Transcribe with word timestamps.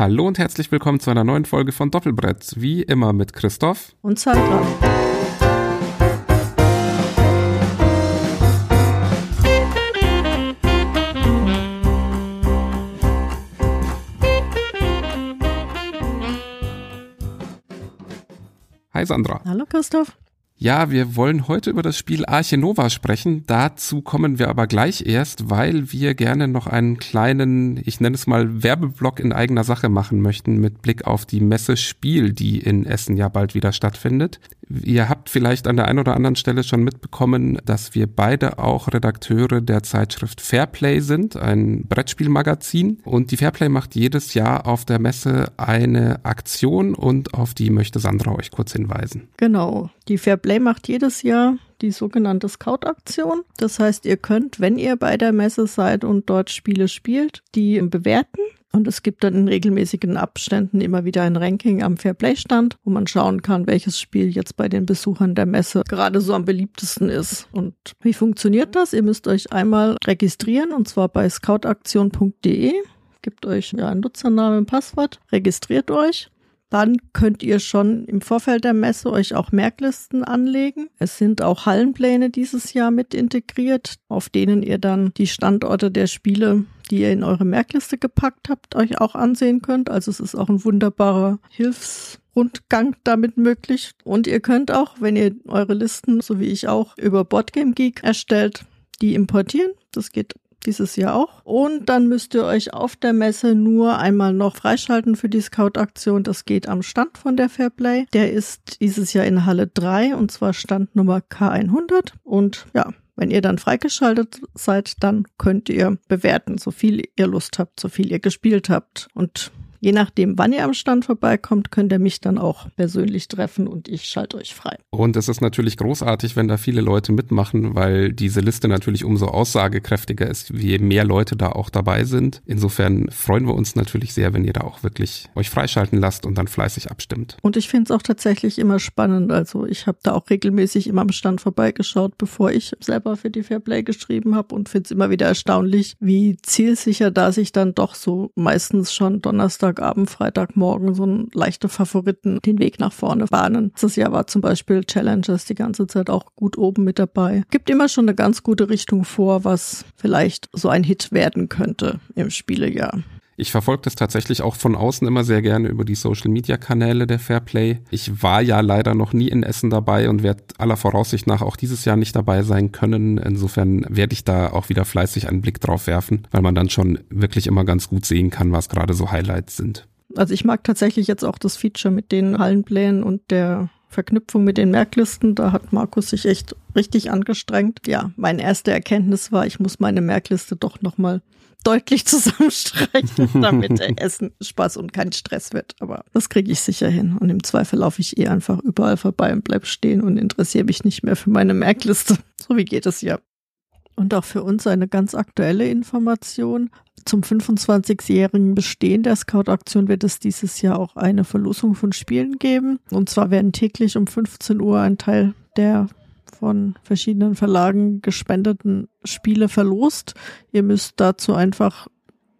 Hallo 0.00 0.26
und 0.26 0.38
herzlich 0.38 0.72
willkommen 0.72 0.98
zu 0.98 1.10
einer 1.10 1.24
neuen 1.24 1.44
Folge 1.44 1.72
von 1.72 1.90
Doppelbrett. 1.90 2.54
Wie 2.56 2.80
immer 2.80 3.12
mit 3.12 3.34
Christoph 3.34 3.94
und 4.00 4.18
Sandra. 4.18 4.66
Hi 18.94 19.04
Sandra. 19.04 19.42
Hallo 19.44 19.66
Christoph. 19.68 20.16
Ja, 20.62 20.90
wir 20.90 21.16
wollen 21.16 21.48
heute 21.48 21.70
über 21.70 21.80
das 21.80 21.96
Spiel 21.96 22.26
Arche 22.26 22.58
Nova 22.58 22.90
sprechen. 22.90 23.44
Dazu 23.46 24.02
kommen 24.02 24.38
wir 24.38 24.50
aber 24.50 24.66
gleich 24.66 25.06
erst, 25.06 25.48
weil 25.48 25.90
wir 25.90 26.12
gerne 26.12 26.48
noch 26.48 26.66
einen 26.66 26.98
kleinen, 26.98 27.80
ich 27.82 27.98
nenne 27.98 28.14
es 28.14 28.26
mal 28.26 28.62
Werbeblock 28.62 29.20
in 29.20 29.32
eigener 29.32 29.64
Sache 29.64 29.88
machen 29.88 30.20
möchten 30.20 30.60
mit 30.60 30.82
Blick 30.82 31.06
auf 31.06 31.24
die 31.24 31.40
Messe 31.40 31.78
Spiel, 31.78 32.34
die 32.34 32.58
in 32.58 32.84
Essen 32.84 33.16
ja 33.16 33.30
bald 33.30 33.54
wieder 33.54 33.72
stattfindet. 33.72 34.38
Ihr 34.68 35.08
habt 35.08 35.30
vielleicht 35.30 35.66
an 35.66 35.76
der 35.76 35.88
einen 35.88 35.98
oder 35.98 36.14
anderen 36.14 36.36
Stelle 36.36 36.62
schon 36.62 36.84
mitbekommen, 36.84 37.58
dass 37.64 37.94
wir 37.94 38.06
beide 38.06 38.58
auch 38.58 38.88
Redakteure 38.88 39.62
der 39.62 39.82
Zeitschrift 39.82 40.42
Fairplay 40.42 41.00
sind, 41.00 41.36
ein 41.36 41.86
Brettspielmagazin. 41.88 43.00
Und 43.04 43.30
die 43.30 43.38
Fairplay 43.38 43.70
macht 43.70 43.96
jedes 43.96 44.34
Jahr 44.34 44.66
auf 44.66 44.84
der 44.84 44.98
Messe 44.98 45.52
eine 45.56 46.22
Aktion 46.24 46.94
und 46.94 47.32
auf 47.32 47.54
die 47.54 47.70
möchte 47.70 47.98
Sandra 47.98 48.32
euch 48.32 48.50
kurz 48.50 48.72
hinweisen. 48.72 49.28
Genau. 49.38 49.88
Die 50.10 50.18
Fairplay 50.18 50.58
macht 50.58 50.88
jedes 50.88 51.22
Jahr 51.22 51.56
die 51.82 51.92
sogenannte 51.92 52.48
Scout-Aktion. 52.48 53.42
Das 53.58 53.78
heißt, 53.78 54.04
ihr 54.06 54.16
könnt, 54.16 54.58
wenn 54.58 54.76
ihr 54.76 54.96
bei 54.96 55.16
der 55.16 55.30
Messe 55.30 55.68
seid 55.68 56.02
und 56.02 56.28
dort 56.28 56.50
Spiele 56.50 56.88
spielt, 56.88 57.44
die 57.54 57.80
bewerten 57.80 58.40
und 58.72 58.88
es 58.88 59.04
gibt 59.04 59.22
dann 59.22 59.34
in 59.34 59.46
regelmäßigen 59.46 60.16
Abständen 60.16 60.80
immer 60.80 61.04
wieder 61.04 61.22
ein 61.22 61.36
Ranking 61.36 61.84
am 61.84 61.96
Fairplay-Stand, 61.96 62.76
wo 62.82 62.90
man 62.90 63.06
schauen 63.06 63.40
kann, 63.42 63.68
welches 63.68 64.00
Spiel 64.00 64.30
jetzt 64.30 64.56
bei 64.56 64.68
den 64.68 64.84
Besuchern 64.84 65.36
der 65.36 65.46
Messe 65.46 65.84
gerade 65.88 66.20
so 66.20 66.34
am 66.34 66.44
beliebtesten 66.44 67.08
ist. 67.08 67.46
Und 67.52 67.74
wie 68.00 68.12
funktioniert 68.12 68.74
das? 68.74 68.92
Ihr 68.92 69.04
müsst 69.04 69.28
euch 69.28 69.52
einmal 69.52 69.96
registrieren 70.04 70.72
und 70.72 70.88
zwar 70.88 71.08
bei 71.08 71.28
scoutaktion.de. 71.30 72.72
Gebt 73.22 73.46
euch 73.46 73.74
ja 73.78 73.88
einen 73.88 74.00
Nutzernamen 74.00 74.58
und 74.58 74.66
Passwort, 74.66 75.20
registriert 75.30 75.92
euch 75.92 76.32
dann 76.70 76.96
könnt 77.12 77.42
ihr 77.42 77.58
schon 77.58 78.04
im 78.06 78.20
Vorfeld 78.20 78.64
der 78.64 78.72
Messe 78.72 79.10
euch 79.10 79.34
auch 79.34 79.50
Merklisten 79.50 80.24
anlegen. 80.24 80.88
Es 80.98 81.18
sind 81.18 81.42
auch 81.42 81.66
Hallenpläne 81.66 82.30
dieses 82.30 82.72
Jahr 82.72 82.92
mit 82.92 83.12
integriert, 83.12 83.96
auf 84.08 84.28
denen 84.28 84.62
ihr 84.62 84.78
dann 84.78 85.12
die 85.14 85.26
Standorte 85.26 85.90
der 85.90 86.06
Spiele, 86.06 86.64
die 86.90 87.00
ihr 87.00 87.12
in 87.12 87.24
eure 87.24 87.44
Merkliste 87.44 87.98
gepackt 87.98 88.48
habt, 88.48 88.76
euch 88.76 89.00
auch 89.00 89.16
ansehen 89.16 89.62
könnt. 89.62 89.90
Also 89.90 90.12
es 90.12 90.20
ist 90.20 90.36
auch 90.36 90.48
ein 90.48 90.64
wunderbarer 90.64 91.40
Hilfsrundgang 91.50 92.94
damit 93.02 93.36
möglich. 93.36 93.90
Und 94.04 94.28
ihr 94.28 94.40
könnt 94.40 94.70
auch, 94.70 95.00
wenn 95.00 95.16
ihr 95.16 95.34
eure 95.48 95.74
Listen, 95.74 96.20
so 96.20 96.38
wie 96.38 96.46
ich 96.46 96.68
auch, 96.68 96.96
über 96.96 97.24
Boardgame 97.24 97.72
Geek 97.72 98.04
erstellt, 98.04 98.64
die 99.02 99.14
importieren. 99.14 99.72
Das 99.90 100.12
geht 100.12 100.34
dieses 100.66 100.96
Jahr 100.96 101.16
auch. 101.16 101.44
Und 101.44 101.88
dann 101.88 102.08
müsst 102.08 102.34
ihr 102.34 102.44
euch 102.44 102.72
auf 102.72 102.96
der 102.96 103.12
Messe 103.12 103.54
nur 103.54 103.98
einmal 103.98 104.32
noch 104.32 104.56
freischalten 104.56 105.16
für 105.16 105.28
die 105.28 105.40
Scout-Aktion. 105.40 106.22
Das 106.22 106.44
geht 106.44 106.68
am 106.68 106.82
Stand 106.82 107.18
von 107.18 107.36
der 107.36 107.48
Fairplay. 107.48 108.06
Der 108.12 108.32
ist 108.32 108.80
dieses 108.80 109.12
Jahr 109.12 109.24
in 109.24 109.46
Halle 109.46 109.66
3 109.66 110.14
und 110.16 110.30
zwar 110.30 110.52
Standnummer 110.52 111.18
K100. 111.18 112.12
Und 112.22 112.66
ja, 112.74 112.92
wenn 113.16 113.30
ihr 113.30 113.42
dann 113.42 113.58
freigeschaltet 113.58 114.40
seid, 114.54 115.02
dann 115.02 115.26
könnt 115.36 115.68
ihr 115.68 115.98
bewerten, 116.08 116.58
so 116.58 116.70
viel 116.70 117.02
ihr 117.16 117.26
Lust 117.26 117.58
habt, 117.58 117.78
so 117.78 117.88
viel 117.88 118.10
ihr 118.10 118.18
gespielt 118.18 118.70
habt. 118.70 119.08
Und 119.14 119.52
Je 119.82 119.92
nachdem, 119.92 120.36
wann 120.36 120.52
ihr 120.52 120.62
am 120.64 120.74
Stand 120.74 121.06
vorbeikommt, 121.06 121.70
könnt 121.70 121.90
ihr 121.90 121.98
mich 121.98 122.20
dann 122.20 122.36
auch 122.36 122.68
persönlich 122.76 123.28
treffen 123.28 123.66
und 123.66 123.88
ich 123.88 124.04
schalte 124.04 124.36
euch 124.36 124.54
frei. 124.54 124.76
Und 124.90 125.16
es 125.16 125.28
ist 125.28 125.40
natürlich 125.40 125.78
großartig, 125.78 126.36
wenn 126.36 126.48
da 126.48 126.58
viele 126.58 126.82
Leute 126.82 127.12
mitmachen, 127.12 127.74
weil 127.74 128.12
diese 128.12 128.40
Liste 128.40 128.68
natürlich 128.68 129.04
umso 129.04 129.26
aussagekräftiger 129.26 130.28
ist, 130.28 130.50
je 130.50 130.78
mehr 130.78 131.04
Leute 131.04 131.34
da 131.34 131.52
auch 131.52 131.70
dabei 131.70 132.04
sind. 132.04 132.42
Insofern 132.44 133.08
freuen 133.10 133.46
wir 133.46 133.54
uns 133.54 133.74
natürlich 133.74 134.12
sehr, 134.12 134.34
wenn 134.34 134.44
ihr 134.44 134.52
da 134.52 134.60
auch 134.60 134.82
wirklich 134.82 135.30
euch 135.34 135.48
freischalten 135.48 135.98
lasst 135.98 136.26
und 136.26 136.36
dann 136.36 136.46
fleißig 136.46 136.90
abstimmt. 136.90 137.38
Und 137.40 137.56
ich 137.56 137.68
finde 137.70 137.84
es 137.84 137.96
auch 137.96 138.02
tatsächlich 138.02 138.58
immer 138.58 138.80
spannend. 138.80 139.32
Also 139.32 139.64
ich 139.64 139.86
habe 139.86 139.98
da 140.02 140.12
auch 140.12 140.28
regelmäßig 140.28 140.88
immer 140.88 141.00
am 141.00 141.12
Stand 141.12 141.40
vorbeigeschaut, 141.40 142.18
bevor 142.18 142.50
ich 142.50 142.72
selber 142.80 143.16
für 143.16 143.30
die 143.30 143.42
Fairplay 143.42 143.82
geschrieben 143.82 144.34
habe 144.34 144.54
und 144.54 144.68
finde 144.68 144.88
es 144.88 144.90
immer 144.90 145.08
wieder 145.08 145.26
erstaunlich, 145.26 145.96
wie 146.00 146.36
zielsicher 146.42 147.10
da 147.10 147.32
sich 147.32 147.52
dann 147.52 147.74
doch 147.74 147.94
so 147.94 148.30
meistens 148.34 148.92
schon 148.92 149.22
Donnerstag 149.22 149.69
Donnerstagabend, 149.70 150.10
Freitagmorgen 150.10 150.94
so 150.94 151.04
ein 151.04 151.28
leichte 151.32 151.68
Favoriten 151.68 152.40
den 152.44 152.58
Weg 152.58 152.78
nach 152.78 152.92
vorne 152.92 153.26
bahnen. 153.26 153.72
Das 153.80 153.96
Jahr 153.96 154.12
war 154.12 154.26
zum 154.26 154.40
Beispiel 154.40 154.84
Challengers 154.84 155.44
die 155.44 155.54
ganze 155.54 155.86
Zeit 155.86 156.10
auch 156.10 156.34
gut 156.34 156.58
oben 156.58 156.84
mit 156.84 156.98
dabei. 156.98 157.42
Gibt 157.50 157.70
immer 157.70 157.88
schon 157.88 158.04
eine 158.04 158.14
ganz 158.14 158.42
gute 158.42 158.68
Richtung 158.68 159.04
vor, 159.04 159.44
was 159.44 159.84
vielleicht 159.96 160.48
so 160.52 160.68
ein 160.68 160.84
Hit 160.84 161.12
werden 161.12 161.48
könnte 161.48 162.00
im 162.14 162.30
Spielejahr. 162.30 163.02
Ich 163.40 163.52
verfolge 163.52 163.80
das 163.84 163.94
tatsächlich 163.94 164.42
auch 164.42 164.54
von 164.54 164.76
außen 164.76 165.08
immer 165.08 165.24
sehr 165.24 165.40
gerne 165.40 165.68
über 165.68 165.86
die 165.86 165.94
Social-Media-Kanäle 165.94 167.06
der 167.06 167.18
Fairplay. 167.18 167.78
Ich 167.90 168.22
war 168.22 168.42
ja 168.42 168.60
leider 168.60 168.94
noch 168.94 169.14
nie 169.14 169.28
in 169.28 169.42
Essen 169.42 169.70
dabei 169.70 170.10
und 170.10 170.22
werde 170.22 170.42
aller 170.58 170.76
Voraussicht 170.76 171.26
nach 171.26 171.40
auch 171.40 171.56
dieses 171.56 171.86
Jahr 171.86 171.96
nicht 171.96 172.14
dabei 172.14 172.42
sein 172.42 172.70
können. 172.70 173.16
Insofern 173.16 173.86
werde 173.88 174.12
ich 174.12 174.24
da 174.24 174.52
auch 174.52 174.68
wieder 174.68 174.84
fleißig 174.84 175.26
einen 175.26 175.40
Blick 175.40 175.58
drauf 175.58 175.86
werfen, 175.86 176.28
weil 176.30 176.42
man 176.42 176.54
dann 176.54 176.68
schon 176.68 176.98
wirklich 177.08 177.46
immer 177.46 177.64
ganz 177.64 177.88
gut 177.88 178.04
sehen 178.04 178.28
kann, 178.28 178.52
was 178.52 178.68
gerade 178.68 178.92
so 178.92 179.10
Highlights 179.10 179.56
sind. 179.56 179.88
Also 180.16 180.34
ich 180.34 180.44
mag 180.44 180.62
tatsächlich 180.62 181.06
jetzt 181.06 181.24
auch 181.24 181.38
das 181.38 181.56
Feature 181.56 181.94
mit 181.94 182.12
den 182.12 182.38
Hallenplänen 182.38 183.02
und 183.02 183.22
der 183.30 183.70
Verknüpfung 183.88 184.44
mit 184.44 184.58
den 184.58 184.70
Merklisten. 184.70 185.34
Da 185.34 185.52
hat 185.52 185.72
Markus 185.72 186.10
sich 186.10 186.26
echt 186.26 186.54
richtig 186.76 187.10
angestrengt. 187.10 187.86
Ja, 187.86 188.10
meine 188.16 188.42
erste 188.42 188.70
Erkenntnis 188.70 189.32
war, 189.32 189.46
ich 189.46 189.58
muss 189.60 189.80
meine 189.80 190.02
Merkliste 190.02 190.56
doch 190.56 190.82
nochmal 190.82 191.22
deutlich 191.64 192.06
zusammenstreichen, 192.06 193.28
damit 193.40 193.78
der 193.78 194.02
Essen 194.02 194.32
Spaß 194.40 194.76
und 194.76 194.92
kein 194.92 195.12
Stress 195.12 195.52
wird. 195.52 195.74
Aber 195.80 196.04
das 196.12 196.28
kriege 196.28 196.50
ich 196.50 196.60
sicher 196.60 196.88
hin. 196.88 197.16
Und 197.18 197.30
im 197.30 197.42
Zweifel 197.42 197.78
laufe 197.78 198.00
ich 198.00 198.18
eh 198.18 198.28
einfach 198.28 198.58
überall 198.60 198.96
vorbei 198.96 199.32
und 199.32 199.44
bleib 199.44 199.66
stehen 199.66 200.00
und 200.00 200.16
interessiere 200.16 200.64
mich 200.64 200.84
nicht 200.84 201.02
mehr 201.02 201.16
für 201.16 201.30
meine 201.30 201.54
Merkliste. 201.54 202.16
So 202.40 202.56
wie 202.56 202.64
geht 202.64 202.86
es 202.86 203.02
ja. 203.02 203.18
Und 203.96 204.14
auch 204.14 204.24
für 204.24 204.42
uns 204.42 204.66
eine 204.66 204.88
ganz 204.88 205.14
aktuelle 205.14 205.68
Information. 205.68 206.70
Zum 207.04 207.20
25-jährigen 207.20 208.54
Bestehen 208.54 209.02
der 209.02 209.14
Scout-Aktion 209.14 209.88
wird 209.88 210.02
es 210.04 210.18
dieses 210.18 210.62
Jahr 210.62 210.78
auch 210.78 210.96
eine 210.96 211.24
Verlosung 211.24 211.74
von 211.74 211.92
Spielen 211.92 212.38
geben. 212.38 212.80
Und 212.90 213.10
zwar 213.10 213.30
werden 213.30 213.52
täglich 213.52 213.96
um 213.96 214.06
15 214.06 214.60
Uhr 214.60 214.80
ein 214.80 214.96
Teil 214.96 215.34
der 215.56 215.88
von 216.40 216.74
verschiedenen 216.82 217.36
Verlagen 217.36 218.02
gespendeten 218.02 218.88
Spiele 219.04 219.48
verlost. 219.48 220.14
Ihr 220.50 220.62
müsst 220.62 220.94
dazu 220.96 221.34
einfach 221.34 221.86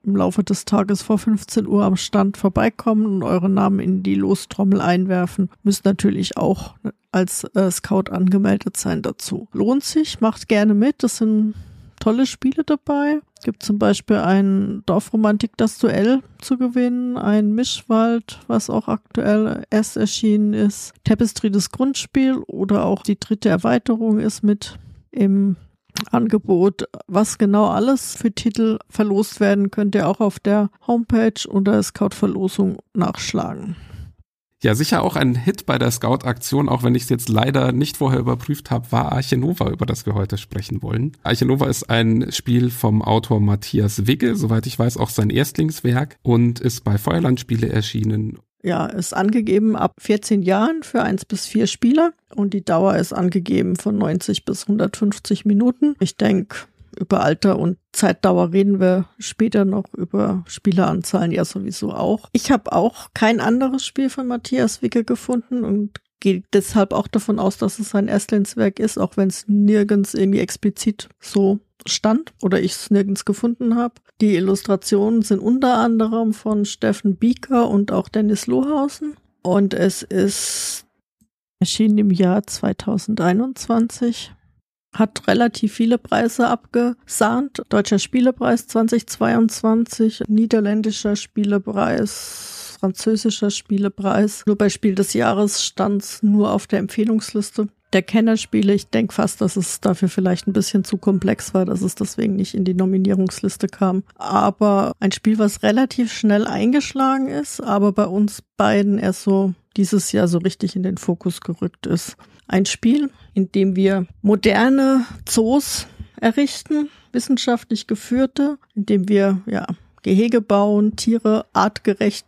im 0.02 0.16
Laufe 0.16 0.42
des 0.42 0.64
Tages 0.64 1.02
vor 1.02 1.18
15 1.18 1.66
Uhr 1.66 1.84
am 1.84 1.96
Stand 1.96 2.38
vorbeikommen 2.38 3.06
und 3.06 3.22
euren 3.22 3.54
Namen 3.54 3.80
in 3.80 4.02
die 4.02 4.14
Lostrommel 4.14 4.80
einwerfen. 4.80 5.50
Müsst 5.62 5.84
natürlich 5.84 6.36
auch 6.38 6.74
als 7.12 7.44
äh, 7.54 7.70
Scout 7.70 8.10
angemeldet 8.10 8.76
sein 8.76 9.02
dazu. 9.02 9.48
Lohnt 9.52 9.84
sich, 9.84 10.20
macht 10.20 10.48
gerne 10.48 10.74
mit. 10.74 11.02
Das 11.02 11.18
sind 11.18 11.54
tolle 12.00 12.26
Spiele 12.26 12.64
dabei. 12.64 13.20
Gibt 13.44 13.62
zum 13.62 13.78
Beispiel 13.78 14.16
ein 14.16 14.82
Dorfromantik 14.86 15.52
das 15.56 15.78
Duell 15.78 16.22
zu 16.40 16.58
gewinnen, 16.58 17.16
ein 17.16 17.52
Mischwald, 17.54 18.40
was 18.48 18.68
auch 18.68 18.88
aktuell 18.88 19.64
erst 19.70 19.96
erschienen 19.96 20.52
ist, 20.52 20.92
Tapestry 21.04 21.50
das 21.50 21.70
Grundspiel 21.70 22.38
oder 22.46 22.84
auch 22.84 23.02
die 23.02 23.18
dritte 23.18 23.48
Erweiterung 23.48 24.18
ist 24.18 24.42
mit 24.42 24.78
im 25.12 25.56
Angebot. 26.10 26.84
Was 27.06 27.38
genau 27.38 27.68
alles 27.68 28.14
für 28.14 28.32
Titel 28.32 28.78
verlost 28.88 29.40
werden, 29.40 29.70
könnt 29.70 29.94
ihr 29.94 30.08
auch 30.08 30.20
auf 30.20 30.38
der 30.38 30.70
Homepage 30.86 31.48
unter 31.48 31.82
Scout 31.82 32.14
Verlosung 32.14 32.78
nachschlagen. 32.94 33.76
Ja, 34.62 34.74
sicher 34.74 35.02
auch 35.02 35.16
ein 35.16 35.34
Hit 35.34 35.64
bei 35.64 35.78
der 35.78 35.90
Scout-Aktion, 35.90 36.68
auch 36.68 36.82
wenn 36.82 36.94
ich 36.94 37.04
es 37.04 37.08
jetzt 37.08 37.30
leider 37.30 37.72
nicht 37.72 37.96
vorher 37.96 38.20
überprüft 38.20 38.70
habe, 38.70 38.92
war 38.92 39.12
Arche 39.12 39.38
Nova, 39.38 39.70
über 39.70 39.86
das 39.86 40.04
wir 40.04 40.14
heute 40.14 40.36
sprechen 40.36 40.82
wollen. 40.82 41.16
Arche 41.22 41.46
Nova 41.46 41.66
ist 41.66 41.88
ein 41.88 42.30
Spiel 42.30 42.68
vom 42.68 43.00
Autor 43.00 43.40
Matthias 43.40 44.06
Wigge, 44.06 44.36
soweit 44.36 44.66
ich 44.66 44.78
weiß 44.78 44.98
auch 44.98 45.08
sein 45.08 45.30
Erstlingswerk 45.30 46.18
und 46.20 46.60
ist 46.60 46.84
bei 46.84 46.98
Feuerland 46.98 47.40
Spiele 47.40 47.70
erschienen. 47.70 48.38
Ja, 48.62 48.84
ist 48.84 49.14
angegeben 49.14 49.76
ab 49.76 49.94
14 49.98 50.42
Jahren 50.42 50.82
für 50.82 51.02
eins 51.02 51.24
bis 51.24 51.46
vier 51.46 51.66
Spieler 51.66 52.12
und 52.34 52.52
die 52.52 52.62
Dauer 52.62 52.96
ist 52.96 53.14
angegeben 53.14 53.76
von 53.76 53.96
90 53.96 54.44
bis 54.44 54.64
150 54.64 55.46
Minuten. 55.46 55.96
Ich 56.00 56.18
denke, 56.18 56.56
über 56.98 57.22
Alter 57.22 57.58
und 57.58 57.78
Zeitdauer 57.92 58.52
reden 58.52 58.80
wir 58.80 59.06
später 59.18 59.64
noch, 59.64 59.92
über 59.94 60.44
Spieleranzahlen 60.46 61.32
ja 61.32 61.44
sowieso 61.44 61.92
auch. 61.92 62.28
Ich 62.32 62.50
habe 62.50 62.72
auch 62.72 63.08
kein 63.14 63.40
anderes 63.40 63.84
Spiel 63.84 64.10
von 64.10 64.26
Matthias 64.26 64.82
Wicke 64.82 65.04
gefunden 65.04 65.64
und 65.64 66.00
gehe 66.20 66.42
deshalb 66.52 66.92
auch 66.92 67.08
davon 67.08 67.38
aus, 67.38 67.56
dass 67.56 67.78
es 67.78 67.90
sein 67.90 68.08
Erstlingswerk 68.08 68.78
ist, 68.78 68.98
auch 68.98 69.16
wenn 69.16 69.28
es 69.28 69.46
nirgends 69.48 70.14
irgendwie 70.14 70.40
explizit 70.40 71.08
so 71.18 71.60
stand 71.86 72.32
oder 72.42 72.60
ich 72.60 72.72
es 72.72 72.90
nirgends 72.90 73.24
gefunden 73.24 73.76
habe. 73.76 73.94
Die 74.20 74.36
Illustrationen 74.36 75.22
sind 75.22 75.40
unter 75.40 75.78
anderem 75.78 76.34
von 76.34 76.66
Steffen 76.66 77.16
Bieker 77.16 77.68
und 77.68 77.90
auch 77.90 78.08
Dennis 78.08 78.46
Lohausen. 78.46 79.16
Und 79.42 79.72
es 79.72 80.02
ist 80.02 80.84
erschienen 81.58 81.98
im 81.98 82.10
Jahr 82.10 82.46
2021 82.46 84.32
hat 84.92 85.26
relativ 85.28 85.74
viele 85.74 85.98
Preise 85.98 86.48
abgesahnt. 86.48 87.62
Deutscher 87.68 87.98
Spielepreis 87.98 88.66
2022, 88.66 90.24
niederländischer 90.28 91.16
Spielepreis, 91.16 92.76
französischer 92.80 93.50
Spielepreis. 93.50 94.44
Nur 94.46 94.56
bei 94.56 94.68
Spiel 94.68 94.94
des 94.94 95.12
Jahres 95.12 95.64
stand 95.64 96.02
es 96.02 96.22
nur 96.22 96.52
auf 96.52 96.66
der 96.66 96.80
Empfehlungsliste 96.80 97.68
der 97.92 98.02
Kennerspiele. 98.02 98.72
Ich 98.72 98.88
denke 98.88 99.14
fast, 99.14 99.40
dass 99.40 99.56
es 99.56 99.80
dafür 99.80 100.08
vielleicht 100.08 100.46
ein 100.46 100.52
bisschen 100.52 100.84
zu 100.84 100.96
komplex 100.96 101.54
war, 101.54 101.64
dass 101.64 101.82
es 101.82 101.94
deswegen 101.94 102.36
nicht 102.36 102.54
in 102.54 102.64
die 102.64 102.74
Nominierungsliste 102.74 103.66
kam. 103.66 104.04
Aber 104.16 104.92
ein 105.00 105.12
Spiel, 105.12 105.38
was 105.38 105.62
relativ 105.62 106.12
schnell 106.12 106.46
eingeschlagen 106.46 107.28
ist, 107.28 107.60
aber 107.60 107.92
bei 107.92 108.06
uns 108.06 108.42
beiden 108.56 108.98
erst 108.98 109.22
so 109.22 109.54
dieses 109.76 110.12
Jahr 110.12 110.28
so 110.28 110.38
richtig 110.38 110.76
in 110.76 110.82
den 110.82 110.98
Fokus 110.98 111.40
gerückt 111.40 111.86
ist. 111.86 112.16
Ein 112.50 112.66
Spiel, 112.66 113.10
in 113.32 113.52
dem 113.52 113.76
wir 113.76 114.08
moderne 114.22 115.04
Zoos 115.24 115.86
errichten, 116.20 116.90
wissenschaftlich 117.12 117.86
geführte, 117.86 118.58
in 118.74 118.86
dem 118.86 119.08
wir 119.08 119.40
ja 119.46 119.66
Gehege 120.02 120.40
bauen, 120.40 120.96
Tiere 120.96 121.46
artgerecht 121.52 122.26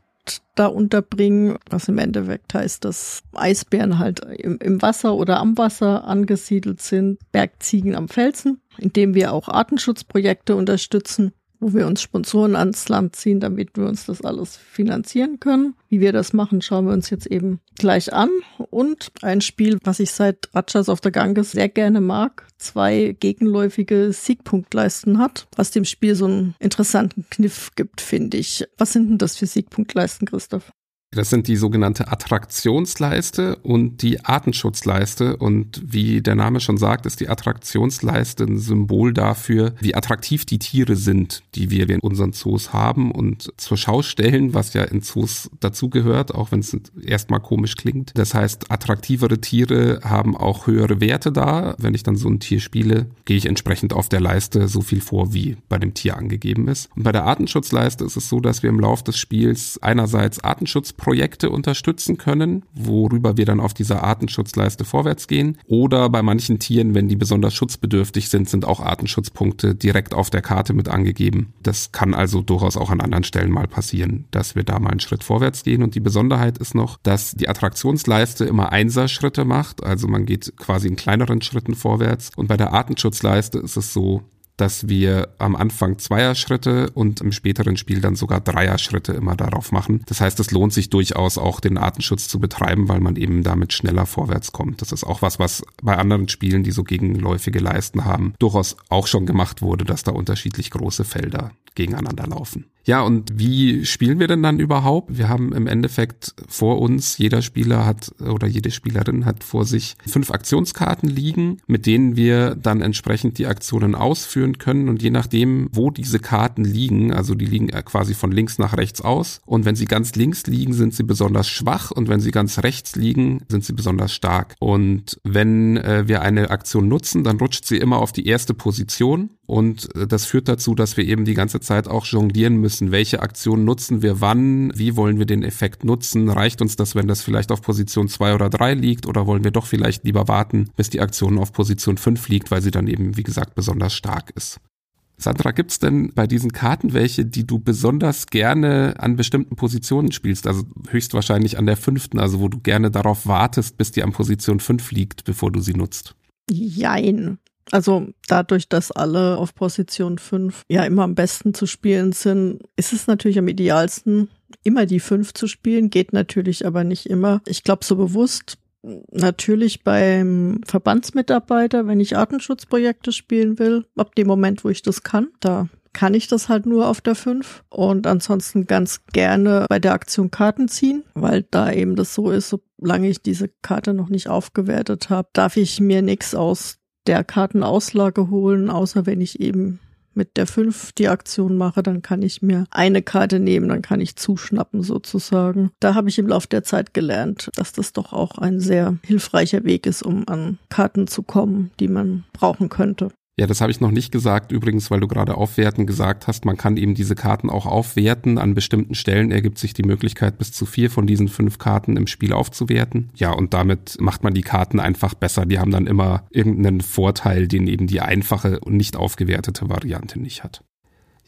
da 0.54 0.66
unterbringen, 0.66 1.58
was 1.68 1.88
im 1.88 1.98
Endeffekt 1.98 2.54
heißt, 2.54 2.84
dass 2.84 3.24
Eisbären 3.34 3.98
halt 3.98 4.20
im, 4.20 4.58
im, 4.58 4.80
Wasser 4.80 5.16
oder 5.16 5.40
am 5.40 5.58
Wasser 5.58 6.04
angesiedelt 6.04 6.80
sind, 6.80 7.18
Bergziegen 7.32 7.96
am 7.96 8.08
Felsen, 8.08 8.60
indem 8.78 9.16
wir 9.16 9.32
auch 9.32 9.48
Artenschutzprojekte 9.48 10.54
unterstützen 10.54 11.32
wo 11.62 11.72
wir 11.72 11.86
uns 11.86 12.02
Sponsoren 12.02 12.56
ans 12.56 12.88
Land 12.88 13.14
ziehen, 13.14 13.38
damit 13.38 13.76
wir 13.76 13.86
uns 13.86 14.04
das 14.06 14.22
alles 14.22 14.56
finanzieren 14.56 15.38
können. 15.38 15.74
Wie 15.88 16.00
wir 16.00 16.12
das 16.12 16.32
machen, 16.32 16.60
schauen 16.60 16.86
wir 16.86 16.92
uns 16.92 17.08
jetzt 17.08 17.26
eben 17.26 17.60
gleich 17.78 18.12
an. 18.12 18.30
Und 18.70 19.12
ein 19.22 19.40
Spiel, 19.40 19.78
was 19.84 20.00
ich 20.00 20.10
seit 20.10 20.48
Ratchas 20.54 20.88
of 20.88 20.98
the 21.04 21.12
Ganges 21.12 21.52
sehr 21.52 21.68
gerne 21.68 22.00
mag, 22.00 22.48
zwei 22.58 23.16
gegenläufige 23.18 24.12
Siegpunktleisten 24.12 25.18
hat, 25.18 25.46
was 25.54 25.70
dem 25.70 25.84
Spiel 25.84 26.16
so 26.16 26.24
einen 26.24 26.54
interessanten 26.58 27.26
Kniff 27.30 27.70
gibt, 27.76 28.00
finde 28.00 28.38
ich. 28.38 28.64
Was 28.76 28.92
sind 28.92 29.08
denn 29.08 29.18
das 29.18 29.36
für 29.36 29.46
Siegpunktleisten, 29.46 30.26
Christoph? 30.26 30.72
Das 31.12 31.28
sind 31.28 31.46
die 31.46 31.56
sogenannte 31.56 32.10
Attraktionsleiste 32.10 33.56
und 33.56 34.00
die 34.00 34.24
Artenschutzleiste. 34.24 35.36
Und 35.36 35.82
wie 35.84 36.22
der 36.22 36.34
Name 36.34 36.58
schon 36.60 36.78
sagt, 36.78 37.04
ist 37.04 37.20
die 37.20 37.28
Attraktionsleiste 37.28 38.44
ein 38.44 38.58
Symbol 38.58 39.12
dafür, 39.12 39.74
wie 39.78 39.94
attraktiv 39.94 40.46
die 40.46 40.58
Tiere 40.58 40.96
sind, 40.96 41.42
die 41.54 41.70
wir 41.70 41.88
in 41.90 42.00
unseren 42.00 42.32
Zoos 42.32 42.72
haben 42.72 43.12
und 43.12 43.52
zur 43.58 43.76
Schau 43.76 44.00
stellen, 44.00 44.54
was 44.54 44.72
ja 44.72 44.84
in 44.84 45.02
Zoos 45.02 45.50
dazugehört, 45.60 46.34
auch 46.34 46.50
wenn 46.50 46.60
es 46.60 46.74
erstmal 47.04 47.40
komisch 47.40 47.76
klingt. 47.76 48.12
Das 48.14 48.32
heißt, 48.32 48.70
attraktivere 48.70 49.38
Tiere 49.38 50.00
haben 50.02 50.34
auch 50.34 50.66
höhere 50.66 51.02
Werte 51.02 51.30
da. 51.30 51.74
Wenn 51.76 51.92
ich 51.92 52.04
dann 52.04 52.16
so 52.16 52.30
ein 52.30 52.40
Tier 52.40 52.60
spiele, 52.60 53.06
gehe 53.26 53.36
ich 53.36 53.44
entsprechend 53.44 53.92
auf 53.92 54.08
der 54.08 54.20
Leiste 54.20 54.66
so 54.66 54.80
viel 54.80 55.02
vor, 55.02 55.34
wie 55.34 55.58
bei 55.68 55.78
dem 55.78 55.92
Tier 55.92 56.16
angegeben 56.16 56.68
ist. 56.68 56.88
Und 56.96 57.02
bei 57.02 57.12
der 57.12 57.24
Artenschutzleiste 57.24 58.04
ist 58.06 58.16
es 58.16 58.30
so, 58.30 58.40
dass 58.40 58.62
wir 58.62 58.70
im 58.70 58.80
Laufe 58.80 59.04
des 59.04 59.18
Spiels 59.18 59.78
einerseits 59.82 60.42
Artenschutz 60.42 60.94
Projekte 61.02 61.50
unterstützen 61.50 62.16
können, 62.16 62.64
worüber 62.74 63.36
wir 63.36 63.44
dann 63.44 63.58
auf 63.58 63.74
dieser 63.74 64.04
Artenschutzleiste 64.04 64.84
vorwärts 64.84 65.26
gehen. 65.26 65.58
Oder 65.66 66.08
bei 66.08 66.22
manchen 66.22 66.60
Tieren, 66.60 66.94
wenn 66.94 67.08
die 67.08 67.16
besonders 67.16 67.54
schutzbedürftig 67.54 68.28
sind, 68.28 68.48
sind 68.48 68.64
auch 68.64 68.78
Artenschutzpunkte 68.78 69.74
direkt 69.74 70.14
auf 70.14 70.30
der 70.30 70.42
Karte 70.42 70.74
mit 70.74 70.88
angegeben. 70.88 71.54
Das 71.60 71.90
kann 71.90 72.14
also 72.14 72.40
durchaus 72.40 72.76
auch 72.76 72.90
an 72.90 73.00
anderen 73.00 73.24
Stellen 73.24 73.50
mal 73.50 73.66
passieren, 73.66 74.26
dass 74.30 74.54
wir 74.54 74.62
da 74.62 74.78
mal 74.78 74.90
einen 74.90 75.00
Schritt 75.00 75.24
vorwärts 75.24 75.64
gehen. 75.64 75.82
Und 75.82 75.96
die 75.96 76.00
Besonderheit 76.00 76.58
ist 76.58 76.76
noch, 76.76 76.98
dass 77.02 77.32
die 77.32 77.48
Attraktionsleiste 77.48 78.44
immer 78.44 78.70
Einser-Schritte 78.70 79.44
macht. 79.44 79.82
Also 79.82 80.06
man 80.06 80.24
geht 80.24 80.56
quasi 80.56 80.86
in 80.86 80.94
kleineren 80.94 81.42
Schritten 81.42 81.74
vorwärts. 81.74 82.30
Und 82.36 82.46
bei 82.46 82.56
der 82.56 82.72
Artenschutzleiste 82.72 83.58
ist 83.58 83.76
es 83.76 83.92
so, 83.92 84.22
dass 84.56 84.88
wir 84.88 85.28
am 85.38 85.56
Anfang 85.56 85.98
Zweierschritte 85.98 86.90
und 86.90 87.20
im 87.20 87.32
späteren 87.32 87.76
Spiel 87.76 88.00
dann 88.00 88.16
sogar 88.16 88.40
Dreier-Schritte 88.40 89.12
immer 89.12 89.36
darauf 89.36 89.72
machen. 89.72 90.02
Das 90.06 90.20
heißt, 90.20 90.38
es 90.40 90.50
lohnt 90.50 90.72
sich 90.72 90.90
durchaus 90.90 91.38
auch 91.38 91.60
den 91.60 91.78
Artenschutz 91.78 92.28
zu 92.28 92.38
betreiben, 92.38 92.88
weil 92.88 93.00
man 93.00 93.16
eben 93.16 93.42
damit 93.42 93.72
schneller 93.72 94.06
vorwärts 94.06 94.52
kommt. 94.52 94.82
Das 94.82 94.92
ist 94.92 95.04
auch 95.04 95.22
was, 95.22 95.38
was 95.38 95.62
bei 95.82 95.96
anderen 95.96 96.28
Spielen, 96.28 96.62
die 96.62 96.72
so 96.72 96.84
gegenläufige 96.84 97.58
Leisten 97.58 98.04
haben, 98.04 98.34
durchaus 98.38 98.76
auch 98.88 99.06
schon 99.06 99.26
gemacht 99.26 99.62
wurde, 99.62 99.84
dass 99.84 100.02
da 100.02 100.12
unterschiedlich 100.12 100.70
große 100.70 101.04
Felder 101.04 101.52
gegeneinander 101.74 102.26
laufen. 102.26 102.66
Ja, 102.84 103.02
und 103.02 103.38
wie 103.38 103.84
spielen 103.86 104.18
wir 104.18 104.26
denn 104.26 104.42
dann 104.42 104.58
überhaupt? 104.58 105.16
Wir 105.16 105.28
haben 105.28 105.52
im 105.52 105.66
Endeffekt 105.66 106.34
vor 106.48 106.80
uns, 106.80 107.16
jeder 107.18 107.40
Spieler 107.42 107.86
hat 107.86 108.12
oder 108.20 108.46
jede 108.46 108.70
Spielerin 108.70 109.24
hat 109.24 109.44
vor 109.44 109.64
sich 109.64 109.96
fünf 110.06 110.30
Aktionskarten 110.30 111.08
liegen, 111.08 111.58
mit 111.66 111.86
denen 111.86 112.16
wir 112.16 112.56
dann 112.56 112.80
entsprechend 112.80 113.38
die 113.38 113.46
Aktionen 113.46 113.94
ausführen 113.94 114.58
können. 114.58 114.88
Und 114.88 115.02
je 115.02 115.10
nachdem, 115.10 115.68
wo 115.72 115.90
diese 115.90 116.18
Karten 116.18 116.64
liegen, 116.64 117.12
also 117.12 117.34
die 117.34 117.46
liegen 117.46 117.68
quasi 117.68 118.14
von 118.14 118.32
links 118.32 118.58
nach 118.58 118.76
rechts 118.76 119.00
aus. 119.00 119.40
Und 119.46 119.64
wenn 119.64 119.76
sie 119.76 119.86
ganz 119.86 120.14
links 120.16 120.46
liegen, 120.46 120.72
sind 120.72 120.94
sie 120.94 121.04
besonders 121.04 121.48
schwach. 121.48 121.92
Und 121.92 122.08
wenn 122.08 122.20
sie 122.20 122.32
ganz 122.32 122.58
rechts 122.58 122.96
liegen, 122.96 123.42
sind 123.48 123.64
sie 123.64 123.74
besonders 123.74 124.12
stark. 124.12 124.56
Und 124.58 125.20
wenn 125.22 125.76
äh, 125.76 126.08
wir 126.08 126.22
eine 126.22 126.50
Aktion 126.50 126.88
nutzen, 126.88 127.22
dann 127.22 127.38
rutscht 127.38 127.64
sie 127.64 127.76
immer 127.76 127.98
auf 127.98 128.12
die 128.12 128.26
erste 128.26 128.54
Position. 128.54 129.30
Und 129.46 129.94
äh, 129.94 130.06
das 130.06 130.24
führt 130.24 130.48
dazu, 130.48 130.74
dass 130.74 130.96
wir 130.96 131.04
eben 131.04 131.24
die 131.24 131.34
ganze 131.34 131.60
Zeit 131.60 131.86
auch 131.86 132.06
jonglieren 132.06 132.56
müssen. 132.56 132.71
Welche 132.80 133.20
Aktion 133.20 133.64
nutzen 133.64 134.02
wir 134.02 134.20
wann? 134.20 134.72
Wie 134.76 134.96
wollen 134.96 135.18
wir 135.18 135.26
den 135.26 135.42
Effekt 135.42 135.84
nutzen? 135.84 136.28
Reicht 136.30 136.62
uns 136.62 136.76
das, 136.76 136.94
wenn 136.94 137.06
das 137.06 137.22
vielleicht 137.22 137.52
auf 137.52 137.60
Position 137.62 138.08
zwei 138.08 138.34
oder 138.34 138.48
drei 138.48 138.74
liegt? 138.74 139.06
Oder 139.06 139.26
wollen 139.26 139.44
wir 139.44 139.50
doch 139.50 139.66
vielleicht 139.66 140.04
lieber 140.04 140.28
warten, 140.28 140.70
bis 140.76 140.90
die 140.90 141.00
Aktion 141.00 141.38
auf 141.38 141.52
Position 141.52 141.98
fünf 141.98 142.28
liegt, 142.28 142.50
weil 142.50 142.62
sie 142.62 142.70
dann 142.70 142.86
eben, 142.86 143.16
wie 143.16 143.22
gesagt, 143.22 143.54
besonders 143.54 143.94
stark 143.94 144.30
ist? 144.34 144.58
Sandra, 145.18 145.52
gibt's 145.52 145.78
denn 145.78 146.12
bei 146.14 146.26
diesen 146.26 146.52
Karten 146.52 146.94
welche, 146.94 147.24
die 147.24 147.46
du 147.46 147.58
besonders 147.58 148.26
gerne 148.26 148.94
an 148.98 149.16
bestimmten 149.16 149.56
Positionen 149.56 150.10
spielst? 150.10 150.46
Also 150.46 150.64
höchstwahrscheinlich 150.88 151.58
an 151.58 151.66
der 151.66 151.76
fünften, 151.76 152.18
also 152.18 152.40
wo 152.40 152.48
du 152.48 152.58
gerne 152.58 152.90
darauf 152.90 153.26
wartest, 153.26 153.76
bis 153.76 153.92
die 153.92 154.02
an 154.02 154.12
Position 154.12 154.58
fünf 154.58 154.90
liegt, 154.90 155.24
bevor 155.24 155.52
du 155.52 155.60
sie 155.60 155.74
nutzt? 155.74 156.16
Jein. 156.50 157.38
Also 157.72 158.08
dadurch, 158.28 158.68
dass 158.68 158.92
alle 158.92 159.38
auf 159.38 159.54
Position 159.54 160.18
5 160.18 160.62
ja 160.68 160.84
immer 160.84 161.04
am 161.04 161.14
besten 161.14 161.54
zu 161.54 161.66
spielen 161.66 162.12
sind, 162.12 162.60
ist 162.76 162.92
es 162.92 163.06
natürlich 163.06 163.38
am 163.38 163.48
idealsten, 163.48 164.28
immer 164.62 164.84
die 164.84 165.00
5 165.00 165.32
zu 165.32 165.46
spielen, 165.46 165.88
geht 165.88 166.12
natürlich 166.12 166.66
aber 166.66 166.84
nicht 166.84 167.06
immer. 167.06 167.40
Ich 167.46 167.64
glaube, 167.64 167.84
so 167.84 167.96
bewusst 167.96 168.58
natürlich 169.10 169.84
beim 169.84 170.60
Verbandsmitarbeiter, 170.66 171.86
wenn 171.86 171.98
ich 171.98 172.16
Artenschutzprojekte 172.16 173.10
spielen 173.10 173.58
will, 173.58 173.86
ab 173.96 174.14
dem 174.16 174.26
Moment, 174.26 174.64
wo 174.64 174.68
ich 174.68 174.82
das 174.82 175.02
kann, 175.02 175.28
da 175.40 175.68
kann 175.94 176.14
ich 176.14 176.26
das 176.28 176.48
halt 176.50 176.66
nur 176.66 176.88
auf 176.88 177.00
der 177.00 177.14
5 177.14 177.64
und 177.70 178.06
ansonsten 178.06 178.66
ganz 178.66 179.06
gerne 179.12 179.66
bei 179.68 179.78
der 179.78 179.92
Aktion 179.92 180.30
Karten 180.30 180.68
ziehen, 180.68 181.04
weil 181.14 181.46
da 181.50 181.72
eben 181.72 181.96
das 181.96 182.14
so 182.14 182.30
ist, 182.30 182.54
solange 182.80 183.08
ich 183.08 183.22
diese 183.22 183.48
Karte 183.48 183.94
noch 183.94 184.08
nicht 184.10 184.28
aufgewertet 184.28 185.08
habe, 185.08 185.28
darf 185.32 185.56
ich 185.56 185.80
mir 185.80 186.02
nichts 186.02 186.34
aus 186.34 186.78
der 187.06 187.24
Kartenauslage 187.24 188.30
holen, 188.30 188.70
außer 188.70 189.06
wenn 189.06 189.20
ich 189.20 189.40
eben 189.40 189.80
mit 190.14 190.36
der 190.36 190.46
5 190.46 190.92
die 190.92 191.08
Aktion 191.08 191.56
mache, 191.56 191.82
dann 191.82 192.02
kann 192.02 192.22
ich 192.22 192.42
mir 192.42 192.66
eine 192.70 193.02
Karte 193.02 193.40
nehmen, 193.40 193.68
dann 193.68 193.82
kann 193.82 194.00
ich 194.00 194.16
zuschnappen 194.16 194.82
sozusagen. 194.82 195.70
Da 195.80 195.94
habe 195.94 196.08
ich 196.08 196.18
im 196.18 196.26
Laufe 196.26 196.48
der 196.48 196.62
Zeit 196.64 196.94
gelernt, 196.94 197.50
dass 197.56 197.72
das 197.72 197.92
doch 197.92 198.12
auch 198.12 198.38
ein 198.38 198.60
sehr 198.60 198.98
hilfreicher 199.04 199.64
Weg 199.64 199.86
ist, 199.86 200.02
um 200.02 200.28
an 200.28 200.58
Karten 200.68 201.06
zu 201.06 201.22
kommen, 201.22 201.70
die 201.80 201.88
man 201.88 202.24
brauchen 202.32 202.68
könnte. 202.68 203.08
Ja, 203.42 203.48
das 203.48 203.60
habe 203.60 203.72
ich 203.72 203.80
noch 203.80 203.90
nicht 203.90 204.12
gesagt, 204.12 204.52
übrigens, 204.52 204.88
weil 204.92 205.00
du 205.00 205.08
gerade 205.08 205.36
aufwerten 205.36 205.84
gesagt 205.84 206.28
hast. 206.28 206.44
Man 206.44 206.56
kann 206.56 206.76
eben 206.76 206.94
diese 206.94 207.16
Karten 207.16 207.50
auch 207.50 207.66
aufwerten. 207.66 208.38
An 208.38 208.54
bestimmten 208.54 208.94
Stellen 208.94 209.32
ergibt 209.32 209.58
sich 209.58 209.74
die 209.74 209.82
Möglichkeit, 209.82 210.38
bis 210.38 210.52
zu 210.52 210.64
vier 210.64 210.92
von 210.92 211.08
diesen 211.08 211.26
fünf 211.26 211.58
Karten 211.58 211.96
im 211.96 212.06
Spiel 212.06 212.34
aufzuwerten. 212.34 213.10
Ja, 213.16 213.32
und 213.32 213.52
damit 213.52 213.96
macht 214.00 214.22
man 214.22 214.32
die 214.32 214.42
Karten 214.42 214.78
einfach 214.78 215.14
besser. 215.14 215.44
Die 215.44 215.58
haben 215.58 215.72
dann 215.72 215.88
immer 215.88 216.22
irgendeinen 216.30 216.82
Vorteil, 216.82 217.48
den 217.48 217.66
eben 217.66 217.88
die 217.88 218.00
einfache 218.00 218.60
und 218.60 218.76
nicht 218.76 218.94
aufgewertete 218.94 219.68
Variante 219.68 220.20
nicht 220.20 220.44
hat. 220.44 220.62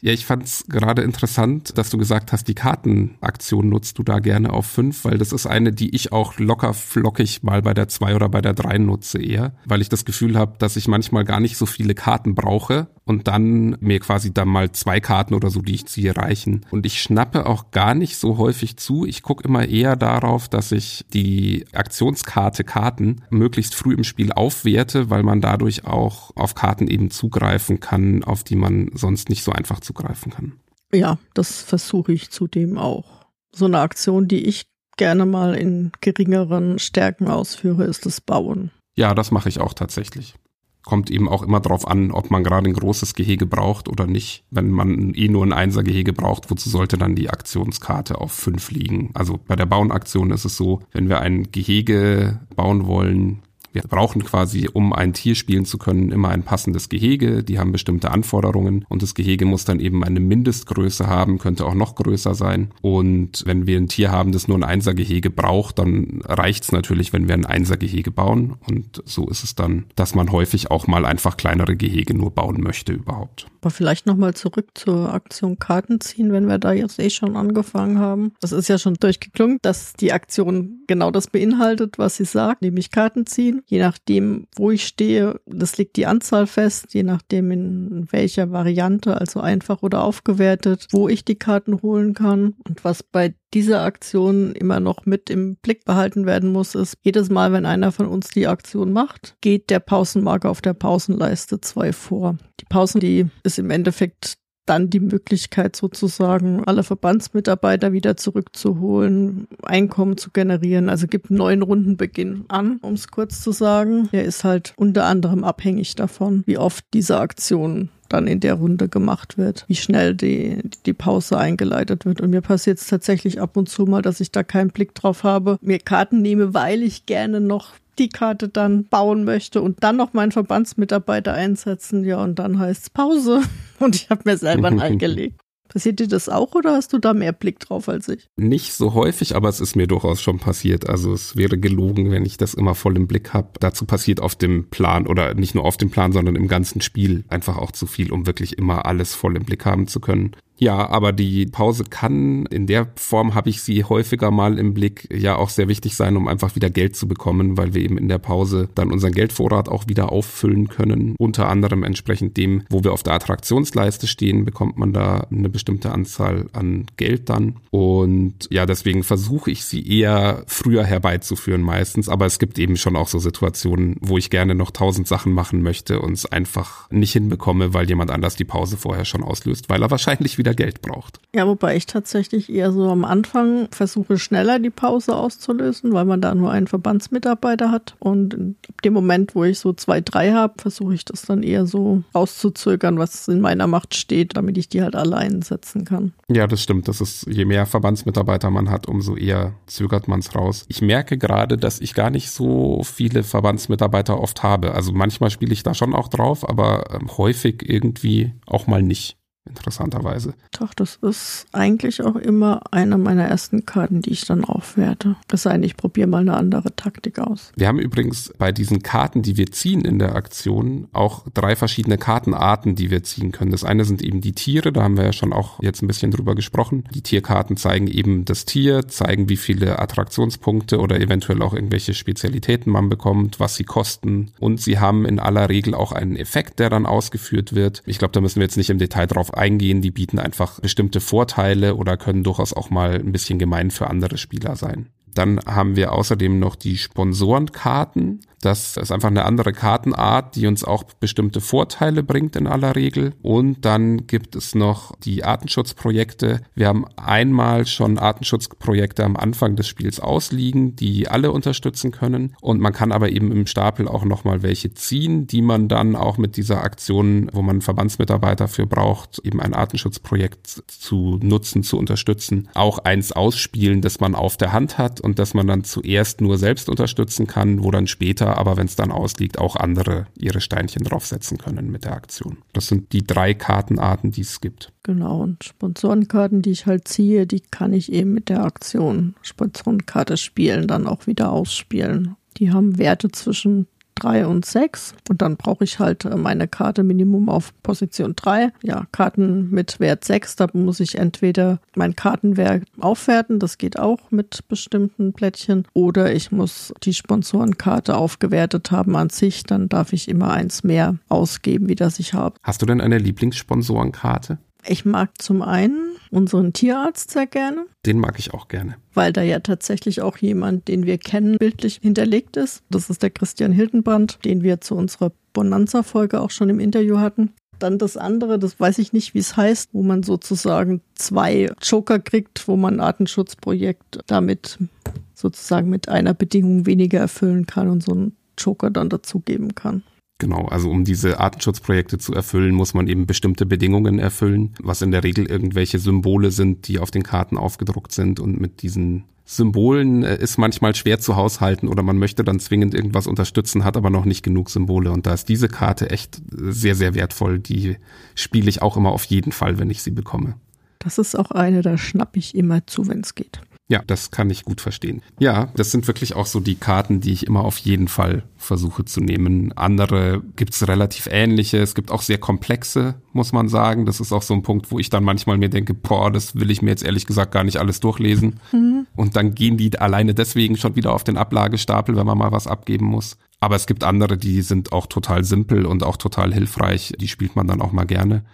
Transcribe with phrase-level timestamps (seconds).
[0.05, 4.19] Ja, ich fand es gerade interessant, dass du gesagt hast, die Kartenaktion nutzt du da
[4.19, 7.87] gerne auf fünf, weil das ist eine, die ich auch locker flockig mal bei der
[7.87, 11.25] zwei oder bei der drei nutze eher, weil ich das Gefühl habe, dass ich manchmal
[11.25, 15.49] gar nicht so viele Karten brauche und dann mir quasi dann mal zwei Karten oder
[15.49, 16.67] so, die ich ziehe, reichen.
[16.69, 19.05] Und ich schnappe auch gar nicht so häufig zu.
[19.05, 25.09] Ich gucke immer eher darauf, dass ich die Aktionskarte Karten möglichst früh im Spiel aufwerte,
[25.09, 29.51] weil man dadurch auch auf Karten eben zugreifen kann, auf die man sonst nicht so
[29.51, 30.53] einfach zu zugreifen kann.
[30.93, 33.25] Ja, das versuche ich zudem auch.
[33.53, 34.65] So eine Aktion, die ich
[34.97, 38.71] gerne mal in geringeren Stärken ausführe, ist das Bauen.
[38.95, 40.35] Ja, das mache ich auch tatsächlich.
[40.83, 44.45] Kommt eben auch immer darauf an, ob man gerade ein großes Gehege braucht oder nicht.
[44.51, 49.09] Wenn man eh nur ein Einser-Gehege braucht, wozu sollte dann die Aktionskarte auf fünf liegen?
[49.15, 53.41] Also bei der Bauenaktion ist es so, wenn wir ein Gehege bauen wollen,
[53.75, 57.43] wir brauchen quasi, um ein Tier spielen zu können, immer ein passendes Gehege.
[57.43, 61.73] Die haben bestimmte Anforderungen und das Gehege muss dann eben eine Mindestgröße haben, könnte auch
[61.73, 62.71] noch größer sein.
[62.81, 67.11] Und wenn wir ein Tier haben, das nur ein Einsergehege braucht, dann reicht es natürlich,
[67.11, 68.55] wenn wir ein Einsergehege bauen.
[68.69, 72.61] Und so ist es dann, dass man häufig auch mal einfach kleinere Gehege nur bauen
[72.61, 73.47] möchte überhaupt.
[73.61, 77.99] Aber vielleicht nochmal zurück zur Aktion Karten ziehen, wenn wir da jetzt eh schon angefangen
[77.99, 78.33] haben.
[78.39, 82.91] Das ist ja schon durchgeklungen, dass die Aktion genau das beinhaltet, was sie sagt, nämlich
[82.91, 88.07] Karten ziehen je nachdem, wo ich stehe, das liegt die Anzahl fest, je nachdem in
[88.11, 92.55] welcher Variante, also einfach oder aufgewertet, wo ich die Karten holen kann.
[92.67, 97.29] Und was bei dieser Aktion immer noch mit im Blick behalten werden muss, ist, jedes
[97.29, 101.93] Mal, wenn einer von uns die Aktion macht, geht der Pausenmarker auf der Pausenleiste 2
[101.93, 102.37] vor.
[102.59, 110.17] Die Pausen, die ist im Endeffekt dann die Möglichkeit sozusagen, alle Verbandsmitarbeiter wieder zurückzuholen, Einkommen
[110.17, 110.89] zu generieren.
[110.89, 114.09] Also gibt einen neuen Rundenbeginn an, um es kurz zu sagen.
[114.11, 118.87] Der ist halt unter anderem abhängig davon, wie oft diese Aktion dann in der Runde
[118.87, 122.21] gemacht wird, wie schnell die, die Pause eingeleitet wird.
[122.21, 125.23] Und mir passiert es tatsächlich ab und zu mal, dass ich da keinen Blick drauf
[125.23, 129.97] habe, mir Karten nehme, weil ich gerne noch die Karte dann bauen möchte und dann
[129.97, 133.41] noch meinen Verbandsmitarbeiter einsetzen, ja, und dann heißt es Pause.
[133.79, 135.41] Und ich habe mir selber einen eingelegt.
[135.67, 138.29] Passiert dir das auch oder hast du da mehr Blick drauf als ich?
[138.37, 140.87] Nicht so häufig, aber es ist mir durchaus schon passiert.
[140.87, 143.49] Also es wäre gelogen, wenn ich das immer voll im Blick habe.
[143.59, 147.25] Dazu passiert auf dem Plan oder nicht nur auf dem Plan, sondern im ganzen Spiel
[147.27, 150.31] einfach auch zu viel, um wirklich immer alles voll im Blick haben zu können.
[150.57, 155.07] Ja, aber die Pause kann, in der Form habe ich sie häufiger mal im Blick,
[155.11, 158.07] ja auch sehr wichtig sein, um einfach wieder Geld zu bekommen, weil wir eben in
[158.07, 161.15] der Pause dann unseren Geldvorrat auch wieder auffüllen können.
[161.19, 165.91] Unter anderem entsprechend dem, wo wir auf der Attraktionsleiste stehen, bekommt man da eine bestimmte
[165.91, 167.57] Anzahl an Geld dann.
[167.71, 172.07] Und ja, deswegen versuche ich sie eher früher herbeizuführen meistens.
[172.07, 175.61] Aber es gibt eben schon auch so Situationen, wo ich gerne noch tausend Sachen machen
[175.61, 179.81] möchte und es einfach nicht hinbekomme, weil jemand anders die Pause vorher schon auslöst, weil
[179.81, 181.19] er wahrscheinlich wieder wieder Geld braucht.
[181.33, 186.21] Ja, wobei ich tatsächlich eher so am Anfang versuche, schneller die Pause auszulösen, weil man
[186.21, 187.95] da nur einen Verbandsmitarbeiter hat.
[187.99, 191.65] Und in dem Moment, wo ich so zwei, drei habe, versuche ich das dann eher
[191.65, 196.13] so auszuzögern, was in meiner Macht steht, damit ich die halt alle einsetzen kann.
[196.29, 196.87] Ja, das stimmt.
[196.87, 200.65] Das ist, je mehr Verbandsmitarbeiter man hat, umso eher zögert man es raus.
[200.69, 204.73] Ich merke gerade, dass ich gar nicht so viele Verbandsmitarbeiter oft habe.
[204.73, 209.17] Also manchmal spiele ich da schon auch drauf, aber ähm, häufig irgendwie auch mal nicht
[209.47, 210.33] interessanterweise.
[210.59, 215.15] Doch, das ist eigentlich auch immer eine meiner ersten Karten, die ich dann aufwerte.
[215.31, 217.51] Es sei denn, ich probiere mal eine andere Taktik aus.
[217.55, 221.97] Wir haben übrigens bei diesen Karten, die wir ziehen in der Aktion, auch drei verschiedene
[221.97, 223.51] Kartenarten, die wir ziehen können.
[223.51, 226.11] Das eine sind eben die Tiere, da haben wir ja schon auch jetzt ein bisschen
[226.11, 226.85] drüber gesprochen.
[226.93, 232.71] Die Tierkarten zeigen eben das Tier, zeigen, wie viele Attraktionspunkte oder eventuell auch irgendwelche Spezialitäten
[232.71, 234.31] man bekommt, was sie kosten.
[234.39, 237.83] Und sie haben in aller Regel auch einen Effekt, der dann ausgeführt wird.
[237.85, 240.99] Ich glaube, da müssen wir jetzt nicht im Detail drauf eingehen, die bieten einfach bestimmte
[240.99, 244.89] Vorteile oder können durchaus auch mal ein bisschen gemein für andere Spieler sein.
[245.13, 248.19] Dann haben wir außerdem noch die Sponsorenkarten.
[248.45, 253.13] Das ist einfach eine andere Kartenart, die uns auch bestimmte Vorteile bringt in aller Regel.
[253.23, 256.41] Und dann gibt es noch die Artenschutzprojekte.
[256.53, 262.35] Wir haben einmal schon Artenschutzprojekte am Anfang des Spiels ausliegen, die alle unterstützen können.
[262.39, 266.19] Und man kann aber eben im Stapel auch nochmal welche ziehen, die man dann auch
[266.19, 272.47] mit dieser Aktion, wo man Verbandsmitarbeiter für braucht, eben ein Artenschutzprojekt zu nutzen, zu unterstützen,
[272.53, 276.37] auch eins ausspielen, das man auf der Hand hat und das man dann zuerst nur
[276.37, 280.83] selbst unterstützen kann, wo dann später aber wenn es dann ausliegt, auch andere ihre Steinchen
[280.83, 282.37] draufsetzen können mit der Aktion.
[282.53, 284.71] Das sind die drei Kartenarten, die es gibt.
[284.83, 290.17] Genau, und Sponsorenkarten, die ich halt ziehe, die kann ich eben mit der Aktion Sponsorenkarte
[290.17, 292.15] spielen, dann auch wieder ausspielen.
[292.37, 294.93] Die haben Werte zwischen drei und sechs.
[295.09, 298.51] Und dann brauche ich halt äh, meine Karte Minimum auf Position drei.
[298.61, 304.11] Ja, Karten mit Wert sechs, da muss ich entweder mein Kartenwert aufwerten, das geht auch
[304.11, 310.07] mit bestimmten Plättchen, oder ich muss die Sponsorenkarte aufgewertet haben an sich, dann darf ich
[310.07, 312.35] immer eins mehr ausgeben, wie das ich habe.
[312.43, 314.37] Hast du denn eine Lieblingssponsorenkarte?
[314.67, 317.65] Ich mag zum einen unseren Tierarzt sehr gerne.
[317.85, 318.77] Den mag ich auch gerne.
[318.93, 322.63] Weil da ja tatsächlich auch jemand, den wir kennen, bildlich hinterlegt ist.
[322.69, 327.33] Das ist der Christian Hildenbrand, den wir zu unserer Bonanza-Folge auch schon im Interview hatten.
[327.59, 331.99] Dann das andere, das weiß ich nicht, wie es heißt, wo man sozusagen zwei Joker
[331.99, 334.57] kriegt, wo man ein Artenschutzprojekt damit
[335.13, 339.83] sozusagen mit einer Bedingung weniger erfüllen kann und so einen Joker dann dazugeben kann.
[340.17, 344.91] Genau, also um diese Artenschutzprojekte zu erfüllen, muss man eben bestimmte Bedingungen erfüllen, was in
[344.91, 350.03] der Regel irgendwelche Symbole sind, die auf den Karten aufgedruckt sind und mit diesen Symbolen
[350.03, 353.89] äh, ist manchmal schwer zu haushalten oder man möchte dann zwingend irgendwas unterstützen, hat aber
[353.89, 357.39] noch nicht genug Symbole und da ist diese Karte echt sehr, sehr wertvoll.
[357.39, 357.77] Die
[358.13, 360.35] spiele ich auch immer auf jeden Fall, wenn ich sie bekomme.
[360.79, 363.41] Das ist auch eine, da schnapp ich immer zu, wenn es geht.
[363.67, 365.01] Ja, das kann ich gut verstehen.
[365.17, 368.85] Ja, das sind wirklich auch so die Karten, die ich immer auf jeden Fall versuche
[368.85, 369.53] zu nehmen.
[369.53, 371.57] Andere gibt's relativ ähnliche.
[371.57, 373.87] Es gibt auch sehr komplexe, muss man sagen.
[373.87, 376.51] Das ist auch so ein Punkt, wo ich dann manchmal mir denke, boah, das will
[376.51, 378.39] ich mir jetzt ehrlich gesagt gar nicht alles durchlesen.
[378.51, 378.85] Mhm.
[378.95, 382.45] Und dann gehen die alleine deswegen schon wieder auf den Ablagestapel, wenn man mal was
[382.45, 383.17] abgeben muss.
[383.39, 386.93] Aber es gibt andere, die sind auch total simpel und auch total hilfreich.
[386.99, 388.25] Die spielt man dann auch mal gerne.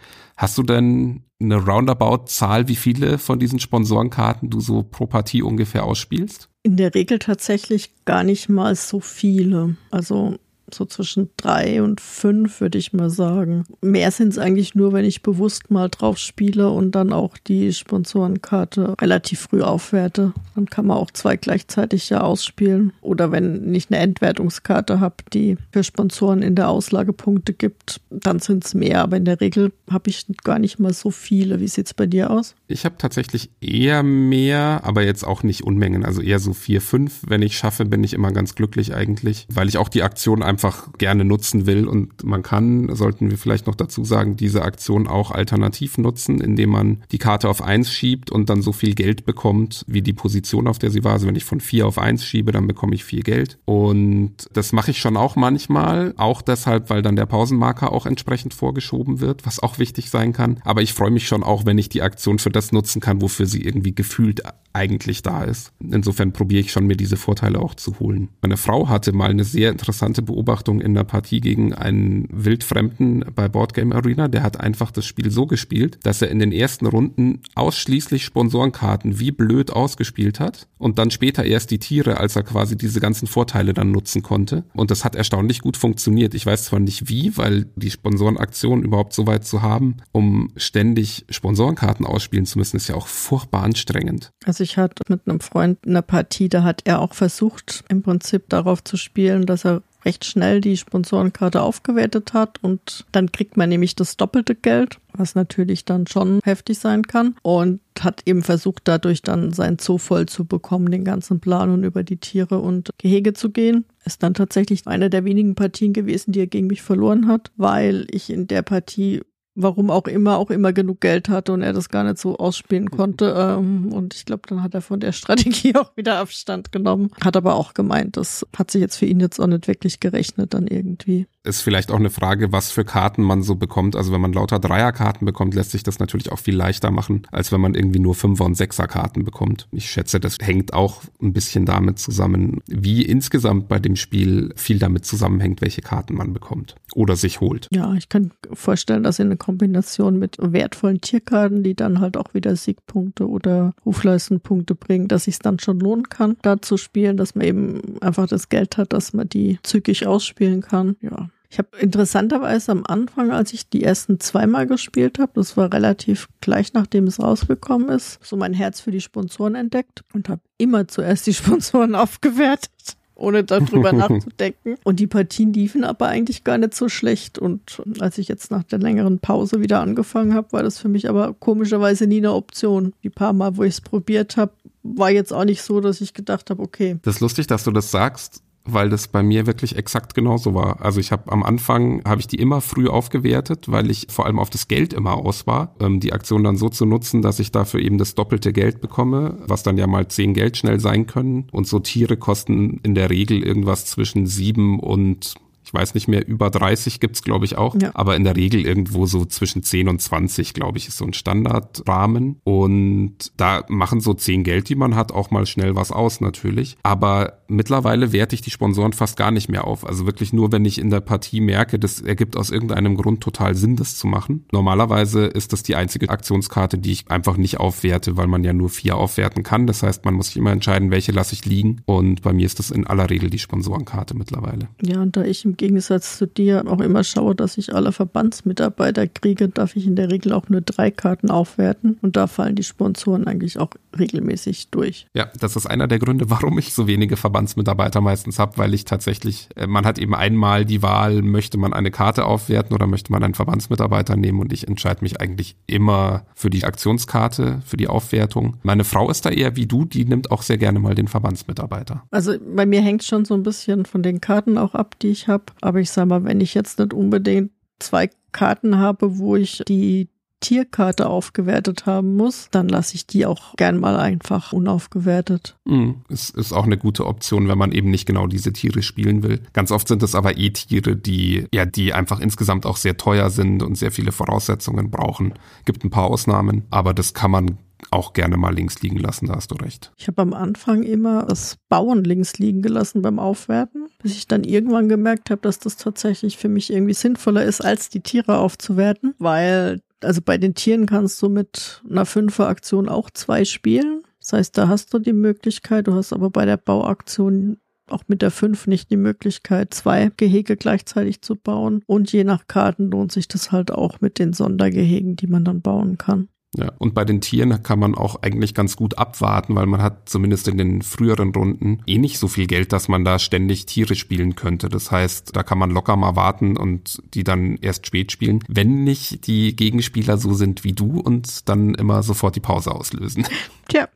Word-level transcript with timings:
Hast 0.41 0.57
du 0.57 0.63
denn 0.63 1.21
eine 1.39 1.57
Roundabout-Zahl, 1.57 2.67
wie 2.67 2.75
viele 2.75 3.19
von 3.19 3.37
diesen 3.37 3.59
Sponsorenkarten 3.59 4.49
du 4.49 4.59
so 4.59 4.81
pro 4.81 5.05
Partie 5.05 5.43
ungefähr 5.43 5.83
ausspielst? 5.83 6.49
In 6.63 6.77
der 6.77 6.95
Regel 6.95 7.19
tatsächlich 7.19 8.05
gar 8.05 8.23
nicht 8.23 8.49
mal 8.49 8.73
so 8.73 9.01
viele. 9.01 9.75
Also 9.91 10.39
so 10.73 10.85
zwischen 10.85 11.29
drei 11.37 11.81
und 11.81 12.01
fünf, 12.01 12.61
würde 12.61 12.77
ich 12.77 12.93
mal 12.93 13.09
sagen. 13.09 13.63
Mehr 13.81 14.11
sind 14.11 14.29
es 14.29 14.37
eigentlich 14.37 14.75
nur, 14.75 14.93
wenn 14.93 15.05
ich 15.05 15.21
bewusst 15.21 15.71
mal 15.71 15.89
drauf 15.89 16.17
spiele 16.17 16.69
und 16.69 16.91
dann 16.91 17.13
auch 17.13 17.37
die 17.37 17.73
Sponsorenkarte 17.73 18.95
relativ 19.01 19.41
früh 19.41 19.61
aufwerte. 19.61 20.33
Dann 20.55 20.67
kann 20.67 20.85
man 20.85 20.97
auch 20.97 21.11
zwei 21.11 21.37
gleichzeitig 21.37 22.09
ja 22.09 22.21
ausspielen. 22.21 22.93
Oder 23.01 23.31
wenn 23.31 23.73
ich 23.73 23.89
eine 23.89 23.99
Entwertungskarte 23.99 24.99
habe, 24.99 25.15
die 25.33 25.57
für 25.71 25.83
Sponsoren 25.83 26.41
in 26.41 26.55
der 26.55 26.69
Auslage 26.69 27.13
Punkte 27.13 27.53
gibt, 27.53 28.01
dann 28.09 28.39
sind 28.39 28.65
es 28.65 28.73
mehr. 28.73 29.01
Aber 29.01 29.17
in 29.17 29.25
der 29.25 29.41
Regel 29.41 29.71
habe 29.89 30.09
ich 30.09 30.25
gar 30.43 30.59
nicht 30.59 30.79
mal 30.79 30.93
so 30.93 31.11
viele. 31.11 31.59
Wie 31.59 31.67
sieht 31.67 31.87
es 31.87 31.93
bei 31.93 32.05
dir 32.05 32.29
aus? 32.29 32.55
Ich 32.67 32.85
habe 32.85 32.95
tatsächlich 32.97 33.49
eher 33.59 34.03
mehr, 34.03 34.81
aber 34.83 35.03
jetzt 35.03 35.25
auch 35.25 35.43
nicht 35.43 35.63
Unmengen. 35.63 36.05
Also 36.05 36.21
eher 36.21 36.39
so 36.39 36.53
vier, 36.53 36.81
fünf. 36.81 37.21
Wenn 37.27 37.41
ich 37.41 37.57
schaffe, 37.57 37.85
bin 37.85 38.03
ich 38.03 38.13
immer 38.13 38.31
ganz 38.31 38.55
glücklich 38.55 38.93
eigentlich, 38.93 39.47
weil 39.49 39.67
ich 39.67 39.77
auch 39.77 39.89
die 39.89 40.03
Aktion 40.03 40.43
einfach 40.43 40.60
einfach 40.61 40.93
gerne 40.99 41.25
nutzen 41.25 41.65
will. 41.65 41.87
Und 41.87 42.23
man 42.23 42.43
kann, 42.43 42.95
sollten 42.95 43.31
wir 43.31 43.37
vielleicht 43.37 43.65
noch 43.65 43.75
dazu 43.75 44.05
sagen, 44.05 44.35
diese 44.35 44.61
Aktion 44.61 45.07
auch 45.07 45.31
alternativ 45.31 45.97
nutzen, 45.97 46.39
indem 46.39 46.69
man 46.69 47.03
die 47.11 47.17
Karte 47.17 47.49
auf 47.49 47.63
eins 47.63 47.91
schiebt 47.91 48.29
und 48.29 48.49
dann 48.49 48.61
so 48.61 48.71
viel 48.71 48.93
Geld 48.93 49.25
bekommt, 49.25 49.83
wie 49.87 50.03
die 50.03 50.13
Position, 50.13 50.67
auf 50.67 50.77
der 50.77 50.91
sie 50.91 51.03
war. 51.03 51.13
Also 51.13 51.27
wenn 51.27 51.35
ich 51.35 51.45
von 51.45 51.61
vier 51.61 51.87
auf 51.87 51.97
eins 51.97 52.23
schiebe, 52.23 52.51
dann 52.51 52.67
bekomme 52.67 52.93
ich 52.93 53.03
viel 53.03 53.23
Geld. 53.23 53.57
Und 53.65 54.35
das 54.53 54.71
mache 54.71 54.91
ich 54.91 54.99
schon 54.99 55.17
auch 55.17 55.35
manchmal, 55.35 56.13
auch 56.17 56.43
deshalb, 56.43 56.91
weil 56.91 57.01
dann 57.01 57.15
der 57.15 57.25
Pausenmarker 57.25 57.91
auch 57.91 58.05
entsprechend 58.05 58.53
vorgeschoben 58.53 59.19
wird, 59.19 59.45
was 59.45 59.61
auch 59.61 59.79
wichtig 59.79 60.11
sein 60.11 60.31
kann. 60.31 60.59
Aber 60.63 60.83
ich 60.83 60.93
freue 60.93 61.11
mich 61.11 61.27
schon 61.27 61.43
auch, 61.43 61.65
wenn 61.65 61.79
ich 61.79 61.89
die 61.89 62.03
Aktion 62.03 62.37
für 62.37 62.51
das 62.51 62.71
nutzen 62.71 63.01
kann, 63.01 63.21
wofür 63.21 63.47
sie 63.47 63.63
irgendwie 63.63 63.95
gefühlt 63.95 64.43
eigentlich 64.73 65.21
da 65.21 65.43
ist. 65.43 65.71
Insofern 65.79 66.31
probiere 66.31 66.61
ich 66.61 66.71
schon, 66.71 66.87
mir 66.87 66.97
diese 66.97 67.17
Vorteile 67.17 67.59
auch 67.59 67.75
zu 67.75 67.99
holen. 67.99 68.29
Meine 68.41 68.57
Frau 68.57 68.89
hatte 68.89 69.11
mal 69.11 69.29
eine 69.29 69.43
sehr 69.43 69.71
interessante 69.71 70.21
Beobachtung 70.21 70.81
in 70.81 70.93
der 70.93 71.03
Partie 71.03 71.41
gegen 71.41 71.73
einen 71.73 72.27
Wildfremden 72.31 73.25
bei 73.35 73.47
Boardgame 73.47 73.95
Arena. 73.95 74.27
Der 74.27 74.43
hat 74.43 74.59
einfach 74.59 74.91
das 74.91 75.05
Spiel 75.05 75.31
so 75.31 75.45
gespielt, 75.45 75.99
dass 76.03 76.21
er 76.21 76.29
in 76.29 76.39
den 76.39 76.51
ersten 76.51 76.85
Runden 76.85 77.41
ausschließlich 77.55 78.23
Sponsorenkarten 78.23 79.19
wie 79.19 79.31
blöd 79.31 79.71
ausgespielt 79.71 80.39
hat 80.39 80.67
und 80.77 80.99
dann 80.99 81.11
später 81.11 81.43
erst 81.43 81.71
die 81.71 81.79
Tiere, 81.79 82.17
als 82.17 82.35
er 82.35 82.43
quasi 82.43 82.77
diese 82.77 82.99
ganzen 82.99 83.27
Vorteile 83.27 83.73
dann 83.73 83.91
nutzen 83.91 84.21
konnte. 84.23 84.63
Und 84.73 84.91
das 84.91 85.05
hat 85.05 85.15
erstaunlich 85.15 85.61
gut 85.61 85.77
funktioniert. 85.77 86.33
Ich 86.33 86.45
weiß 86.45 86.65
zwar 86.65 86.79
nicht 86.79 87.09
wie, 87.09 87.37
weil 87.37 87.65
die 87.75 87.91
Sponsorenaktion 87.91 88.83
überhaupt 88.83 89.13
so 89.13 89.27
weit 89.27 89.45
zu 89.45 89.61
haben, 89.61 89.97
um 90.11 90.51
ständig 90.55 91.25
Sponsorenkarten 91.29 92.05
ausspielen 92.05 92.45
zu 92.45 92.57
müssen, 92.57 92.77
ist 92.77 92.87
ja 92.87 92.95
auch 92.95 93.07
furchtbar 93.07 93.63
anstrengend. 93.63 94.31
Also 94.45 94.60
ich 94.61 94.77
hatte 94.77 95.03
mit 95.09 95.21
einem 95.25 95.39
Freund 95.39 95.79
eine 95.85 96.01
Partie, 96.01 96.49
da 96.49 96.63
hat 96.63 96.81
er 96.85 97.01
auch 97.01 97.13
versucht, 97.13 97.83
im 97.89 98.01
Prinzip 98.01 98.49
darauf 98.49 98.83
zu 98.83 98.97
spielen, 98.97 99.45
dass 99.45 99.65
er 99.65 99.81
recht 100.05 100.25
schnell 100.25 100.61
die 100.61 100.77
Sponsorenkarte 100.77 101.61
aufgewertet 101.61 102.33
hat 102.33 102.57
und 102.63 103.05
dann 103.11 103.31
kriegt 103.31 103.57
man 103.57 103.69
nämlich 103.69 103.95
das 103.95 104.17
doppelte 104.17 104.55
Geld, 104.55 104.97
was 105.13 105.35
natürlich 105.35 105.85
dann 105.85 106.07
schon 106.07 106.39
heftig 106.43 106.79
sein 106.79 107.03
kann 107.03 107.35
und 107.43 107.81
hat 107.99 108.23
eben 108.25 108.41
versucht, 108.41 108.83
dadurch 108.85 109.21
dann 109.21 109.53
sein 109.53 109.77
Zoo 109.79 109.97
voll 109.97 110.25
zu 110.25 110.45
bekommen, 110.45 110.91
den 110.91 111.03
ganzen 111.03 111.39
Plan 111.39 111.69
und 111.69 111.83
über 111.83 112.03
die 112.03 112.17
Tiere 112.17 112.59
und 112.59 112.89
Gehege 112.97 113.33
zu 113.33 113.51
gehen. 113.51 113.85
Ist 114.03 114.23
dann 114.23 114.33
tatsächlich 114.33 114.87
eine 114.87 115.11
der 115.11 115.25
wenigen 115.25 115.53
Partien 115.53 115.93
gewesen, 115.93 116.31
die 116.31 116.39
er 116.39 116.47
gegen 116.47 116.67
mich 116.67 116.81
verloren 116.81 117.27
hat, 117.27 117.51
weil 117.57 118.07
ich 118.09 118.31
in 118.31 118.47
der 118.47 118.63
Partie 118.63 119.21
warum 119.55 119.89
auch 119.89 120.07
immer, 120.07 120.37
auch 120.37 120.49
immer 120.49 120.73
genug 120.73 121.01
Geld 121.01 121.29
hatte 121.29 121.53
und 121.53 121.61
er 121.61 121.73
das 121.73 121.89
gar 121.89 122.03
nicht 122.03 122.17
so 122.17 122.37
ausspielen 122.37 122.85
mhm. 122.85 122.91
konnte. 122.91 123.35
Ähm, 123.37 123.91
und 123.91 124.13
ich 124.13 124.25
glaube, 124.25 124.43
dann 124.47 124.63
hat 124.63 124.73
er 124.73 124.81
von 124.81 124.99
der 124.99 125.11
Strategie 125.11 125.75
auch 125.75 125.95
wieder 125.95 126.19
Abstand 126.19 126.71
genommen. 126.71 127.11
Hat 127.23 127.35
aber 127.35 127.55
auch 127.55 127.73
gemeint, 127.73 128.17
das 128.17 128.45
hat 128.55 128.71
sich 128.71 128.81
jetzt 128.81 128.97
für 128.97 129.05
ihn 129.05 129.19
jetzt 129.19 129.39
auch 129.39 129.47
nicht 129.47 129.67
wirklich 129.67 129.99
gerechnet 129.99 130.53
dann 130.53 130.67
irgendwie 130.67 131.27
ist 131.43 131.61
vielleicht 131.61 131.91
auch 131.91 131.97
eine 131.97 132.09
Frage, 132.09 132.51
was 132.51 132.71
für 132.71 132.85
Karten 132.85 133.23
man 133.23 133.41
so 133.41 133.55
bekommt. 133.55 133.95
Also 133.95 134.11
wenn 134.11 134.21
man 134.21 134.33
lauter 134.33 134.59
Dreierkarten 134.59 135.25
bekommt, 135.25 135.55
lässt 135.55 135.71
sich 135.71 135.83
das 135.83 135.99
natürlich 135.99 136.31
auch 136.31 136.39
viel 136.39 136.55
leichter 136.55 136.91
machen, 136.91 137.27
als 137.31 137.51
wenn 137.51 137.61
man 137.61 137.73
irgendwie 137.73 137.99
nur 137.99 138.13
Fünfer- 138.13 138.45
und 138.45 138.55
Sechserkarten 138.55 139.23
bekommt. 139.23 139.67
Ich 139.71 139.89
schätze, 139.89 140.19
das 140.19 140.37
hängt 140.39 140.73
auch 140.73 141.01
ein 141.21 141.33
bisschen 141.33 141.65
damit 141.65 141.97
zusammen, 141.97 142.61
wie 142.67 143.03
insgesamt 143.03 143.67
bei 143.67 143.79
dem 143.79 143.95
Spiel 143.95 144.53
viel 144.55 144.77
damit 144.77 145.05
zusammenhängt, 145.05 145.61
welche 145.61 145.81
Karten 145.81 146.15
man 146.15 146.33
bekommt 146.33 146.75
oder 146.93 147.15
sich 147.15 147.41
holt. 147.41 147.67
Ja, 147.71 147.93
ich 147.95 148.09
kann 148.09 148.31
vorstellen, 148.53 149.03
dass 149.03 149.17
in 149.17 149.27
eine 149.27 149.37
Kombination 149.41 150.19
mit 150.19 150.37
wertvollen 150.39 151.01
Tierkarten, 151.01 151.63
die 151.63 151.73
dann 151.73 151.99
halt 151.99 152.15
auch 152.15 152.35
wieder 152.35 152.55
Siegpunkte 152.55 153.27
oder 153.27 153.73
Hufleistenpunkte 153.83 154.75
bringen, 154.75 155.07
dass 155.07 155.23
sich 155.23 155.39
dann 155.39 155.57
schon 155.57 155.79
lohnen 155.79 156.09
kann, 156.09 156.37
da 156.43 156.61
zu 156.61 156.77
spielen, 156.77 157.17
dass 157.17 157.33
man 157.33 157.47
eben 157.47 157.99
einfach 158.01 158.27
das 158.27 158.49
Geld 158.49 158.77
hat, 158.77 158.93
dass 158.93 159.13
man 159.13 159.27
die 159.27 159.57
zügig 159.63 160.05
ausspielen 160.05 160.61
kann. 160.61 160.95
Ja, 161.01 161.29
ich 161.49 161.57
habe 161.57 161.69
interessanterweise 161.79 162.71
am 162.71 162.83
Anfang, 162.85 163.31
als 163.31 163.51
ich 163.51 163.67
die 163.67 163.83
ersten 163.83 164.19
zweimal 164.19 164.67
gespielt 164.67 165.17
habe, 165.17 165.31
das 165.33 165.57
war 165.57 165.73
relativ 165.73 166.29
gleich 166.39 166.73
nachdem 166.73 167.07
es 167.07 167.19
rausgekommen 167.19 167.89
ist, 167.89 168.23
so 168.23 168.37
mein 168.37 168.53
Herz 168.53 168.79
für 168.79 168.91
die 168.91 169.01
Sponsoren 169.01 169.55
entdeckt 169.55 170.03
und 170.13 170.29
habe 170.29 170.41
immer 170.59 170.87
zuerst 170.87 171.25
die 171.25 171.33
Sponsoren 171.33 171.95
aufgewertet 171.95 172.95
ohne 173.21 173.43
darüber 173.43 173.93
nachzudenken. 173.93 174.77
Und 174.83 174.99
die 174.99 175.07
Partien 175.07 175.53
liefen 175.53 175.83
aber 175.83 176.07
eigentlich 176.07 176.43
gar 176.43 176.57
nicht 176.57 176.75
so 176.75 176.89
schlecht. 176.89 177.39
Und 177.39 177.81
als 177.99 178.17
ich 178.17 178.27
jetzt 178.27 178.51
nach 178.51 178.63
der 178.63 178.79
längeren 178.79 179.19
Pause 179.19 179.61
wieder 179.61 179.79
angefangen 179.79 180.33
habe, 180.33 180.51
war 180.51 180.63
das 180.63 180.79
für 180.79 180.89
mich 180.89 181.09
aber 181.09 181.33
komischerweise 181.33 182.07
nie 182.07 182.17
eine 182.17 182.33
Option. 182.33 182.93
Die 183.03 183.09
paar 183.09 183.33
Mal, 183.33 183.57
wo 183.57 183.63
ich 183.63 183.75
es 183.75 183.81
probiert 183.81 184.37
habe, 184.37 184.53
war 184.83 185.11
jetzt 185.11 185.31
auch 185.31 185.45
nicht 185.45 185.61
so, 185.61 185.79
dass 185.79 186.01
ich 186.01 186.13
gedacht 186.13 186.49
habe, 186.49 186.61
okay. 186.61 186.97
Das 187.03 187.15
ist 187.15 187.21
lustig, 187.21 187.47
dass 187.47 187.63
du 187.63 187.71
das 187.71 187.91
sagst 187.91 188.41
weil 188.65 188.89
das 188.89 189.07
bei 189.07 189.23
mir 189.23 189.47
wirklich 189.47 189.75
exakt 189.75 190.13
genauso 190.13 190.53
war. 190.53 190.81
Also 190.81 190.99
ich 190.99 191.11
habe 191.11 191.31
am 191.31 191.43
Anfang 191.43 192.03
habe 192.05 192.21
ich 192.21 192.27
die 192.27 192.37
immer 192.37 192.61
früh 192.61 192.87
aufgewertet, 192.87 193.71
weil 193.71 193.89
ich 193.89 194.07
vor 194.09 194.25
allem 194.25 194.39
auf 194.39 194.49
das 194.49 194.67
Geld 194.67 194.93
immer 194.93 195.15
aus 195.15 195.47
war, 195.47 195.75
ähm, 195.79 195.99
die 195.99 196.13
Aktion 196.13 196.43
dann 196.43 196.57
so 196.57 196.69
zu 196.69 196.85
nutzen, 196.85 197.21
dass 197.21 197.39
ich 197.39 197.51
dafür 197.51 197.79
eben 197.79 197.97
das 197.97 198.15
doppelte 198.15 198.53
Geld 198.53 198.81
bekomme, 198.81 199.37
was 199.47 199.63
dann 199.63 199.77
ja 199.77 199.87
mal 199.87 200.07
zehn 200.07 200.33
Geld 200.33 200.57
schnell 200.57 200.79
sein 200.79 201.07
können. 201.07 201.47
Und 201.51 201.67
so 201.67 201.79
Tiere 201.79 202.17
kosten 202.17 202.79
in 202.83 202.95
der 202.95 203.09
Regel 203.09 203.43
irgendwas 203.43 203.85
zwischen 203.85 204.27
sieben 204.27 204.79
und 204.79 205.35
Ich 205.63 205.73
weiß 205.73 205.93
nicht 205.93 206.07
mehr, 206.07 206.27
über 206.27 206.49
30 206.49 206.99
gibt's 206.99 207.21
glaube 207.21 207.45
ich 207.45 207.57
auch, 207.57 207.75
ja. 207.81 207.91
aber 207.93 208.15
in 208.15 208.23
der 208.23 208.35
Regel 208.35 208.65
irgendwo 208.65 209.05
so 209.05 209.25
zwischen 209.25 209.63
10 209.63 209.87
und 209.89 210.01
20, 210.01 210.53
glaube 210.53 210.77
ich, 210.77 210.87
ist 210.87 210.97
so 210.97 211.05
ein 211.05 211.13
Standardrahmen. 211.13 212.39
Und 212.43 213.31
da 213.37 213.63
machen 213.67 214.01
so 214.01 214.13
10 214.13 214.43
Geld, 214.43 214.69
die 214.69 214.75
man 214.75 214.95
hat, 214.95 215.11
auch 215.11 215.31
mal 215.31 215.45
schnell 215.45 215.75
was 215.75 215.91
aus 215.91 216.21
natürlich. 216.21 216.77
Aber 216.83 217.41
mittlerweile 217.47 218.11
werte 218.13 218.35
ich 218.35 218.41
die 218.41 218.49
Sponsoren 218.49 218.93
fast 218.93 219.17
gar 219.17 219.31
nicht 219.31 219.49
mehr 219.49 219.65
auf. 219.65 219.85
Also 219.85 220.05
wirklich 220.05 220.33
nur, 220.33 220.51
wenn 220.51 220.65
ich 220.65 220.79
in 220.79 220.89
der 220.89 221.01
Partie 221.01 221.41
merke, 221.41 221.77
das 221.77 222.01
ergibt 222.01 222.37
aus 222.37 222.49
irgendeinem 222.49 222.95
Grund 222.95 223.21
total 223.21 223.55
Sinn, 223.55 223.75
das 223.75 223.97
zu 223.97 224.07
machen. 224.07 224.45
Normalerweise 224.51 225.25
ist 225.25 225.53
das 225.53 225.63
die 225.63 225.75
einzige 225.75 226.09
Aktionskarte, 226.09 226.77
die 226.77 226.91
ich 226.91 227.11
einfach 227.11 227.37
nicht 227.37 227.59
aufwerte, 227.59 228.17
weil 228.17 228.27
man 228.27 228.43
ja 228.43 228.53
nur 228.53 228.69
vier 228.69 228.97
aufwerten 228.97 229.43
kann. 229.43 229.67
Das 229.67 229.83
heißt, 229.83 230.05
man 230.05 230.13
muss 230.13 230.27
sich 230.27 230.37
immer 230.37 230.51
entscheiden, 230.51 230.91
welche 230.91 231.11
lasse 231.11 231.33
ich 231.33 231.45
liegen. 231.45 231.81
Und 231.85 232.21
bei 232.21 232.33
mir 232.33 232.45
ist 232.45 232.59
das 232.59 232.71
in 232.71 232.87
aller 232.87 233.09
Regel 233.09 233.29
die 233.29 233.39
Sponsorenkarte 233.39 234.15
mittlerweile. 234.15 234.69
Ja, 234.81 235.01
und 235.01 235.15
da 235.15 235.23
ich 235.23 235.47
im 235.51 235.57
Gegensatz 235.57 236.17
zu 236.17 236.27
dir 236.27 236.63
auch 236.65 236.79
immer 236.79 237.03
schaue, 237.03 237.35
dass 237.35 237.57
ich 237.57 237.75
alle 237.75 237.91
Verbandsmitarbeiter 237.91 239.07
kriege, 239.07 239.49
darf 239.49 239.75
ich 239.75 239.85
in 239.85 239.97
der 239.97 240.09
Regel 240.09 240.31
auch 240.31 240.47
nur 240.47 240.61
drei 240.61 240.91
Karten 240.91 241.29
aufwerten 241.29 241.97
und 242.01 242.15
da 242.15 242.27
fallen 242.27 242.55
die 242.55 242.63
Sponsoren 242.63 243.27
eigentlich 243.27 243.59
auch 243.59 243.71
regelmäßig 243.99 244.69
durch. 244.69 245.07
Ja, 245.13 245.27
das 245.37 245.57
ist 245.57 245.65
einer 245.65 245.89
der 245.89 245.99
Gründe, 245.99 246.29
warum 246.29 246.57
ich 246.57 246.73
so 246.73 246.87
wenige 246.87 247.17
Verbandsmitarbeiter 247.17 247.99
meistens 247.99 248.39
habe, 248.39 248.57
weil 248.57 248.73
ich 248.73 248.85
tatsächlich, 248.85 249.49
äh, 249.57 249.67
man 249.67 249.85
hat 249.85 249.99
eben 249.99 250.15
einmal 250.15 250.63
die 250.63 250.81
Wahl, 250.81 251.21
möchte 251.21 251.57
man 251.57 251.73
eine 251.73 251.91
Karte 251.91 252.25
aufwerten 252.25 252.73
oder 252.73 252.87
möchte 252.87 253.11
man 253.11 253.21
einen 253.21 253.33
Verbandsmitarbeiter 253.33 254.15
nehmen 254.15 254.39
und 254.39 254.53
ich 254.53 254.69
entscheide 254.69 255.01
mich 255.01 255.19
eigentlich 255.19 255.57
immer 255.67 256.25
für 256.33 256.49
die 256.49 256.63
Aktionskarte, 256.63 257.61
für 257.65 257.75
die 257.75 257.89
Aufwertung. 257.89 258.57
Meine 258.63 258.85
Frau 258.85 259.09
ist 259.09 259.25
da 259.25 259.29
eher 259.29 259.57
wie 259.57 259.65
du, 259.65 259.83
die 259.83 260.05
nimmt 260.05 260.31
auch 260.31 260.43
sehr 260.43 260.57
gerne 260.57 260.79
mal 260.79 260.95
den 260.95 261.09
Verbandsmitarbeiter. 261.09 262.03
Also 262.11 262.35
bei 262.55 262.65
mir 262.65 262.81
hängt 262.81 263.03
schon 263.03 263.25
so 263.25 263.33
ein 263.33 263.43
bisschen 263.43 263.85
von 263.85 264.01
den 264.01 264.21
Karten 264.21 264.57
auch 264.57 264.75
ab, 264.75 264.95
die 265.01 265.09
ich 265.09 265.27
habe. 265.27 265.40
Aber 265.61 265.79
ich 265.79 265.89
sage 265.89 266.07
mal, 266.07 266.23
wenn 266.23 266.41
ich 266.41 266.53
jetzt 266.53 266.79
nicht 266.79 266.93
unbedingt 266.93 267.51
zwei 267.79 268.09
Karten 268.31 268.77
habe, 268.77 269.17
wo 269.17 269.35
ich 269.35 269.63
die 269.67 270.09
Tierkarte 270.41 271.07
aufgewertet 271.07 271.85
haben 271.85 272.17
muss, 272.17 272.49
dann 272.49 272.67
lasse 272.67 272.95
ich 272.95 273.05
die 273.05 273.25
auch 273.25 273.55
gern 273.55 273.79
mal 273.79 273.97
einfach 273.97 274.51
unaufgewertet. 274.51 275.55
Mm, 275.65 275.91
es 276.09 276.31
ist 276.31 276.51
auch 276.51 276.65
eine 276.65 276.77
gute 276.77 277.05
Option, 277.05 277.47
wenn 277.47 277.59
man 277.59 277.71
eben 277.71 277.91
nicht 277.91 278.07
genau 278.07 278.25
diese 278.25 278.51
Tiere 278.51 278.81
spielen 278.81 279.21
will. 279.23 279.39
Ganz 279.53 279.71
oft 279.71 279.87
sind 279.87 280.01
es 280.01 280.15
aber 280.15 280.37
eh 280.37 280.49
Tiere, 280.49 280.95
die 280.95 281.45
ja, 281.53 281.65
die 281.65 281.93
einfach 281.93 282.19
insgesamt 282.19 282.65
auch 282.65 282.77
sehr 282.77 282.97
teuer 282.97 283.29
sind 283.29 283.61
und 283.61 283.75
sehr 283.75 283.91
viele 283.91 284.11
Voraussetzungen 284.11 284.89
brauchen. 284.89 285.33
Gibt 285.65 285.85
ein 285.85 285.91
paar 285.91 286.05
Ausnahmen, 286.05 286.63
aber 286.71 286.95
das 286.95 287.13
kann 287.13 287.31
man 287.31 287.57
auch 287.89 288.13
gerne 288.13 288.37
mal 288.37 288.53
links 288.53 288.81
liegen 288.81 288.97
lassen, 288.97 289.27
da 289.27 289.35
hast 289.35 289.51
du 289.51 289.55
recht. 289.55 289.91
Ich 289.97 290.07
habe 290.07 290.21
am 290.21 290.33
Anfang 290.33 290.83
immer 290.83 291.25
das 291.25 291.57
Bauen 291.69 292.03
links 292.03 292.37
liegen 292.37 292.61
gelassen 292.61 293.01
beim 293.01 293.19
Aufwerten, 293.19 293.87
bis 294.01 294.13
ich 294.13 294.27
dann 294.27 294.43
irgendwann 294.43 294.89
gemerkt 294.89 295.29
habe, 295.29 295.41
dass 295.41 295.59
das 295.59 295.77
tatsächlich 295.77 296.37
für 296.37 296.49
mich 296.49 296.71
irgendwie 296.71 296.93
sinnvoller 296.93 297.43
ist, 297.43 297.61
als 297.61 297.89
die 297.89 298.01
Tiere 298.01 298.37
aufzuwerten, 298.37 299.15
weil 299.17 299.81
also 300.03 300.21
bei 300.23 300.37
den 300.37 300.55
Tieren 300.55 300.85
kannst 300.85 301.21
du 301.21 301.29
mit 301.29 301.81
einer 301.89 302.05
Fünfer-Aktion 302.05 302.89
auch 302.89 303.09
zwei 303.09 303.45
spielen. 303.45 304.01
Das 304.19 304.33
heißt, 304.33 304.57
da 304.57 304.67
hast 304.67 304.93
du 304.93 304.99
die 304.99 305.13
Möglichkeit, 305.13 305.87
du 305.87 305.93
hast 305.93 306.13
aber 306.13 306.29
bei 306.29 306.45
der 306.45 306.57
Bauaktion 306.57 307.57
auch 307.91 308.03
mit 308.07 308.21
der 308.21 308.31
5 308.31 308.67
nicht 308.67 308.89
die 308.89 308.97
Möglichkeit, 308.97 309.73
zwei 309.73 310.11
Gehege 310.15 310.55
gleichzeitig 310.55 311.21
zu 311.21 311.35
bauen. 311.35 311.83
Und 311.87 312.11
je 312.11 312.23
nach 312.23 312.47
Karten 312.47 312.89
lohnt 312.89 313.11
sich 313.11 313.27
das 313.27 313.51
halt 313.51 313.71
auch 313.71 314.01
mit 314.01 314.17
den 314.17 314.33
Sondergehegen, 314.33 315.15
die 315.15 315.27
man 315.27 315.43
dann 315.43 315.61
bauen 315.61 315.97
kann. 315.97 316.29
Ja, 316.57 316.73
und 316.79 316.93
bei 316.93 317.05
den 317.05 317.21
Tieren 317.21 317.63
kann 317.63 317.79
man 317.79 317.95
auch 317.95 318.21
eigentlich 318.23 318.53
ganz 318.53 318.75
gut 318.75 318.97
abwarten, 318.97 319.55
weil 319.55 319.67
man 319.67 319.81
hat 319.81 320.09
zumindest 320.09 320.49
in 320.49 320.57
den 320.57 320.81
früheren 320.81 321.33
Runden 321.33 321.81
eh 321.87 321.97
nicht 321.97 322.17
so 322.17 322.27
viel 322.27 322.45
Geld, 322.45 322.73
dass 322.73 322.89
man 322.89 323.05
da 323.05 323.19
ständig 323.19 323.65
Tiere 323.67 323.95
spielen 323.95 324.35
könnte. 324.35 324.67
Das 324.67 324.91
heißt, 324.91 325.33
da 325.33 325.43
kann 325.43 325.57
man 325.57 325.71
locker 325.71 325.95
mal 325.95 326.17
warten 326.17 326.57
und 326.57 327.01
die 327.13 327.23
dann 327.23 327.55
erst 327.61 327.87
spät 327.87 328.11
spielen, 328.11 328.43
wenn 328.49 328.83
nicht 328.83 329.27
die 329.27 329.55
Gegenspieler 329.55 330.17
so 330.17 330.33
sind 330.33 330.65
wie 330.65 330.73
du 330.73 330.99
und 330.99 331.47
dann 331.47 331.73
immer 331.73 332.03
sofort 332.03 332.35
die 332.35 332.41
Pause 332.41 332.71
auslösen. 332.71 333.25
Tja, 333.69 333.87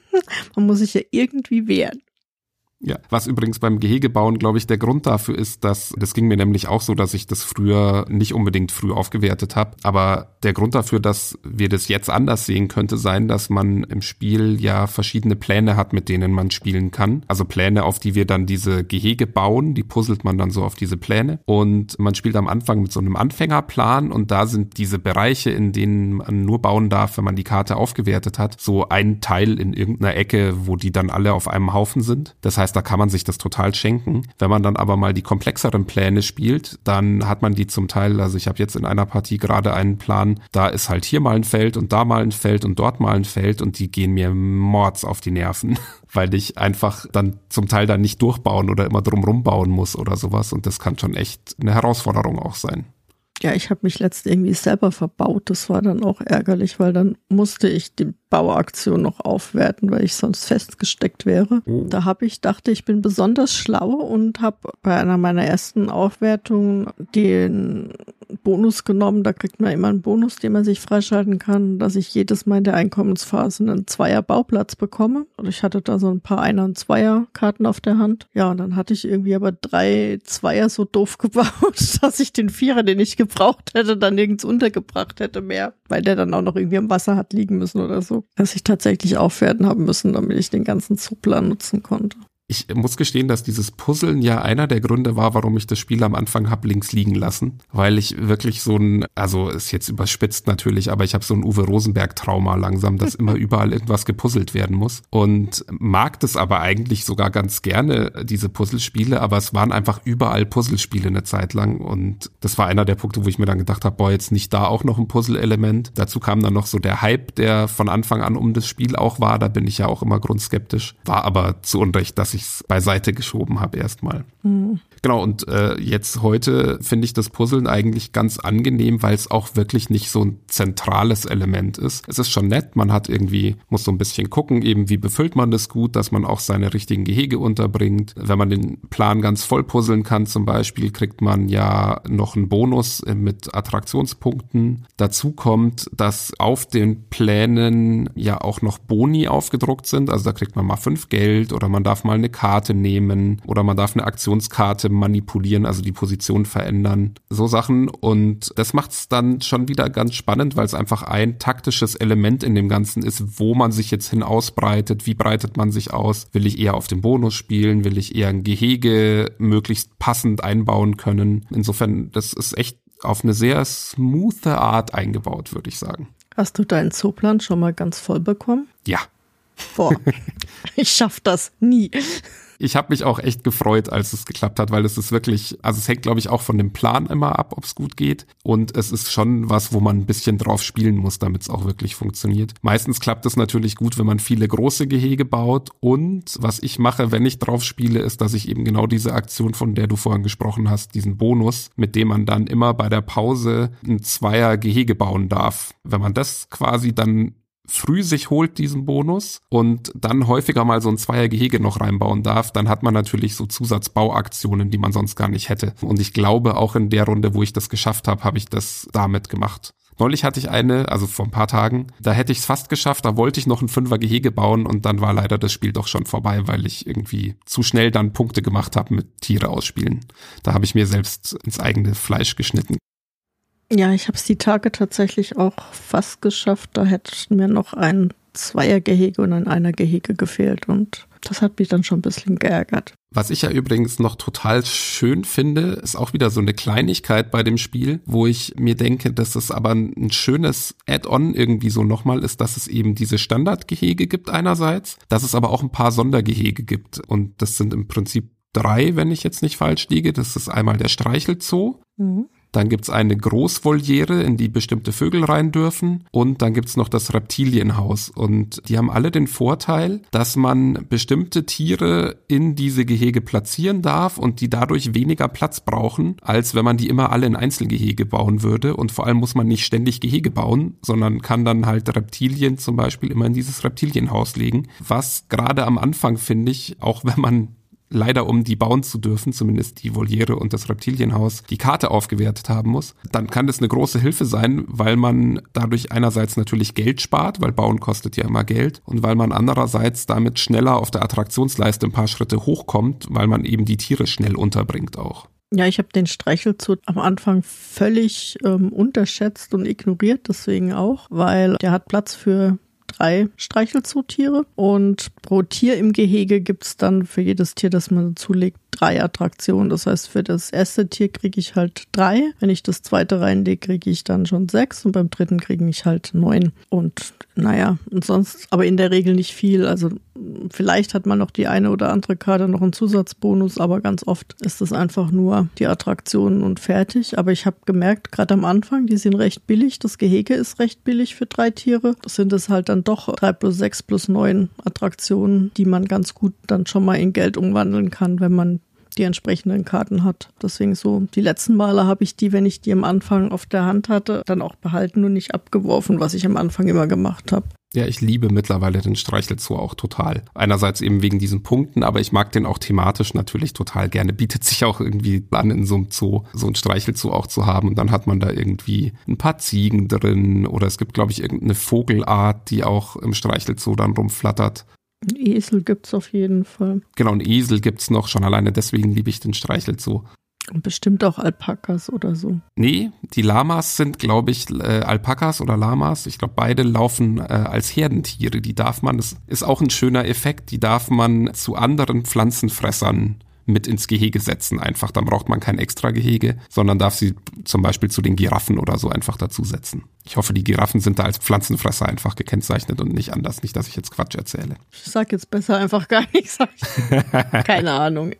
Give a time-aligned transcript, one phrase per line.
[0.54, 2.02] man muss sich ja irgendwie wehren.
[2.80, 6.36] Ja, was übrigens beim Gehegebauen, glaube ich, der Grund dafür ist, dass, das ging mir
[6.36, 9.76] nämlich auch so, dass ich das früher nicht unbedingt früh aufgewertet habe.
[9.82, 14.02] Aber der Grund dafür, dass wir das jetzt anders sehen, könnte sein, dass man im
[14.02, 17.24] Spiel ja verschiedene Pläne hat, mit denen man spielen kann.
[17.28, 20.74] Also Pläne, auf die wir dann diese Gehege bauen, die puzzelt man dann so auf
[20.74, 21.40] diese Pläne.
[21.46, 25.72] Und man spielt am Anfang mit so einem Anfängerplan und da sind diese Bereiche, in
[25.72, 29.72] denen man nur bauen darf, wenn man die Karte aufgewertet hat, so ein Teil in
[29.72, 32.36] irgendeiner Ecke, wo die dann alle auf einem Haufen sind.
[32.42, 34.22] Das heißt, heißt, da kann man sich das total schenken.
[34.38, 38.20] Wenn man dann aber mal die komplexeren Pläne spielt, dann hat man die zum Teil,
[38.20, 41.36] also ich habe jetzt in einer Partie gerade einen Plan, da ist halt hier mal
[41.36, 44.12] ein Feld und da mal ein Feld und dort mal ein Feld und die gehen
[44.12, 45.78] mir mords auf die Nerven,
[46.12, 50.16] weil ich einfach dann zum Teil dann nicht durchbauen oder immer drumrum bauen muss oder
[50.16, 52.86] sowas und das kann schon echt eine Herausforderung auch sein.
[53.42, 55.50] Ja, ich habe mich letzt irgendwie selber verbaut.
[55.50, 60.14] Das war dann auch ärgerlich, weil dann musste ich die Bauaktion noch aufwerten, weil ich
[60.14, 61.62] sonst festgesteckt wäre.
[61.66, 61.84] Oh.
[61.88, 66.88] Da habe ich dachte, ich bin besonders schlau und habe bei einer meiner ersten Aufwertungen
[67.14, 67.92] den
[68.42, 69.22] Bonus genommen.
[69.22, 72.58] Da kriegt man immer einen Bonus, den man sich freischalten kann, dass ich jedes Mal
[72.58, 75.26] in der Einkommensphase einen Zweier Bauplatz bekomme.
[75.36, 78.26] Und ich hatte da so ein paar Einer- und Zweier-Karten auf der Hand.
[78.34, 82.48] Ja, und dann hatte ich irgendwie aber drei Zweier so doof gebaut, dass ich den
[82.48, 86.56] Vierer, den ich gebraucht hätte, dann nirgends untergebracht hätte mehr, weil der dann auch noch
[86.56, 88.24] irgendwie im Wasser hat liegen müssen oder so.
[88.36, 92.16] Dass ich tatsächlich aufwerten haben müssen, damit ich den ganzen Zuplan nutzen konnte.
[92.48, 96.04] Ich muss gestehen, dass dieses Puzzeln ja einer der Gründe war, warum ich das Spiel
[96.04, 100.46] am Anfang hab links liegen lassen, weil ich wirklich so ein, also ist jetzt überspitzt
[100.46, 104.54] natürlich, aber ich habe so ein Uwe Rosenberg Trauma langsam, dass immer überall irgendwas gepuzzelt
[104.54, 109.72] werden muss und mag das aber eigentlich sogar ganz gerne diese Puzzlespiele, aber es waren
[109.72, 113.46] einfach überall Puzzlespiele eine Zeit lang und das war einer der Punkte, wo ich mir
[113.46, 115.92] dann gedacht habe, boah, jetzt nicht da auch noch ein Puzzle-Element.
[115.96, 119.18] Dazu kam dann noch so der Hype, der von Anfang an um das Spiel auch
[119.18, 122.64] war, da bin ich ja auch immer grundskeptisch, war aber zu Unrecht, dass ich es
[122.66, 124.24] beiseite geschoben habe erstmal.
[124.42, 124.80] Mhm.
[125.02, 129.54] Genau, und äh, jetzt heute finde ich das Puzzeln eigentlich ganz angenehm, weil es auch
[129.54, 132.04] wirklich nicht so ein zentrales Element ist.
[132.08, 135.36] Es ist schon nett, man hat irgendwie, muss so ein bisschen gucken, eben wie befüllt
[135.36, 138.14] man das gut, dass man auch seine richtigen Gehege unterbringt.
[138.16, 142.48] Wenn man den Plan ganz voll puzzeln kann zum Beispiel, kriegt man ja noch einen
[142.48, 144.86] Bonus mit Attraktionspunkten.
[144.96, 150.10] Dazu kommt, dass auf den Plänen ja auch noch Boni aufgedruckt sind.
[150.10, 153.62] Also da kriegt man mal fünf Geld oder man darf mal eine Karte nehmen oder
[153.62, 157.88] man darf eine Aktionskarte Karte manipulieren, also die Position verändern, so Sachen.
[157.88, 162.42] Und das macht es dann schon wieder ganz spannend, weil es einfach ein taktisches Element
[162.42, 166.28] in dem Ganzen ist, wo man sich jetzt hin ausbreitet, wie breitet man sich aus,
[166.32, 170.96] will ich eher auf den Bonus spielen, will ich eher ein Gehege möglichst passend einbauen
[170.96, 171.46] können.
[171.50, 176.08] Insofern, das ist echt auf eine sehr smooth Art eingebaut, würde ich sagen.
[176.36, 178.68] Hast du deinen Zooplan schon mal ganz voll bekommen?
[178.86, 179.00] Ja.
[179.76, 179.94] Boah,
[180.76, 181.90] ich schaff das nie
[182.58, 185.78] ich habe mich auch echt gefreut, als es geklappt hat, weil es ist wirklich, also
[185.78, 188.26] es hängt, glaube ich, auch von dem Plan immer ab, ob es gut geht.
[188.42, 191.64] Und es ist schon was, wo man ein bisschen drauf spielen muss, damit es auch
[191.64, 192.54] wirklich funktioniert.
[192.62, 195.70] Meistens klappt es natürlich gut, wenn man viele große Gehege baut.
[195.80, 199.54] Und was ich mache, wenn ich drauf spiele, ist, dass ich eben genau diese Aktion,
[199.54, 203.02] von der du vorhin gesprochen hast, diesen Bonus, mit dem man dann immer bei der
[203.02, 205.74] Pause ein Zweier Gehege bauen darf.
[205.84, 207.34] Wenn man das quasi dann
[207.66, 212.52] früh sich holt, diesen Bonus, und dann häufiger mal so ein Zweiergehege noch reinbauen darf,
[212.52, 215.74] dann hat man natürlich so Zusatzbauaktionen, die man sonst gar nicht hätte.
[215.82, 218.88] Und ich glaube, auch in der Runde, wo ich das geschafft habe, habe ich das
[218.92, 219.74] damit gemacht.
[219.98, 223.06] Neulich hatte ich eine, also vor ein paar Tagen, da hätte ich es fast geschafft,
[223.06, 226.04] da wollte ich noch ein Fünfer-Gehege bauen und dann war leider das Spiel doch schon
[226.04, 230.04] vorbei, weil ich irgendwie zu schnell dann Punkte gemacht habe mit Tiere ausspielen.
[230.42, 232.76] Da habe ich mir selbst ins eigene Fleisch geschnitten.
[233.70, 236.70] Ja, ich habe es die Tage tatsächlich auch fast geschafft.
[236.74, 241.82] Da hätte mir noch ein Zweiergehege und ein Einergehege gefehlt und das hat mich dann
[241.82, 242.94] schon ein bisschen geärgert.
[243.10, 247.42] Was ich ja übrigens noch total schön finde, ist auch wieder so eine Kleinigkeit bei
[247.42, 252.22] dem Spiel, wo ich mir denke, dass es aber ein schönes Add-on irgendwie so nochmal
[252.22, 256.62] ist, dass es eben diese Standardgehege gibt einerseits, dass es aber auch ein paar Sondergehege
[256.62, 260.12] gibt und das sind im Prinzip drei, wenn ich jetzt nicht falsch liege.
[260.12, 261.80] Das ist einmal der Streichelzoo.
[261.96, 262.28] Mhm.
[262.56, 266.04] Dann gibt's eine Großvoliere, in die bestimmte Vögel rein dürfen.
[266.10, 268.08] Und dann gibt's noch das Reptilienhaus.
[268.08, 274.16] Und die haben alle den Vorteil, dass man bestimmte Tiere in diese Gehege platzieren darf
[274.16, 278.42] und die dadurch weniger Platz brauchen, als wenn man die immer alle in Einzelgehege bauen
[278.42, 278.74] würde.
[278.74, 282.76] Und vor allem muss man nicht ständig Gehege bauen, sondern kann dann halt Reptilien zum
[282.76, 284.68] Beispiel immer in dieses Reptilienhaus legen.
[284.78, 287.48] Was gerade am Anfang finde ich, auch wenn man
[287.88, 292.48] leider um die bauen zu dürfen, zumindest die Voliere und das Reptilienhaus, die Karte aufgewertet
[292.48, 297.00] haben muss, dann kann das eine große Hilfe sein, weil man dadurch einerseits natürlich Geld
[297.00, 301.02] spart, weil bauen kostet ja immer Geld und weil man andererseits damit schneller auf der
[301.02, 305.28] Attraktionsleiste ein paar Schritte hochkommt, weil man eben die Tiere schnell unterbringt auch.
[305.52, 311.56] Ja, ich habe den Streichelzoo am Anfang völlig ähm, unterschätzt und ignoriert, deswegen auch, weil
[311.58, 317.54] der hat Platz für drei Streichelzootiere und pro Tier im Gehege gibt's dann für jedes
[317.54, 319.70] Tier, das man zulegt, drei Attraktionen.
[319.70, 322.32] Das heißt, für das erste Tier kriege ich halt drei.
[322.40, 325.84] Wenn ich das zweite reinlege, kriege ich dann schon sechs und beim dritten kriege ich
[325.84, 326.52] halt neun.
[326.68, 329.66] Und naja, und sonst aber in der Regel nicht viel.
[329.66, 329.90] Also
[330.50, 334.34] vielleicht hat man noch die eine oder andere Karte noch einen Zusatzbonus, aber ganz oft
[334.42, 337.18] ist es einfach nur die Attraktionen und fertig.
[337.18, 339.78] Aber ich habe gemerkt, gerade am Anfang, die sind recht billig.
[339.78, 341.96] Das Gehege ist recht billig für drei Tiere.
[342.02, 346.14] Das sind es halt dann doch drei plus sechs plus neun Attraktionen, die man ganz
[346.14, 348.60] gut dann schon mal in Geld umwandeln kann, wenn man
[348.98, 350.30] die entsprechenden Karten hat.
[350.42, 353.64] Deswegen so, die letzten Male habe ich die, wenn ich die am Anfang auf der
[353.64, 357.46] Hand hatte, dann auch behalten und nicht abgeworfen, was ich am Anfang immer gemacht habe.
[357.74, 360.22] Ja, ich liebe mittlerweile den Streichelzoo auch total.
[360.34, 364.14] Einerseits eben wegen diesen Punkten, aber ich mag den auch thematisch natürlich total gerne.
[364.14, 367.68] Bietet sich auch irgendwie an, in so einem Zoo so ein Streichelzoo auch zu haben.
[367.68, 371.20] Und dann hat man da irgendwie ein paar Ziegen drin oder es gibt, glaube ich,
[371.20, 374.64] irgendeine Vogelart, die auch im Streichelzoo dann rumflattert.
[375.02, 376.80] Ein Esel gibt's auf jeden Fall.
[376.96, 380.04] Genau, ein Esel gibt's noch, schon alleine deswegen liebe ich den Streichelt so.
[380.52, 382.40] Und bestimmt auch Alpakas oder so.
[382.54, 386.06] Nee, die Lamas sind, glaube ich, äh, Alpakas oder Lamas.
[386.06, 388.40] Ich glaube, beide laufen äh, als Herdentiere.
[388.40, 393.16] Die darf man, das ist auch ein schöner Effekt, die darf man zu anderen Pflanzenfressern
[393.46, 394.60] mit ins Gehege setzen.
[394.60, 398.58] Einfach, dann braucht man kein extra Gehege, sondern darf sie zum Beispiel zu den Giraffen
[398.58, 399.84] oder so einfach dazusetzen.
[400.04, 403.42] Ich hoffe, die Giraffen sind da als Pflanzenfresser einfach gekennzeichnet und nicht anders.
[403.42, 404.56] Nicht, dass ich jetzt Quatsch erzähle.
[404.72, 406.38] Ich sag jetzt besser einfach gar nichts.
[407.44, 408.12] Keine Ahnung.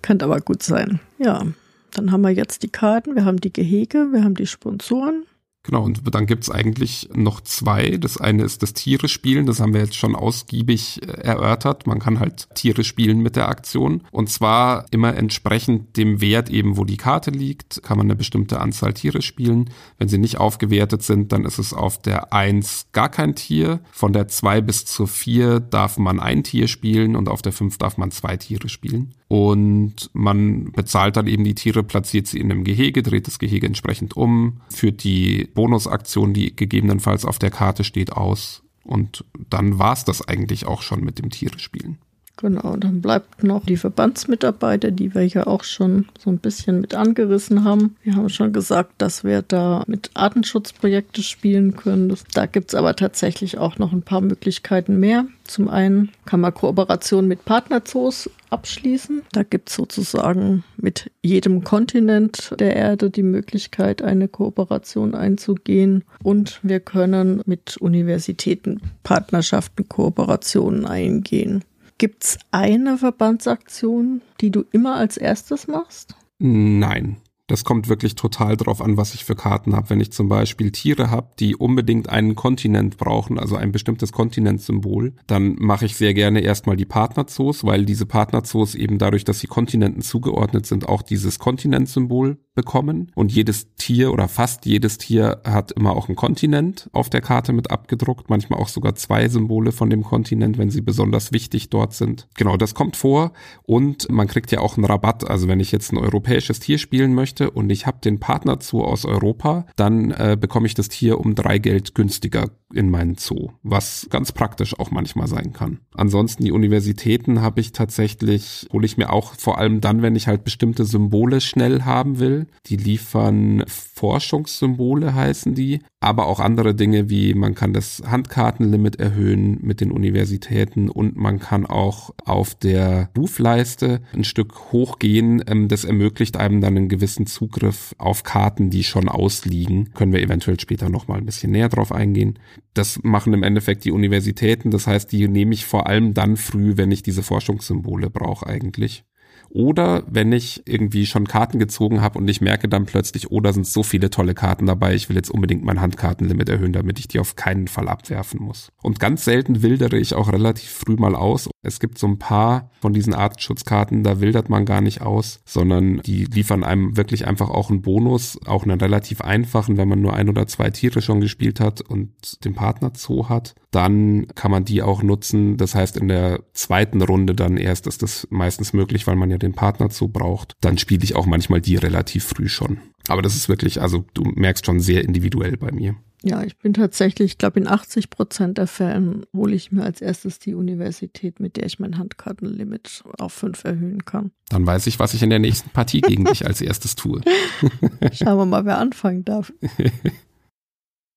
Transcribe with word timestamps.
Könnte 0.00 0.24
aber 0.24 0.40
gut 0.40 0.62
sein. 0.62 1.00
Ja. 1.18 1.46
Dann 1.94 2.10
haben 2.10 2.22
wir 2.22 2.30
jetzt 2.30 2.62
die 2.62 2.70
Karten, 2.70 3.14
wir 3.14 3.26
haben 3.26 3.40
die 3.40 3.52
Gehege, 3.52 4.08
wir 4.12 4.24
haben 4.24 4.34
die 4.34 4.46
Sponsoren, 4.46 5.24
Genau, 5.64 5.84
und 5.84 6.02
dann 6.12 6.26
gibt's 6.26 6.50
eigentlich 6.50 7.08
noch 7.14 7.40
zwei. 7.40 7.96
Das 7.96 8.16
eine 8.16 8.42
ist 8.42 8.62
das 8.62 8.72
Tiere 8.72 9.08
spielen, 9.08 9.46
das 9.46 9.60
haben 9.60 9.72
wir 9.72 9.80
jetzt 9.80 9.94
schon 9.94 10.16
ausgiebig 10.16 11.00
äh, 11.02 11.12
erörtert. 11.22 11.86
Man 11.86 12.00
kann 12.00 12.18
halt 12.18 12.48
Tiere 12.54 12.82
spielen 12.82 13.20
mit 13.20 13.36
der 13.36 13.48
Aktion. 13.48 14.02
Und 14.10 14.28
zwar 14.28 14.86
immer 14.90 15.14
entsprechend 15.16 15.96
dem 15.96 16.20
Wert 16.20 16.50
eben, 16.50 16.76
wo 16.76 16.84
die 16.84 16.96
Karte 16.96 17.30
liegt, 17.30 17.80
kann 17.84 17.96
man 17.96 18.06
eine 18.06 18.16
bestimmte 18.16 18.60
Anzahl 18.60 18.92
Tiere 18.92 19.22
spielen. 19.22 19.70
Wenn 19.98 20.08
sie 20.08 20.18
nicht 20.18 20.38
aufgewertet 20.38 21.04
sind, 21.04 21.30
dann 21.30 21.44
ist 21.44 21.58
es 21.58 21.72
auf 21.72 22.02
der 22.02 22.32
eins 22.32 22.86
gar 22.90 23.08
kein 23.08 23.36
Tier. 23.36 23.80
Von 23.92 24.12
der 24.12 24.26
zwei 24.26 24.60
bis 24.60 24.84
zur 24.84 25.06
vier 25.06 25.60
darf 25.60 25.96
man 25.96 26.18
ein 26.18 26.42
Tier 26.42 26.66
spielen 26.66 27.14
und 27.14 27.28
auf 27.28 27.40
der 27.40 27.52
fünf 27.52 27.78
darf 27.78 27.98
man 27.98 28.10
zwei 28.10 28.36
Tiere 28.36 28.68
spielen. 28.68 29.14
Und 29.28 30.10
man 30.12 30.72
bezahlt 30.72 31.16
dann 31.16 31.26
eben 31.26 31.42
die 31.44 31.54
Tiere, 31.54 31.82
platziert 31.82 32.26
sie 32.26 32.38
in 32.38 32.50
einem 32.50 32.64
Gehege, 32.64 33.02
dreht 33.02 33.26
das 33.26 33.38
Gehege 33.38 33.66
entsprechend 33.66 34.14
um, 34.14 34.60
führt 34.68 35.04
die 35.04 35.48
Bonusaktion, 35.54 36.34
die 36.34 36.54
gegebenenfalls 36.54 37.24
auf 37.24 37.38
der 37.38 37.50
Karte 37.50 37.84
steht, 37.84 38.12
aus. 38.12 38.62
Und 38.84 39.24
dann 39.48 39.78
war's 39.78 40.04
das 40.04 40.26
eigentlich 40.26 40.66
auch 40.66 40.82
schon 40.82 41.04
mit 41.04 41.18
dem 41.18 41.30
Tiere 41.30 41.58
spielen. 41.58 41.98
Genau, 42.38 42.76
dann 42.76 43.02
bleibt 43.02 43.44
noch 43.44 43.66
die 43.66 43.76
Verbandsmitarbeiter, 43.76 44.90
die 44.90 45.14
wir 45.14 45.26
ja 45.26 45.46
auch 45.46 45.64
schon 45.64 46.06
so 46.18 46.30
ein 46.30 46.38
bisschen 46.38 46.80
mit 46.80 46.94
angerissen 46.94 47.62
haben. 47.62 47.96
Wir 48.02 48.16
haben 48.16 48.30
schon 48.30 48.52
gesagt, 48.52 48.94
dass 48.98 49.22
wir 49.22 49.42
da 49.42 49.84
mit 49.86 50.10
Artenschutzprojekte 50.14 51.22
spielen 51.22 51.76
können. 51.76 52.12
Da 52.34 52.46
gibt's 52.46 52.74
aber 52.74 52.96
tatsächlich 52.96 53.58
auch 53.58 53.78
noch 53.78 53.92
ein 53.92 54.02
paar 54.02 54.22
Möglichkeiten 54.22 54.98
mehr. 54.98 55.26
Zum 55.44 55.68
einen 55.68 56.10
kann 56.24 56.40
man 56.40 56.54
Kooperation 56.54 57.28
mit 57.28 57.44
Partnerzoos 57.44 58.30
abschließen. 58.50 59.22
Da 59.32 59.42
gibt's 59.42 59.74
sozusagen 59.74 60.64
mit 60.76 61.10
jedem 61.22 61.62
Kontinent 61.64 62.54
der 62.58 62.74
Erde 62.74 63.10
die 63.10 63.22
Möglichkeit, 63.22 64.02
eine 64.02 64.28
Kooperation 64.28 65.14
einzugehen. 65.14 66.04
Und 66.22 66.60
wir 66.62 66.80
können 66.80 67.42
mit 67.44 67.76
Universitäten 67.76 68.80
Partnerschaften, 69.02 69.88
Kooperationen 69.88 70.86
eingehen. 70.86 71.62
Gibt's 72.02 72.36
eine 72.50 72.98
Verbandsaktion, 72.98 74.22
die 74.40 74.50
du 74.50 74.64
immer 74.72 74.96
als 74.96 75.16
erstes 75.16 75.68
machst? 75.68 76.16
Nein. 76.40 77.18
Das 77.46 77.62
kommt 77.62 77.88
wirklich 77.88 78.16
total 78.16 78.56
drauf 78.56 78.80
an, 78.80 78.96
was 78.96 79.14
ich 79.14 79.24
für 79.24 79.36
Karten 79.36 79.76
habe. 79.76 79.90
Wenn 79.90 80.00
ich 80.00 80.10
zum 80.10 80.28
Beispiel 80.28 80.72
Tiere 80.72 81.10
habe, 81.10 81.28
die 81.38 81.54
unbedingt 81.54 82.08
einen 82.08 82.34
Kontinent 82.34 82.96
brauchen, 82.96 83.38
also 83.38 83.54
ein 83.54 83.70
bestimmtes 83.70 84.10
Kontinentsymbol, 84.10 85.12
dann 85.28 85.54
mache 85.60 85.84
ich 85.84 85.94
sehr 85.94 86.12
gerne 86.12 86.40
erstmal 86.40 86.74
die 86.74 86.86
Partnerzoos, 86.86 87.62
weil 87.62 87.84
diese 87.84 88.06
Partnerzoos 88.06 88.74
eben 88.74 88.98
dadurch, 88.98 89.22
dass 89.22 89.38
sie 89.38 89.46
Kontinenten 89.46 90.02
zugeordnet 90.02 90.66
sind, 90.66 90.88
auch 90.88 91.02
dieses 91.02 91.38
Kontinentsymbol 91.38 92.38
bekommen. 92.54 93.10
Und 93.14 93.32
jedes 93.32 93.74
Tier 93.76 94.12
oder 94.12 94.28
fast 94.28 94.66
jedes 94.66 94.98
Tier 94.98 95.40
hat 95.44 95.72
immer 95.72 95.96
auch 95.96 96.08
ein 96.08 96.16
Kontinent 96.16 96.88
auf 96.92 97.10
der 97.10 97.20
Karte 97.20 97.52
mit 97.52 97.70
abgedruckt, 97.70 98.28
manchmal 98.30 98.60
auch 98.60 98.68
sogar 98.68 98.94
zwei 98.94 99.28
Symbole 99.28 99.72
von 99.72 99.90
dem 99.90 100.02
Kontinent, 100.02 100.58
wenn 100.58 100.70
sie 100.70 100.80
besonders 100.80 101.32
wichtig 101.32 101.70
dort 101.70 101.94
sind. 101.94 102.28
Genau, 102.34 102.56
das 102.56 102.74
kommt 102.74 102.96
vor 102.96 103.32
und 103.62 104.10
man 104.10 104.26
kriegt 104.26 104.52
ja 104.52 104.60
auch 104.60 104.76
einen 104.76 104.84
Rabatt. 104.84 105.28
Also 105.28 105.48
wenn 105.48 105.60
ich 105.60 105.72
jetzt 105.72 105.92
ein 105.92 105.98
europäisches 105.98 106.60
Tier 106.60 106.78
spielen 106.78 107.14
möchte, 107.14 107.50
und 107.50 107.70
ich 107.70 107.86
habe 107.86 107.98
den 108.02 108.20
Partner 108.20 108.58
Zoo 108.60 108.82
aus 108.82 109.04
Europa, 109.04 109.66
dann 109.76 110.10
äh, 110.10 110.36
bekomme 110.38 110.66
ich 110.66 110.74
das 110.74 110.88
Tier 110.88 111.18
um 111.18 111.34
drei 111.34 111.58
Geld 111.58 111.94
günstiger 111.94 112.50
in 112.74 112.90
meinen 112.90 113.16
Zoo, 113.16 113.50
was 113.62 114.06
ganz 114.10 114.32
praktisch 114.32 114.78
auch 114.78 114.90
manchmal 114.90 115.28
sein 115.28 115.52
kann. 115.52 115.78
Ansonsten 115.94 116.44
die 116.44 116.52
Universitäten 116.52 117.42
habe 117.42 117.60
ich 117.60 117.72
tatsächlich, 117.72 118.66
hole 118.72 118.86
ich 118.86 118.96
mir 118.96 119.12
auch 119.12 119.34
vor 119.34 119.58
allem 119.58 119.80
dann, 119.80 120.02
wenn 120.02 120.16
ich 120.16 120.26
halt 120.26 120.44
bestimmte 120.44 120.84
Symbole 120.84 121.40
schnell 121.40 121.82
haben 121.82 122.18
will. 122.18 122.46
Die 122.66 122.76
liefern 122.76 123.64
Forschungssymbole 123.66 125.14
heißen 125.14 125.54
die, 125.54 125.80
aber 126.00 126.26
auch 126.26 126.40
andere 126.40 126.74
Dinge 126.74 127.08
wie 127.08 127.34
man 127.34 127.54
kann 127.54 127.72
das 127.72 128.02
Handkartenlimit 128.06 128.96
erhöhen 128.96 129.58
mit 129.62 129.80
den 129.80 129.92
Universitäten 129.92 130.88
und 130.88 131.16
man 131.16 131.38
kann 131.38 131.66
auch 131.66 132.10
auf 132.24 132.54
der 132.54 133.10
Rufleiste 133.16 134.00
ein 134.14 134.24
Stück 134.24 134.72
hochgehen. 134.72 135.42
Ähm, 135.46 135.68
das 135.68 135.84
ermöglicht 135.84 136.36
einem 136.36 136.60
dann 136.60 136.76
einen 136.76 136.88
gewissen 136.88 137.26
Zugriff 137.26 137.94
auf 137.98 138.22
Karten, 138.22 138.70
die 138.70 138.84
schon 138.84 139.08
ausliegen. 139.08 139.92
Können 139.94 140.12
wir 140.12 140.22
eventuell 140.22 140.58
später 140.58 140.88
nochmal 140.88 141.18
ein 141.18 141.26
bisschen 141.26 141.52
näher 141.52 141.68
drauf 141.68 141.92
eingehen. 141.92 142.38
Das 142.74 143.02
machen 143.02 143.34
im 143.34 143.42
Endeffekt 143.42 143.84
die 143.84 143.92
Universitäten. 143.92 144.70
Das 144.70 144.86
heißt, 144.86 145.12
die 145.12 145.28
nehme 145.28 145.54
ich 145.54 145.66
vor 145.66 145.86
allem 145.86 146.14
dann 146.14 146.36
früh, 146.36 146.76
wenn 146.76 146.90
ich 146.90 147.02
diese 147.02 147.22
Forschungssymbole 147.22 148.10
brauche 148.10 148.46
eigentlich. 148.46 149.04
Oder 149.54 150.04
wenn 150.06 150.32
ich 150.32 150.62
irgendwie 150.64 151.04
schon 151.04 151.28
Karten 151.28 151.58
gezogen 151.58 152.00
habe 152.00 152.18
und 152.18 152.28
ich 152.28 152.40
merke 152.40 152.68
dann 152.68 152.86
plötzlich, 152.86 153.30
oh, 153.30 153.40
da 153.40 153.52
sind 153.52 153.66
so 153.66 153.82
viele 153.82 154.08
tolle 154.08 154.32
Karten 154.34 154.64
dabei, 154.64 154.94
ich 154.94 155.10
will 155.10 155.16
jetzt 155.16 155.30
unbedingt 155.30 155.62
mein 155.62 155.80
Handkartenlimit 155.80 156.48
erhöhen, 156.48 156.72
damit 156.72 156.98
ich 156.98 157.06
die 157.06 157.18
auf 157.18 157.36
keinen 157.36 157.68
Fall 157.68 157.88
abwerfen 157.88 158.40
muss. 158.40 158.70
Und 158.82 158.98
ganz 158.98 159.26
selten 159.26 159.62
wildere 159.62 159.98
ich 159.98 160.14
auch 160.14 160.32
relativ 160.32 160.70
früh 160.70 160.96
mal 160.96 161.14
aus. 161.14 161.50
Es 161.62 161.80
gibt 161.80 161.98
so 161.98 162.06
ein 162.06 162.18
paar 162.18 162.70
von 162.80 162.94
diesen 162.94 163.12
Artenschutzkarten, 163.12 164.02
da 164.02 164.20
wildert 164.20 164.48
man 164.48 164.64
gar 164.64 164.80
nicht 164.80 165.02
aus, 165.02 165.40
sondern 165.44 166.00
die 166.00 166.24
liefern 166.24 166.64
einem 166.64 166.96
wirklich 166.96 167.26
einfach 167.26 167.50
auch 167.50 167.68
einen 167.68 167.82
Bonus, 167.82 168.38
auch 168.46 168.62
einen 168.62 168.80
relativ 168.80 169.20
einfachen, 169.20 169.76
wenn 169.76 169.88
man 169.88 170.00
nur 170.00 170.14
ein 170.14 170.30
oder 170.30 170.46
zwei 170.46 170.70
Tiere 170.70 171.02
schon 171.02 171.20
gespielt 171.20 171.60
hat 171.60 171.82
und 171.82 172.42
den 172.46 172.54
Partner 172.54 172.92
Zoo 172.96 173.28
hat 173.28 173.54
dann 173.72 174.26
kann 174.34 174.50
man 174.50 174.64
die 174.64 174.82
auch 174.82 175.02
nutzen. 175.02 175.56
Das 175.56 175.74
heißt, 175.74 175.96
in 175.96 176.08
der 176.08 176.40
zweiten 176.52 177.02
Runde 177.02 177.34
dann 177.34 177.56
erst 177.56 177.86
ist 177.86 178.02
das 178.02 178.28
meistens 178.30 178.72
möglich, 178.72 179.06
weil 179.06 179.16
man 179.16 179.30
ja 179.30 179.38
den 179.38 179.54
Partner 179.54 179.90
zu 179.90 180.08
braucht. 180.08 180.54
Dann 180.60 180.78
spiele 180.78 181.02
ich 181.02 181.16
auch 181.16 181.26
manchmal 181.26 181.60
die 181.60 181.76
relativ 181.76 182.24
früh 182.24 182.48
schon. 182.48 182.78
Aber 183.08 183.22
das 183.22 183.34
ist 183.34 183.48
wirklich, 183.48 183.80
also 183.80 184.04
du 184.14 184.22
merkst 184.22 184.66
schon 184.66 184.78
sehr 184.78 185.02
individuell 185.02 185.56
bei 185.56 185.72
mir. 185.72 185.96
Ja, 186.24 186.44
ich 186.44 186.56
bin 186.56 186.72
tatsächlich, 186.72 187.32
ich 187.32 187.38
glaube, 187.38 187.58
in 187.58 187.66
80 187.66 188.08
Prozent 188.08 188.58
der 188.58 188.68
Fällen 188.68 189.26
hole 189.34 189.54
ich 189.54 189.72
mir 189.72 189.82
als 189.82 190.00
erstes 190.00 190.38
die 190.38 190.54
Universität, 190.54 191.40
mit 191.40 191.56
der 191.56 191.66
ich 191.66 191.80
mein 191.80 191.98
Handkartenlimit 191.98 193.02
auf 193.18 193.32
fünf 193.32 193.64
erhöhen 193.64 194.04
kann. 194.04 194.30
Dann 194.48 194.64
weiß 194.64 194.86
ich, 194.86 195.00
was 195.00 195.14
ich 195.14 195.22
in 195.22 195.30
der 195.30 195.40
nächsten 195.40 195.70
Partie 195.70 196.00
gegen 196.00 196.24
dich 196.24 196.46
als 196.46 196.60
erstes 196.60 196.94
tue. 196.94 197.22
Schauen 198.12 198.38
wir 198.38 198.46
mal, 198.46 198.64
wer 198.64 198.78
anfangen 198.78 199.24
darf. 199.24 199.52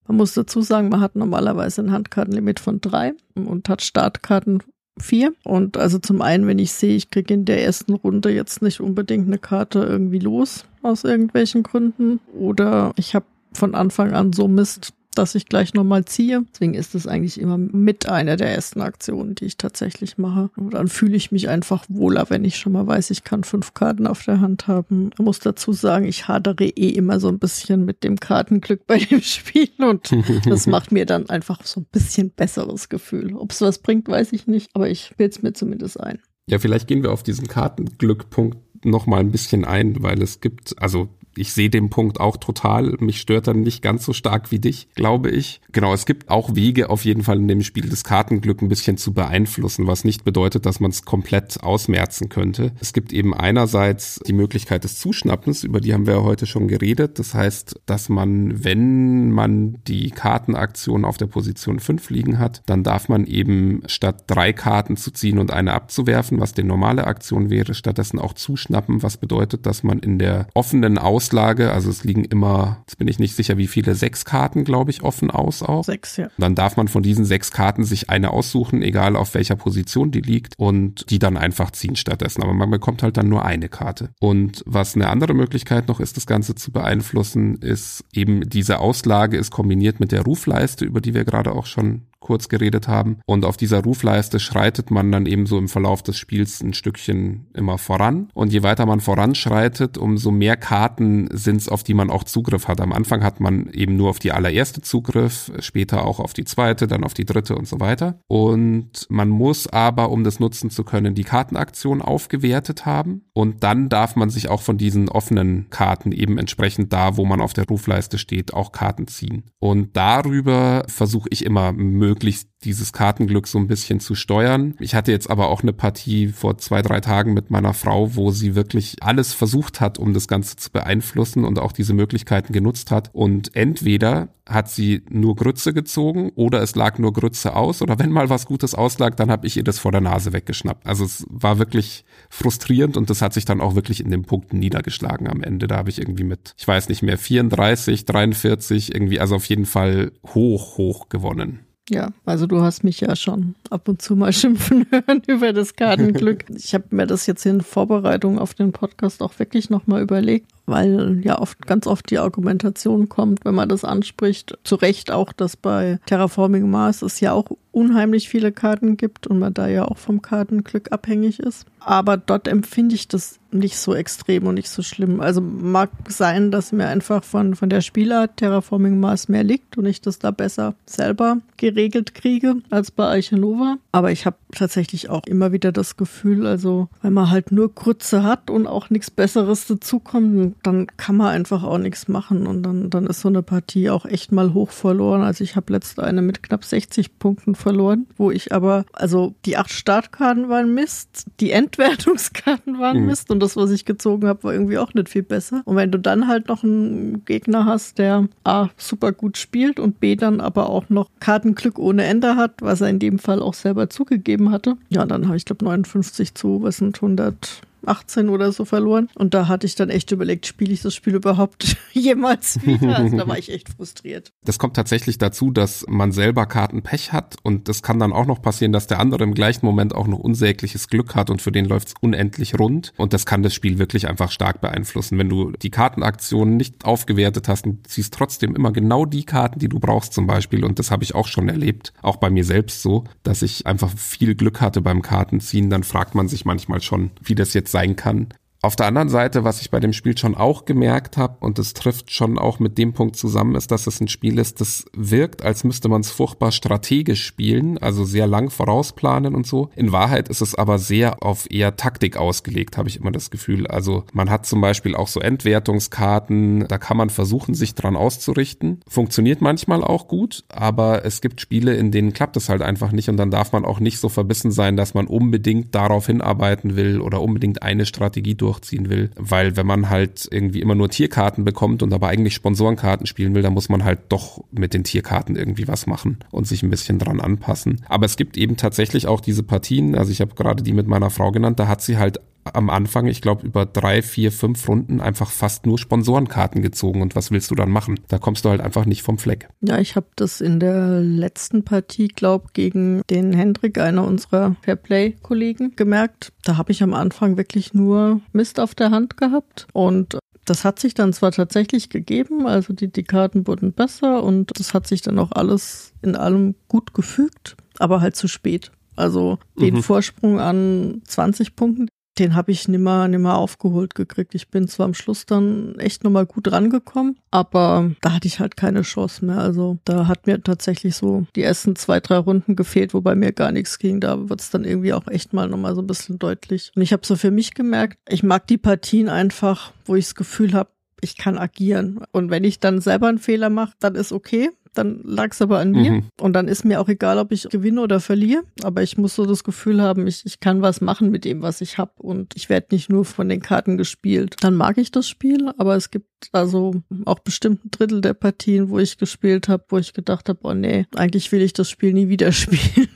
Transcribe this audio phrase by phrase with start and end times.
[0.08, 4.62] Man muss dazu sagen, man hat normalerweise ein Handkartenlimit von drei und hat Startkarten
[4.98, 5.34] vier.
[5.44, 8.80] Und also zum einen, wenn ich sehe, ich kriege in der ersten Runde jetzt nicht
[8.80, 14.48] unbedingt eine Karte irgendwie los aus irgendwelchen Gründen oder ich habe von Anfang an so
[14.48, 16.44] Mist, dass ich gleich nochmal ziehe.
[16.52, 20.50] Deswegen ist es eigentlich immer mit einer der ersten Aktionen, die ich tatsächlich mache.
[20.56, 23.74] Und dann fühle ich mich einfach wohler, wenn ich schon mal weiß, ich kann fünf
[23.74, 25.10] Karten auf der Hand haben.
[25.12, 28.98] Ich muss dazu sagen, ich hadere eh immer so ein bisschen mit dem Kartenglück bei
[29.10, 30.10] dem Spiel und
[30.46, 33.34] das macht mir dann einfach so ein bisschen besseres Gefühl.
[33.34, 36.20] Ob es was bringt, weiß ich nicht, aber ich bilde es mir zumindest ein.
[36.48, 40.80] Ja, vielleicht gehen wir auf diesen Kartenglückpunkt noch mal ein bisschen ein, weil es gibt,
[40.80, 42.96] also ich sehe den Punkt auch total.
[43.00, 45.60] Mich stört dann nicht ganz so stark wie dich, glaube ich.
[45.72, 48.96] Genau, es gibt auch Wege auf jeden Fall in dem Spiel das Kartenglück ein bisschen
[48.96, 52.72] zu beeinflussen, was nicht bedeutet, dass man es komplett ausmerzen könnte.
[52.80, 56.68] Es gibt eben einerseits die Möglichkeit des Zuschnappens, über die haben wir ja heute schon
[56.68, 57.18] geredet.
[57.18, 62.82] Das heißt, dass man, wenn man die Kartenaktion auf der Position 5 liegen hat, dann
[62.82, 67.50] darf man eben statt drei Karten zu ziehen und eine abzuwerfen, was die normale Aktion
[67.50, 71.72] wäre, stattdessen auch zuschnappen, was bedeutet, dass man in der offenen Aus Auslage.
[71.72, 75.02] Also es liegen immer, jetzt bin ich nicht sicher, wie viele, sechs Karten, glaube ich,
[75.02, 75.84] offen aus auch.
[75.84, 76.28] Sechs, ja.
[76.38, 80.20] Dann darf man von diesen sechs Karten sich eine aussuchen, egal auf welcher Position die
[80.20, 82.42] liegt und die dann einfach ziehen stattdessen.
[82.42, 84.10] Aber man bekommt halt dann nur eine Karte.
[84.20, 89.36] Und was eine andere Möglichkeit noch ist, das Ganze zu beeinflussen, ist eben diese Auslage
[89.36, 93.20] ist kombiniert mit der Rufleiste, über die wir gerade auch schon kurz geredet haben.
[93.24, 97.46] Und auf dieser Rufleiste schreitet man dann eben so im Verlauf des Spiels ein Stückchen
[97.54, 98.30] immer voran.
[98.34, 102.66] Und je weiter man voranschreitet, umso mehr Karten sind es, auf die man auch Zugriff
[102.66, 102.80] hat.
[102.80, 106.88] Am Anfang hat man eben nur auf die allererste Zugriff, später auch auf die zweite,
[106.88, 108.18] dann auf die dritte und so weiter.
[108.26, 113.22] Und man muss aber, um das nutzen zu können, die Kartenaktion aufgewertet haben.
[113.34, 117.40] Und dann darf man sich auch von diesen offenen Karten eben entsprechend da, wo man
[117.40, 119.44] auf der Rufleiste steht, auch Karten ziehen.
[119.60, 124.74] Und darüber versuche ich immer möglichst möglichst dieses Kartenglück so ein bisschen zu steuern.
[124.80, 128.30] Ich hatte jetzt aber auch eine Partie vor zwei, drei Tagen mit meiner Frau, wo
[128.30, 132.90] sie wirklich alles versucht hat, um das Ganze zu beeinflussen und auch diese Möglichkeiten genutzt
[132.90, 133.10] hat.
[133.12, 138.10] Und entweder hat sie nur Grütze gezogen oder es lag nur Grütze aus oder wenn
[138.10, 140.86] mal was Gutes auslag, dann habe ich ihr das vor der Nase weggeschnappt.
[140.86, 144.58] Also es war wirklich frustrierend und das hat sich dann auch wirklich in den Punkten
[144.58, 145.66] niedergeschlagen am Ende.
[145.66, 149.66] Da habe ich irgendwie mit, ich weiß nicht mehr, 34, 43 irgendwie, also auf jeden
[149.66, 151.65] Fall hoch, hoch gewonnen.
[151.88, 155.76] Ja, also du hast mich ja schon ab und zu mal schimpfen hören über das
[155.76, 156.44] Kartenglück.
[156.50, 161.20] Ich habe mir das jetzt in Vorbereitung auf den Podcast auch wirklich nochmal überlegt, weil
[161.24, 165.56] ja oft ganz oft die Argumentation kommt, wenn man das anspricht, zu Recht auch, dass
[165.56, 169.98] bei Terraforming Mars es ja auch unheimlich viele Karten gibt und man da ja auch
[169.98, 171.66] vom Kartenglück abhängig ist.
[171.78, 175.20] Aber dort empfinde ich das nicht so extrem und nicht so schlimm.
[175.20, 179.84] Also mag sein, dass mir einfach von, von der Spielart Terraforming Mars mehr liegt und
[179.84, 183.76] ich das da besser selber geregelt kriege als bei Archinova.
[183.92, 188.22] Aber ich habe tatsächlich auch immer wieder das Gefühl, also wenn man halt nur Krütze
[188.22, 192.90] hat und auch nichts Besseres dazukommt, dann kann man einfach auch nichts machen und dann,
[192.90, 195.22] dann ist so eine Partie auch echt mal hoch verloren.
[195.22, 199.56] Also ich habe letzte eine mit knapp 60 Punkten verloren, wo ich aber, also die
[199.56, 203.06] acht Startkarten waren Mist, die Endwertungskarten waren mhm.
[203.06, 205.62] Mist und das, was ich gezogen habe, war irgendwie auch nicht viel besser.
[205.64, 210.00] Und wenn du dann halt noch einen Gegner hast, der A, super gut spielt und
[210.00, 213.54] B, dann aber auch noch Kartenglück ohne Ende hat, was er in dem Fall auch
[213.54, 218.52] selber zugegeben hatte, ja, dann habe ich glaube 59 zu, was sind 100 18 oder
[218.52, 219.08] so verloren.
[219.14, 222.96] Und da hatte ich dann echt überlegt, spiele ich das Spiel überhaupt jemals wieder?
[222.96, 224.32] Also da war ich echt frustriert.
[224.44, 228.42] Das kommt tatsächlich dazu, dass man selber Kartenpech hat und es kann dann auch noch
[228.42, 231.66] passieren, dass der andere im gleichen Moment auch noch unsägliches Glück hat und für den
[231.66, 232.92] läuft es unendlich rund.
[232.96, 235.18] Und das kann das Spiel wirklich einfach stark beeinflussen.
[235.18, 239.68] Wenn du die Kartenaktionen nicht aufgewertet hast und ziehst trotzdem immer genau die Karten, die
[239.68, 240.64] du brauchst zum Beispiel.
[240.64, 243.90] Und das habe ich auch schon erlebt, auch bei mir selbst so, dass ich einfach
[243.96, 245.70] viel Glück hatte beim Kartenziehen.
[245.70, 248.28] Dann fragt man sich manchmal schon, wie das jetzt sein kann.
[248.66, 251.72] Auf der anderen Seite, was ich bei dem Spiel schon auch gemerkt habe, und das
[251.72, 255.44] trifft schon auch mit dem Punkt zusammen, ist, dass es ein Spiel ist, das wirkt,
[255.44, 259.70] als müsste man es furchtbar strategisch spielen, also sehr lang vorausplanen und so.
[259.76, 263.68] In Wahrheit ist es aber sehr auf eher Taktik ausgelegt, habe ich immer das Gefühl.
[263.68, 268.80] Also man hat zum Beispiel auch so Entwertungskarten, da kann man versuchen, sich dran auszurichten.
[268.88, 273.08] Funktioniert manchmal auch gut, aber es gibt Spiele, in denen klappt es halt einfach nicht
[273.08, 277.00] und dann darf man auch nicht so verbissen sein, dass man unbedingt darauf hinarbeiten will
[277.00, 279.10] oder unbedingt eine Strategie durch durchziehen will.
[279.16, 283.42] Weil wenn man halt irgendwie immer nur Tierkarten bekommt und aber eigentlich Sponsorenkarten spielen will,
[283.42, 286.98] dann muss man halt doch mit den Tierkarten irgendwie was machen und sich ein bisschen
[286.98, 287.84] dran anpassen.
[287.88, 291.10] Aber es gibt eben tatsächlich auch diese Partien, also ich habe gerade die mit meiner
[291.10, 292.20] Frau genannt, da hat sie halt
[292.54, 297.02] am Anfang, ich glaube, über drei, vier, fünf Runden einfach fast nur Sponsorenkarten gezogen.
[297.02, 298.00] Und was willst du dann machen?
[298.08, 299.48] Da kommst du halt einfach nicht vom Fleck.
[299.60, 305.76] Ja, ich habe das in der letzten Partie, glaube gegen den Hendrik, einer unserer Fairplay-Kollegen,
[305.76, 306.32] gemerkt.
[306.44, 309.66] Da habe ich am Anfang wirklich nur Mist auf der Hand gehabt.
[309.72, 314.58] Und das hat sich dann zwar tatsächlich gegeben, also die, die Karten wurden besser und
[314.58, 318.70] das hat sich dann auch alles in allem gut gefügt, aber halt zu spät.
[318.94, 319.82] Also den mhm.
[319.82, 321.88] Vorsprung an 20 Punkten,
[322.18, 324.34] den habe ich nimmer, nimmer aufgeholt gekriegt.
[324.34, 328.56] Ich bin zwar am Schluss dann echt nochmal gut rangekommen, aber da hatte ich halt
[328.56, 329.38] keine Chance mehr.
[329.38, 333.52] Also da hat mir tatsächlich so die ersten zwei, drei Runden gefehlt, wobei mir gar
[333.52, 334.00] nichts ging.
[334.00, 336.72] Da wird es dann irgendwie auch echt mal nochmal so ein bisschen deutlich.
[336.74, 340.14] Und ich habe so für mich gemerkt, ich mag die Partien einfach, wo ich das
[340.14, 342.00] Gefühl habe, ich kann agieren.
[342.12, 345.58] Und wenn ich dann selber einen Fehler mache, dann ist okay dann lag es aber
[345.58, 345.92] an mir.
[345.92, 346.04] Mhm.
[346.20, 348.42] Und dann ist mir auch egal, ob ich gewinne oder verliere.
[348.62, 351.60] Aber ich muss so das Gefühl haben, ich, ich kann was machen mit dem, was
[351.60, 351.92] ich habe.
[351.96, 354.36] Und ich werde nicht nur von den Karten gespielt.
[354.40, 358.68] Dann mag ich das Spiel, aber es gibt also auch bestimmt ein Drittel der Partien,
[358.70, 361.92] wo ich gespielt habe, wo ich gedacht habe, oh nee, eigentlich will ich das Spiel
[361.92, 362.88] nie wieder spielen.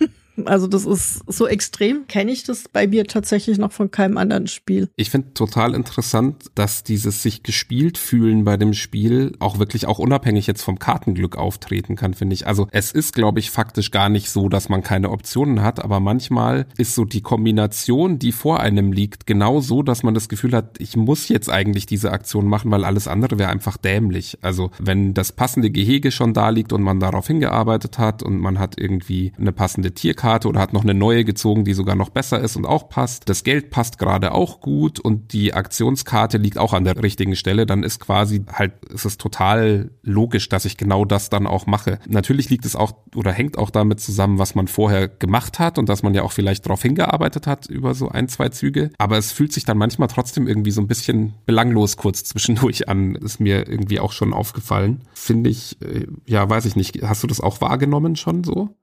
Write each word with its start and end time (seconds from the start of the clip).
Also 0.46 0.66
das 0.66 0.86
ist 0.86 1.22
so 1.26 1.46
extrem, 1.46 2.06
kenne 2.06 2.32
ich 2.32 2.44
das 2.44 2.64
bei 2.72 2.86
mir 2.86 3.06
tatsächlich 3.06 3.58
noch 3.58 3.72
von 3.72 3.90
keinem 3.90 4.16
anderen 4.16 4.46
Spiel. 4.46 4.88
Ich 4.96 5.10
finde 5.10 5.34
total 5.34 5.74
interessant, 5.74 6.50
dass 6.54 6.82
dieses 6.82 7.22
sich 7.22 7.42
gespielt 7.42 7.98
fühlen 7.98 8.44
bei 8.44 8.56
dem 8.56 8.74
Spiel 8.74 9.32
auch 9.38 9.58
wirklich 9.58 9.86
auch 9.86 9.98
unabhängig 9.98 10.46
jetzt 10.46 10.62
vom 10.62 10.78
Kartenglück 10.78 11.36
auftreten 11.36 11.96
kann, 11.96 12.14
finde 12.14 12.34
ich. 12.34 12.46
Also 12.46 12.68
es 12.72 12.92
ist, 12.92 13.14
glaube 13.14 13.40
ich, 13.40 13.50
faktisch 13.50 13.90
gar 13.90 14.08
nicht 14.08 14.30
so, 14.30 14.48
dass 14.48 14.68
man 14.68 14.82
keine 14.82 15.10
Optionen 15.10 15.62
hat, 15.62 15.82
aber 15.82 16.00
manchmal 16.00 16.66
ist 16.76 16.94
so 16.94 17.04
die 17.04 17.22
Kombination, 17.22 18.18
die 18.18 18.32
vor 18.32 18.60
einem 18.60 18.92
liegt, 18.92 19.26
genau 19.26 19.60
so, 19.60 19.82
dass 19.82 20.02
man 20.02 20.14
das 20.14 20.28
Gefühl 20.28 20.54
hat, 20.54 20.80
ich 20.80 20.96
muss 20.96 21.28
jetzt 21.28 21.50
eigentlich 21.50 21.86
diese 21.86 22.12
Aktion 22.12 22.46
machen, 22.46 22.70
weil 22.70 22.84
alles 22.84 23.08
andere 23.08 23.38
wäre 23.38 23.50
einfach 23.50 23.76
dämlich. 23.76 24.38
Also 24.42 24.70
wenn 24.78 25.14
das 25.14 25.32
passende 25.32 25.70
Gehege 25.70 26.10
schon 26.10 26.34
da 26.34 26.50
liegt 26.50 26.72
und 26.72 26.82
man 26.82 27.00
darauf 27.00 27.26
hingearbeitet 27.26 27.98
hat 27.98 28.22
und 28.22 28.38
man 28.38 28.58
hat 28.58 28.78
irgendwie 28.78 29.32
eine 29.38 29.52
passende 29.52 29.92
Tierkarte 29.92 30.29
Karte 30.30 30.46
oder 30.46 30.60
hat 30.60 30.72
noch 30.72 30.84
eine 30.84 30.94
neue 30.94 31.24
gezogen, 31.24 31.64
die 31.64 31.72
sogar 31.72 31.96
noch 31.96 32.10
besser 32.10 32.38
ist 32.38 32.54
und 32.54 32.64
auch 32.64 32.88
passt. 32.88 33.28
Das 33.28 33.42
Geld 33.42 33.70
passt 33.70 33.98
gerade 33.98 34.30
auch 34.30 34.60
gut 34.60 35.00
und 35.00 35.32
die 35.32 35.54
Aktionskarte 35.54 36.38
liegt 36.38 36.56
auch 36.56 36.72
an 36.72 36.84
der 36.84 37.02
richtigen 37.02 37.34
Stelle, 37.34 37.66
dann 37.66 37.82
ist 37.82 37.98
quasi 37.98 38.44
halt, 38.52 38.84
ist 38.84 39.04
es 39.04 39.18
total 39.18 39.90
logisch, 40.04 40.48
dass 40.48 40.66
ich 40.66 40.76
genau 40.76 41.04
das 41.04 41.30
dann 41.30 41.48
auch 41.48 41.66
mache. 41.66 41.98
Natürlich 42.06 42.48
liegt 42.48 42.64
es 42.64 42.76
auch 42.76 42.92
oder 43.16 43.32
hängt 43.32 43.58
auch 43.58 43.70
damit 43.70 43.98
zusammen, 43.98 44.38
was 44.38 44.54
man 44.54 44.68
vorher 44.68 45.08
gemacht 45.08 45.58
hat 45.58 45.78
und 45.78 45.88
dass 45.88 46.04
man 46.04 46.14
ja 46.14 46.22
auch 46.22 46.30
vielleicht 46.30 46.64
darauf 46.64 46.82
hingearbeitet 46.82 47.48
hat 47.48 47.66
über 47.66 47.94
so 47.94 48.08
ein, 48.08 48.28
zwei 48.28 48.50
Züge. 48.50 48.92
Aber 48.98 49.18
es 49.18 49.32
fühlt 49.32 49.52
sich 49.52 49.64
dann 49.64 49.78
manchmal 49.78 50.06
trotzdem 50.06 50.46
irgendwie 50.46 50.70
so 50.70 50.80
ein 50.80 50.86
bisschen 50.86 51.34
belanglos 51.44 51.96
kurz 51.96 52.22
zwischendurch 52.22 52.88
an. 52.88 53.16
Ist 53.16 53.40
mir 53.40 53.66
irgendwie 53.66 53.98
auch 53.98 54.12
schon 54.12 54.32
aufgefallen. 54.32 55.00
Finde 55.12 55.50
ich, 55.50 55.76
äh, 55.82 56.06
ja, 56.24 56.48
weiß 56.48 56.66
ich 56.66 56.76
nicht. 56.76 57.02
Hast 57.02 57.24
du 57.24 57.26
das 57.26 57.40
auch 57.40 57.60
wahrgenommen 57.60 58.14
schon 58.14 58.44
so? 58.44 58.76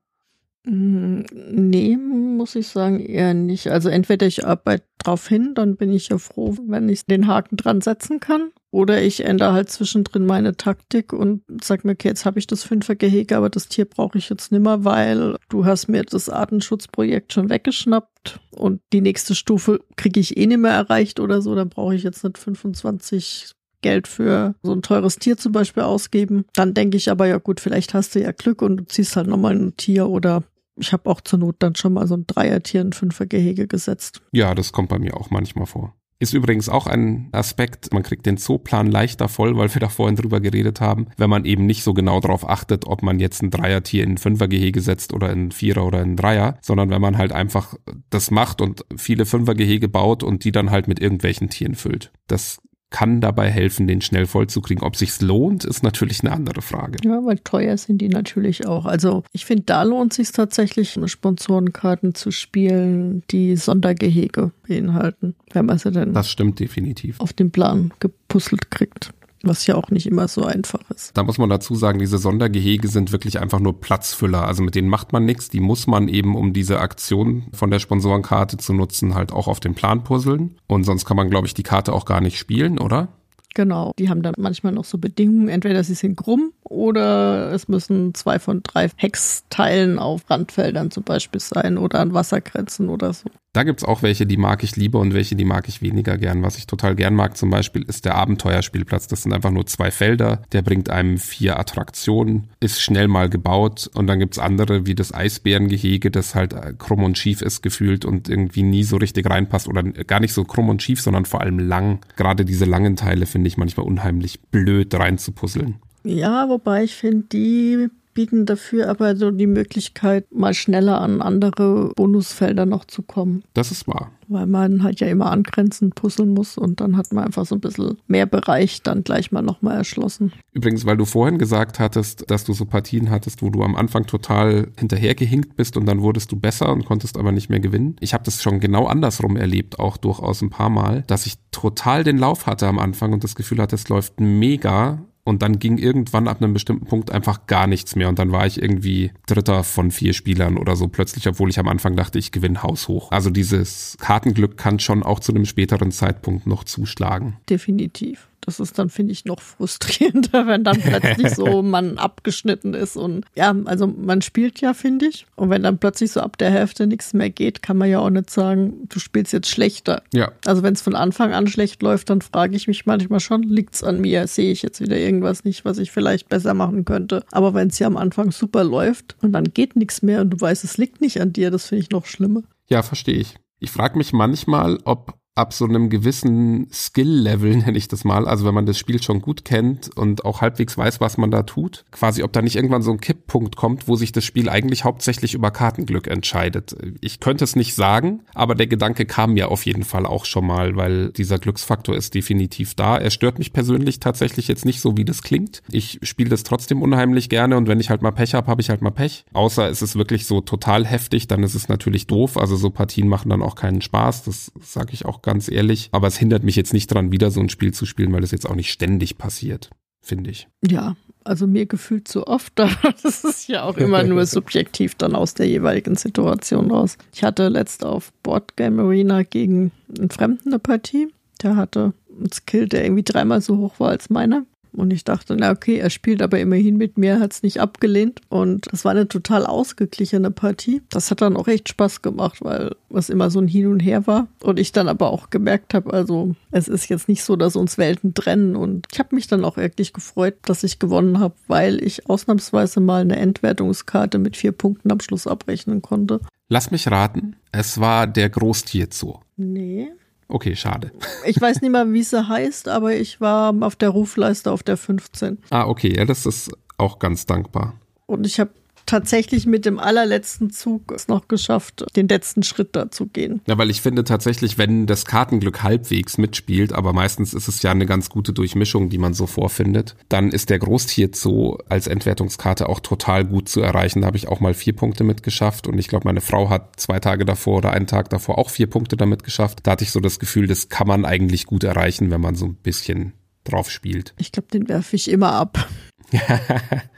Mm, 0.68 1.22
nee, 1.50 1.96
muss 1.96 2.56
ich 2.56 2.68
sagen, 2.68 3.00
eher 3.00 3.34
nicht. 3.34 3.68
Also 3.68 3.88
entweder 3.88 4.28
ich 4.28 4.46
arbeite 4.46 4.84
drauf 4.98 5.28
hin, 5.28 5.54
dann 5.56 5.78
bin 5.78 5.94
ich 5.94 6.10
ja 6.10 6.18
froh, 6.18 6.56
wenn 6.68 6.90
ich 6.90 7.06
den 7.06 7.28
Haken 7.28 7.56
dran 7.56 7.80
setzen 7.80 8.20
kann. 8.20 8.52
Oder 8.70 9.02
ich 9.02 9.24
ändere 9.24 9.54
halt 9.54 9.70
zwischendrin 9.70 10.26
meine 10.26 10.58
Taktik 10.58 11.14
und 11.14 11.42
sag 11.64 11.86
mir, 11.86 11.94
okay, 11.94 12.10
jetzt 12.10 12.26
habe 12.26 12.38
ich 12.38 12.48
das 12.48 12.66
Fünfergehege, 12.66 13.38
aber 13.38 13.50
das 13.50 13.70
Tier 13.70 13.86
brauche 13.86 14.18
ich 14.18 14.30
jetzt 14.30 14.52
nimmer, 14.52 14.84
weil 14.84 15.38
du 15.48 15.66
hast 15.66 15.88
mir 15.88 16.04
das 16.04 16.30
Artenschutzprojekt 16.30 17.32
schon 17.32 17.50
weggeschnappt 17.50 18.42
und 18.52 18.82
die 18.92 19.02
nächste 19.02 19.36
Stufe 19.36 19.80
kriege 19.96 20.20
ich 20.20 20.36
eh 20.36 20.48
nicht 20.48 20.60
mehr 20.60 20.74
erreicht 20.74 21.22
oder 21.22 21.42
so. 21.42 21.56
Dann 21.56 21.70
brauche 21.70 21.96
ich 21.96 22.04
jetzt 22.04 22.26
nicht 22.26 22.38
25 22.38 23.52
Geld 23.82 24.08
für 24.10 24.56
so 24.64 24.74
ein 24.74 24.82
teures 24.82 25.16
Tier 25.16 25.38
zum 25.38 25.54
Beispiel 25.54 25.84
ausgeben. 25.84 26.44
Dann 26.54 26.74
denke 26.74 26.98
ich 26.98 27.10
aber, 27.10 27.26
ja 27.26 27.38
gut, 27.38 27.62
vielleicht 27.62 27.94
hast 27.94 28.16
du 28.16 28.22
ja 28.22 28.34
Glück 28.34 28.62
und 28.62 28.78
du 28.78 28.86
ziehst 28.86 29.16
halt 29.16 29.28
nochmal 29.28 29.56
ein 29.56 29.78
Tier 29.78 30.10
oder 30.10 30.44
ich 30.78 30.94
habe 30.94 31.10
auch 31.10 31.22
zur 31.22 31.40
Not 31.40 31.58
dann 31.60 31.76
schon 31.76 31.94
mal 31.94 32.08
so 32.08 32.16
ein 32.16 32.28
Dreiertier 32.28 32.82
in 32.82 32.94
Fünfergehege 32.94 33.68
gesetzt. 33.68 34.22
Ja, 34.32 34.56
das 34.56 34.72
kommt 34.72 34.90
bei 34.90 35.00
mir 35.00 35.18
auch 35.18 35.30
manchmal 35.30 35.66
vor. 35.66 35.94
Ist 36.20 36.34
übrigens 36.34 36.68
auch 36.68 36.88
ein 36.88 37.30
Aspekt, 37.32 37.94
man 37.94 38.02
kriegt 38.02 38.26
den 38.26 38.38
Zooplan 38.38 38.88
leichter 38.88 39.30
voll, 39.30 39.56
weil 39.56 39.72
wir 39.72 39.80
da 39.80 39.88
vorhin 39.88 40.16
drüber 40.16 40.40
geredet 40.40 40.82
haben, 40.82 41.08
wenn 41.16 41.30
man 41.30 41.46
eben 41.46 41.68
nicht 41.68 41.84
so 41.84 41.94
genau 41.94 42.20
darauf 42.20 42.50
achtet, 42.50 42.88
ob 42.88 43.04
man 43.04 43.20
jetzt 43.20 43.44
ein 43.44 43.52
Dreiertier 43.52 44.04
in 44.04 44.14
ein 44.14 44.18
Fünfergehege 44.18 44.82
setzt 44.82 45.14
oder 45.14 45.32
in 45.32 45.52
Vierer 45.52 45.86
oder 45.86 46.02
in 46.02 46.16
Dreier, 46.16 46.58
sondern 46.62 46.90
wenn 46.90 47.02
man 47.02 47.20
halt 47.20 47.34
einfach 47.34 47.76
das 48.10 48.32
macht 48.32 48.62
und 48.62 48.84
viele 48.96 49.28
Fünfergehege 49.28 49.90
baut 49.90 50.24
und 50.24 50.44
die 50.44 50.52
dann 50.52 50.72
halt 50.72 50.88
mit 50.88 51.00
irgendwelchen 51.00 51.50
Tieren 51.50 51.76
füllt. 51.76 52.12
Das 52.26 52.60
kann 52.90 53.20
dabei 53.22 53.52
helfen, 53.52 53.88
den 53.88 54.02
schnell 54.02 54.26
vollzukriegen. 54.26 54.84
Ob 54.84 54.96
sich's 54.96 55.22
lohnt, 55.22 55.66
ist 55.66 55.84
natürlich 55.84 56.22
eine 56.22 56.32
andere 56.32 56.62
Frage. 56.62 56.98
Ja, 57.04 57.24
weil 57.26 57.38
teuer 57.40 57.78
sind 57.78 58.00
die 58.00 58.10
natürlich 58.10 58.66
auch. 58.66 58.86
Also 58.86 59.24
ich 59.34 59.46
finde, 59.46 59.64
da 59.66 59.84
lohnt 59.84 60.14
sich 60.14 60.32
tatsächlich, 60.32 60.98
Sponsorenkarten 61.06 62.16
zu 62.16 62.32
spielen, 62.32 63.24
die 63.30 63.56
Sondergehege 63.56 64.52
beinhalten, 64.68 65.36
wenn 65.52 65.66
man 65.66 65.78
sie 65.78 65.92
denn 65.92 66.14
das 66.14 66.30
stimmt 66.30 66.60
definitiv 66.60 67.20
auf 67.20 67.34
den 67.34 67.52
Plan 67.52 67.92
gepuzzelt 68.00 68.72
kriegt 68.72 69.12
was 69.48 69.66
ja 69.68 69.76
auch 69.76 69.90
nicht 69.90 70.08
immer 70.08 70.28
so 70.28 70.44
einfach 70.44 70.82
ist. 70.90 71.16
Da 71.16 71.24
muss 71.24 71.38
man 71.38 71.50
dazu 71.50 71.76
sagen, 71.76 72.00
diese 72.00 72.18
Sondergehege 72.18 72.88
sind 72.88 73.12
wirklich 73.12 73.40
einfach 73.40 73.60
nur 73.60 73.80
Platzfüller. 73.80 74.46
Also 74.46 74.64
mit 74.64 74.76
denen 74.76 74.90
macht 74.90 75.14
man 75.14 75.26
nichts. 75.26 75.50
Die 75.50 75.60
muss 75.60 75.88
man 75.88 76.08
eben, 76.08 76.36
um 76.36 76.54
diese 76.54 76.80
Aktion 76.80 77.46
von 77.54 77.72
der 77.72 77.80
Sponsorenkarte 77.80 78.58
zu 78.58 78.74
nutzen, 78.74 79.16
halt 79.16 79.32
auch 79.32 79.48
auf 79.48 79.60
den 79.60 79.76
Plan 79.76 80.04
puzzeln. 80.04 80.58
Und 80.68 80.84
sonst 80.84 81.06
kann 81.06 81.18
man, 81.18 81.30
glaube 81.30 81.48
ich, 81.48 81.54
die 81.54 81.64
Karte 81.64 81.94
auch 81.94 82.06
gar 82.06 82.22
nicht 82.22 82.38
spielen, 82.38 82.80
oder? 82.80 83.10
Genau, 83.58 83.92
die 83.98 84.10
haben 84.10 84.22
dann 84.22 84.36
manchmal 84.38 84.72
noch 84.72 84.86
so 84.86 85.00
Bedingungen, 85.00 85.50
entweder 85.50 85.84
sie 85.84 85.96
sind 85.96 86.16
krumm 86.16 86.54
oder 86.64 87.52
es 87.54 87.68
müssen 87.68 88.14
zwei 88.14 88.38
von 88.38 88.62
drei 88.62 88.88
Hexteilen 88.96 89.98
auf 89.98 90.30
Randfeldern 90.30 90.92
zum 90.92 91.02
Beispiel 91.02 91.42
sein 91.42 91.80
oder 91.80 92.00
an 92.00 92.14
Wassergrenzen 92.14 92.90
oder 92.90 93.14
so. 93.14 93.30
Da 93.58 93.64
gibt's 93.64 93.84
auch 93.84 94.04
welche, 94.04 94.28
die 94.28 94.38
mag 94.38 94.64
ich 94.64 94.76
lieber 94.76 95.00
und 95.00 95.16
welche, 95.16 95.36
die 95.36 95.44
mag 95.44 95.68
ich 95.68 95.82
weniger 95.82 96.20
gern. 96.20 96.44
Was 96.44 96.60
ich 96.60 96.68
total 96.68 96.96
gern 96.96 97.16
mag 97.16 97.36
zum 97.36 97.50
Beispiel, 97.50 97.82
ist 97.82 98.06
der 98.06 98.14
Abenteuerspielplatz. 98.14 99.08
Das 99.08 99.24
sind 99.24 99.34
einfach 99.34 99.50
nur 99.50 99.66
zwei 99.66 99.90
Felder. 99.90 100.44
Der 100.52 100.62
bringt 100.62 100.92
einem 100.92 101.18
vier 101.18 101.58
Attraktionen, 101.58 102.50
ist 102.60 102.80
schnell 102.80 103.08
mal 103.08 103.32
gebaut. 103.32 103.90
Und 103.96 104.06
dann 104.06 104.20
gibt's 104.20 104.38
andere, 104.38 104.86
wie 104.86 104.94
das 104.94 105.12
Eisbärengehege, 105.12 106.12
das 106.12 106.36
halt 106.36 106.54
krumm 106.78 107.02
und 107.02 107.18
schief 107.18 107.42
ist 107.42 107.64
gefühlt 107.64 108.06
und 108.06 108.30
irgendwie 108.30 108.62
nie 108.62 108.84
so 108.84 108.98
richtig 108.98 109.28
reinpasst. 109.28 109.68
Oder 109.68 109.82
gar 109.82 110.20
nicht 110.20 110.34
so 110.34 110.44
krumm 110.44 110.70
und 110.70 110.84
schief, 110.84 111.02
sondern 111.02 111.26
vor 111.26 111.42
allem 111.42 111.58
lang. 111.58 112.02
Gerade 112.16 112.46
diese 112.46 112.66
langen 112.66 112.96
Teile 112.96 113.26
finde 113.26 113.48
ich 113.48 113.58
manchmal 113.58 113.88
unheimlich 113.88 114.40
blöd 114.52 114.94
reinzupuzzeln. 114.94 115.78
Ja, 116.04 116.48
wobei 116.48 116.84
ich 116.84 116.94
finde, 116.94 117.26
die 117.32 117.88
bieten 118.18 118.48
dafür 118.48 118.90
aber 118.90 119.16
so 119.16 119.30
die 119.30 119.46
Möglichkeit, 119.46 120.26
mal 120.34 120.56
schneller 120.56 121.00
an 121.02 121.22
andere 121.22 121.92
Bonusfelder 121.96 122.66
noch 122.66 122.86
zu 122.86 123.04
kommen. 123.04 123.44
Das 123.54 123.70
ist 123.70 123.88
wahr. 123.88 124.10
Weil 124.28 124.48
man 124.48 124.82
halt 124.82 125.00
ja 125.00 125.08
immer 125.08 125.32
angrenzend 125.32 125.94
puzzeln 125.94 126.34
muss 126.34 126.58
und 126.58 126.82
dann 126.82 126.98
hat 126.98 127.14
man 127.14 127.26
einfach 127.26 127.46
so 127.46 127.54
ein 127.54 127.62
bisschen 127.62 128.00
mehr 128.08 128.26
Bereich 128.26 128.82
dann 128.82 129.04
gleich 129.04 129.32
mal 129.32 129.44
nochmal 129.44 129.78
erschlossen. 129.78 130.34
Übrigens, 130.52 130.84
weil 130.88 130.98
du 130.98 131.06
vorhin 131.06 131.38
gesagt 131.38 131.78
hattest, 131.78 132.30
dass 132.32 132.44
du 132.44 132.54
so 132.54 132.66
Partien 132.66 133.12
hattest, 133.12 133.44
wo 133.44 133.52
du 133.52 133.62
am 133.62 133.76
Anfang 133.76 134.08
total 134.08 134.70
hinterhergehinkt 134.80 135.56
bist 135.56 135.78
und 135.78 135.86
dann 135.86 136.02
wurdest 136.02 136.32
du 136.32 136.38
besser 136.38 136.74
und 136.74 136.86
konntest 136.86 137.20
aber 137.20 137.32
nicht 137.32 137.50
mehr 137.50 137.60
gewinnen. 137.60 137.98
Ich 138.00 138.16
habe 138.16 138.24
das 138.24 138.42
schon 138.42 138.60
genau 138.60 138.88
andersrum 138.88 139.38
erlebt, 139.38 139.78
auch 139.78 139.96
durchaus 139.96 140.42
ein 140.42 140.50
paar 140.50 140.72
Mal, 140.72 141.04
dass 141.06 141.28
ich 141.28 141.36
total 141.52 142.04
den 142.04 142.18
Lauf 142.18 142.48
hatte 142.48 142.66
am 142.66 142.80
Anfang 142.80 143.14
und 143.14 143.24
das 143.24 143.36
Gefühl 143.36 143.62
hatte, 143.62 143.76
es 143.76 143.88
läuft 143.90 144.20
mega 144.20 145.06
und 145.28 145.42
dann 145.42 145.60
ging 145.60 145.78
irgendwann 145.78 146.30
ab 146.30 146.42
einem 146.42 146.54
bestimmten 146.54 146.86
Punkt 146.86 147.12
einfach 147.12 147.48
gar 147.48 147.68
nichts 147.68 147.98
mehr 147.98 148.08
und 148.08 148.18
dann 148.18 148.32
war 148.32 148.48
ich 148.48 148.62
irgendwie 148.62 149.12
Dritter 149.28 149.66
von 149.66 149.92
vier 149.92 150.14
Spielern 150.14 150.58
oder 150.58 150.78
so 150.78 150.88
plötzlich, 150.88 151.28
obwohl 151.28 151.50
ich 151.50 151.60
am 151.60 151.68
Anfang 151.68 151.98
dachte, 151.98 152.18
ich 152.18 152.32
gewinne 152.32 152.64
haushoch. 152.64 153.12
Also 153.12 153.30
dieses 153.30 153.98
Kartenglück 154.00 154.58
kann 154.58 154.80
schon 154.80 155.04
auch 155.04 155.20
zu 155.20 155.34
einem 155.34 155.46
späteren 155.46 155.92
Zeitpunkt 155.92 156.48
noch 156.48 156.64
zuschlagen. 156.64 157.36
Definitiv. 157.50 158.30
Das 158.48 158.62
ist 158.62 158.80
dann, 158.80 158.90
finde 158.90 159.12
ich, 159.12 159.26
noch 159.26 159.42
frustrierender, 159.42 160.48
wenn 160.48 160.64
dann 160.64 160.80
plötzlich 160.80 161.36
so 161.36 161.62
man 161.62 161.98
abgeschnitten 161.98 162.74
ist. 162.74 162.96
Und 162.96 163.26
ja, 163.36 163.54
also 163.66 163.88
man 163.88 164.22
spielt 164.22 164.62
ja, 164.62 164.74
finde 164.74 165.08
ich. 165.08 165.28
Und 165.36 165.50
wenn 165.50 165.64
dann 165.64 165.80
plötzlich 165.80 166.14
so 166.14 166.22
ab 166.22 166.38
der 166.38 166.50
Hälfte 166.50 166.88
nichts 166.88 167.14
mehr 167.14 167.30
geht, 167.30 167.62
kann 167.62 167.76
man 167.78 167.90
ja 167.90 168.00
auch 168.00 168.10
nicht 168.10 168.30
sagen, 168.30 168.88
du 168.88 169.00
spielst 169.00 169.34
jetzt 169.34 169.50
schlechter. 169.50 170.02
Ja. 170.14 170.32
Also 170.46 170.64
wenn 170.64 170.74
es 170.74 170.82
von 170.82 170.96
Anfang 170.96 171.34
an 171.34 171.48
schlecht 171.48 171.84
läuft, 171.84 172.10
dann 172.10 172.22
frage 172.22 172.56
ich 172.56 172.70
mich 172.70 172.86
manchmal 172.86 173.20
schon, 173.20 173.44
liegt's 173.44 173.84
an 173.84 174.00
mir? 174.00 174.26
Sehe 174.28 174.54
ich 174.54 174.62
jetzt 174.62 174.80
wieder 174.80 174.98
irgendwas 174.98 175.44
nicht, 175.44 175.66
was 175.66 175.78
ich 175.78 175.92
vielleicht 175.92 176.30
besser 176.30 176.54
machen 176.54 176.86
könnte? 176.86 177.26
Aber 177.32 177.54
wenn 177.54 177.68
es 177.68 177.80
ja 177.80 177.88
am 177.88 177.98
Anfang 177.98 178.32
super 178.32 178.64
läuft 178.64 179.18
und 179.22 179.34
dann 179.34 179.44
geht 179.54 179.76
nichts 179.76 180.02
mehr 180.02 180.22
und 180.22 180.30
du 180.30 180.40
weißt, 180.40 180.64
es 180.64 180.78
liegt 180.78 181.02
nicht 181.02 181.20
an 181.20 181.34
dir, 181.34 181.52
das 181.52 181.66
finde 181.66 181.84
ich 181.84 181.92
noch 181.92 182.06
schlimmer. 182.06 182.44
Ja, 182.70 182.82
verstehe 182.82 183.18
ich. 183.18 183.36
Ich 183.60 183.72
frage 183.72 183.98
mich 183.98 184.14
manchmal, 184.14 184.80
ob 184.86 185.18
ab 185.38 185.54
so 185.54 185.66
einem 185.66 185.90
gewissen 185.90 186.68
Skill-Level, 186.72 187.58
nenne 187.58 187.78
ich 187.78 187.88
das 187.88 188.04
mal, 188.04 188.28
also 188.28 188.46
wenn 188.46 188.54
man 188.54 188.66
das 188.66 188.78
Spiel 188.78 189.02
schon 189.02 189.22
gut 189.22 189.46
kennt 189.46 189.96
und 189.96 190.26
auch 190.26 190.42
halbwegs 190.42 190.78
weiß, 190.78 191.00
was 191.00 191.18
man 191.18 191.32
da 191.32 191.44
tut, 191.44 191.86
quasi 191.92 192.24
ob 192.24 192.34
da 192.34 192.42
nicht 192.42 192.56
irgendwann 192.56 192.82
so 192.82 192.92
ein 192.92 193.02
Kipppunkt 193.02 193.56
kommt, 193.56 193.88
wo 193.88 193.96
sich 193.96 194.12
das 194.12 194.26
Spiel 194.26 194.50
eigentlich 194.50 194.84
hauptsächlich 194.84 195.34
über 195.34 195.52
Kartenglück 195.52 196.08
entscheidet. 196.08 196.76
Ich 197.02 197.20
könnte 197.20 197.44
es 197.44 197.56
nicht 197.56 197.76
sagen, 197.76 198.22
aber 198.34 198.56
der 198.56 198.68
Gedanke 198.68 199.06
kam 199.06 199.34
mir 199.34 199.50
auf 199.52 199.66
jeden 199.66 199.84
Fall 199.84 200.06
auch 200.06 200.26
schon 200.26 200.48
mal, 200.48 200.76
weil 200.76 201.12
dieser 201.12 201.38
Glücksfaktor 201.38 201.96
ist 201.96 202.14
definitiv 202.14 202.74
da. 202.74 202.98
Er 202.98 203.12
stört 203.12 203.38
mich 203.38 203.54
persönlich 203.54 204.00
tatsächlich 204.00 204.48
jetzt 204.48 204.66
nicht 204.66 204.82
so, 204.82 204.98
wie 204.98 205.06
das 205.06 205.22
klingt. 205.22 205.62
Ich 205.70 206.00
spiele 206.04 206.30
das 206.30 206.44
trotzdem 206.44 206.82
unheimlich 206.82 207.30
gerne 207.30 207.58
und 207.58 207.68
wenn 207.68 207.80
ich 207.80 207.90
halt 207.90 208.02
mal 208.02 208.12
Pech 208.12 208.34
habe, 208.34 208.48
habe 208.48 208.62
ich 208.62 208.70
halt 208.70 208.82
mal 208.82 208.92
Pech. 208.92 209.26
Außer 209.34 209.70
es 209.70 209.82
ist 209.82 209.96
wirklich 209.96 210.26
so 210.26 210.42
total 210.42 210.86
heftig, 210.86 211.28
dann 211.28 211.44
ist 211.44 211.56
es 211.56 211.70
natürlich 211.70 212.08
doof. 212.08 212.38
Also 212.38 212.56
so 212.56 212.70
Partien 212.70 213.08
machen 213.08 213.30
dann 213.30 213.42
auch 213.42 213.56
keinen 213.56 213.82
Spaß. 213.82 214.24
Das 214.24 214.52
sage 214.62 214.94
ich 214.94 215.06
auch 215.06 215.22
ganz 215.28 215.52
ehrlich. 215.52 215.90
Aber 215.92 216.08
es 216.08 216.16
hindert 216.18 216.44
mich 216.44 216.56
jetzt 216.56 216.72
nicht 216.72 216.88
dran, 216.88 217.12
wieder 217.12 217.32
so 217.32 217.42
ein 217.42 217.50
Spiel 217.50 217.74
zu 217.74 217.86
spielen, 217.86 218.14
weil 218.14 218.22
das 218.22 218.32
jetzt 218.32 218.50
auch 218.50 218.56
nicht 218.56 218.72
ständig 218.72 219.18
passiert, 219.18 219.70
finde 220.02 220.30
ich. 220.32 220.48
Ja, 220.66 220.96
also 221.26 221.48
mir 221.48 221.66
gefühlt 221.66 222.08
zu 222.08 222.28
oft, 222.28 222.54
das 222.56 223.26
ist 223.26 223.50
ja 223.50 223.64
auch 223.64 223.76
immer 223.76 224.04
nur 224.04 224.26
subjektiv 224.26 224.96
dann 224.96 225.16
aus 225.16 225.34
der 225.34 225.50
jeweiligen 225.50 225.98
Situation 225.98 226.72
raus. 226.72 226.98
Ich 227.14 227.26
hatte 227.26 227.50
letzt 227.50 227.84
auf 227.84 228.14
Boardgame 228.24 228.82
Arena 228.84 229.24
gegen 229.24 229.74
einen 230.00 230.10
Fremden 230.10 230.48
eine 230.48 230.60
Partie. 230.60 231.10
Der 231.44 231.58
hatte 231.58 231.92
einen 232.18 232.32
Skill, 232.32 232.70
der 232.70 232.86
irgendwie 232.86 233.04
dreimal 233.04 233.42
so 233.42 233.58
hoch 233.58 233.82
war 233.82 233.90
als 233.90 234.10
meiner. 234.10 234.46
Und 234.78 234.94
ich 234.94 235.04
dachte, 235.04 235.36
na 235.36 235.52
okay, 235.52 235.78
er 235.78 235.90
spielt 235.90 236.22
aber 236.22 236.40
immerhin 236.40 236.78
mit 236.78 237.00
mir, 237.00 237.20
hat 237.20 237.34
es 237.34 237.42
nicht 237.42 237.60
abgelehnt. 237.60 238.22
Und 238.30 238.68
es 238.72 238.86
war 238.86 238.92
eine 238.92 239.08
total 239.08 239.46
ausgeglichene 239.48 240.30
Partie. 240.30 240.84
Das 240.90 241.10
hat 241.10 241.22
dann 241.22 241.36
auch 241.36 241.48
echt 241.48 241.68
Spaß 241.68 242.04
gemacht, 242.04 242.44
weil 242.44 242.76
es 242.94 243.10
immer 243.10 243.32
so 243.32 243.40
ein 243.40 243.48
Hin 243.48 243.66
und 243.66 243.80
Her 243.80 244.06
war. 244.06 244.28
Und 244.44 244.60
ich 244.60 244.72
dann 244.72 244.88
aber 244.88 245.10
auch 245.10 245.32
gemerkt 245.32 245.74
habe, 245.74 245.92
also 245.92 246.36
es 246.52 246.68
ist 246.68 246.90
jetzt 246.90 247.10
nicht 247.10 247.24
so, 247.24 247.36
dass 247.36 247.56
uns 247.56 247.80
Welten 247.80 248.14
trennen. 248.14 248.56
Und 248.56 248.86
ich 248.92 249.00
habe 249.00 249.16
mich 249.16 249.26
dann 249.26 249.46
auch 249.46 249.58
wirklich 249.58 249.94
gefreut, 249.94 250.36
dass 250.44 250.64
ich 250.64 250.78
gewonnen 250.78 251.20
habe, 251.20 251.34
weil 251.48 251.84
ich 251.84 252.08
ausnahmsweise 252.08 252.80
mal 252.80 253.02
eine 253.02 253.18
Endwertungskarte 253.18 254.20
mit 254.20 254.38
vier 254.38 254.52
Punkten 254.52 254.92
am 254.92 255.00
Schluss 255.00 255.26
abrechnen 255.26 255.82
konnte. 255.82 256.20
Lass 256.50 256.70
mich 256.70 256.90
raten, 256.90 257.36
es 257.52 257.80
war 257.80 258.06
der 258.06 258.30
Großtierzoo. 258.30 259.20
Nee. 259.38 259.90
Okay, 260.30 260.56
schade. 260.56 260.92
Ich 261.26 261.40
weiß 261.40 261.62
nicht 261.62 261.72
mal, 261.72 261.92
wie 261.94 262.04
sie 262.04 262.28
heißt, 262.28 262.68
aber 262.68 262.94
ich 262.94 263.22
war 263.22 263.54
auf 263.62 263.76
der 263.76 263.90
Rufleiste 263.90 264.52
auf 264.52 264.62
der 264.62 264.78
15. 264.78 265.38
Ah, 265.50 265.66
okay, 265.66 265.96
ja, 265.96 266.06
das 266.06 266.26
ist 266.26 266.52
auch 266.78 267.00
ganz 267.00 267.26
dankbar. 267.26 267.74
Und 268.06 268.26
ich 268.26 268.40
habe 268.40 268.52
tatsächlich 268.88 269.46
mit 269.46 269.66
dem 269.66 269.78
allerletzten 269.78 270.50
Zug 270.50 270.92
es 270.92 271.08
noch 271.08 271.28
geschafft, 271.28 271.86
den 271.96 272.08
letzten 272.08 272.42
Schritt 272.42 272.70
da 272.72 272.90
zu 272.90 273.06
gehen. 273.06 273.42
Ja, 273.46 273.58
weil 273.58 273.70
ich 273.70 273.82
finde 273.82 274.04
tatsächlich, 274.04 274.58
wenn 274.58 274.88
das 274.88 275.06
Kartenglück 275.06 275.62
halbwegs 275.62 276.18
mitspielt, 276.18 276.74
aber 276.74 276.94
meistens 276.94 277.36
ist 277.36 277.48
es 277.48 277.62
ja 277.62 277.72
eine 277.72 277.86
ganz 277.86 278.10
gute 278.10 278.34
Durchmischung, 278.34 278.90
die 278.90 278.98
man 278.98 279.14
so 279.14 279.28
vorfindet, 279.28 279.96
dann 280.10 280.30
ist 280.32 280.50
der 280.50 280.60
Großtierzoo 280.60 281.58
als 281.70 281.88
Entwertungskarte 281.88 282.70
auch 282.70 282.80
total 282.80 283.26
gut 283.26 283.50
zu 283.50 283.62
erreichen. 283.62 284.02
Da 284.02 284.08
habe 284.08 284.18
ich 284.18 284.28
auch 284.28 284.40
mal 284.40 284.54
vier 284.54 284.74
Punkte 284.74 285.04
mitgeschafft 285.04 285.68
und 285.68 285.78
ich 285.78 285.88
glaube, 285.88 286.08
meine 286.08 286.22
Frau 286.22 286.50
hat 286.50 286.80
zwei 286.80 287.00
Tage 287.00 287.26
davor 287.26 287.58
oder 287.58 287.72
einen 287.72 287.88
Tag 287.88 288.10
davor 288.10 288.38
auch 288.38 288.50
vier 288.50 288.68
Punkte 288.68 288.98
damit 288.98 289.24
geschafft. 289.24 289.60
Da 289.64 289.72
hatte 289.72 289.84
ich 289.84 289.92
so 289.92 290.00
das 290.00 290.20
Gefühl, 290.20 290.48
das 290.48 290.70
kann 290.70 290.88
man 290.88 291.06
eigentlich 291.06 291.46
gut 291.46 291.64
erreichen, 291.64 292.10
wenn 292.10 292.22
man 292.22 292.36
so 292.36 292.46
ein 292.46 292.56
bisschen 292.56 293.14
drauf 293.44 293.70
spielt. 293.70 294.14
Ich 294.18 294.32
glaube, 294.32 294.48
den 294.52 294.68
werfe 294.70 294.96
ich 294.96 295.10
immer 295.10 295.34
ab. 295.34 295.68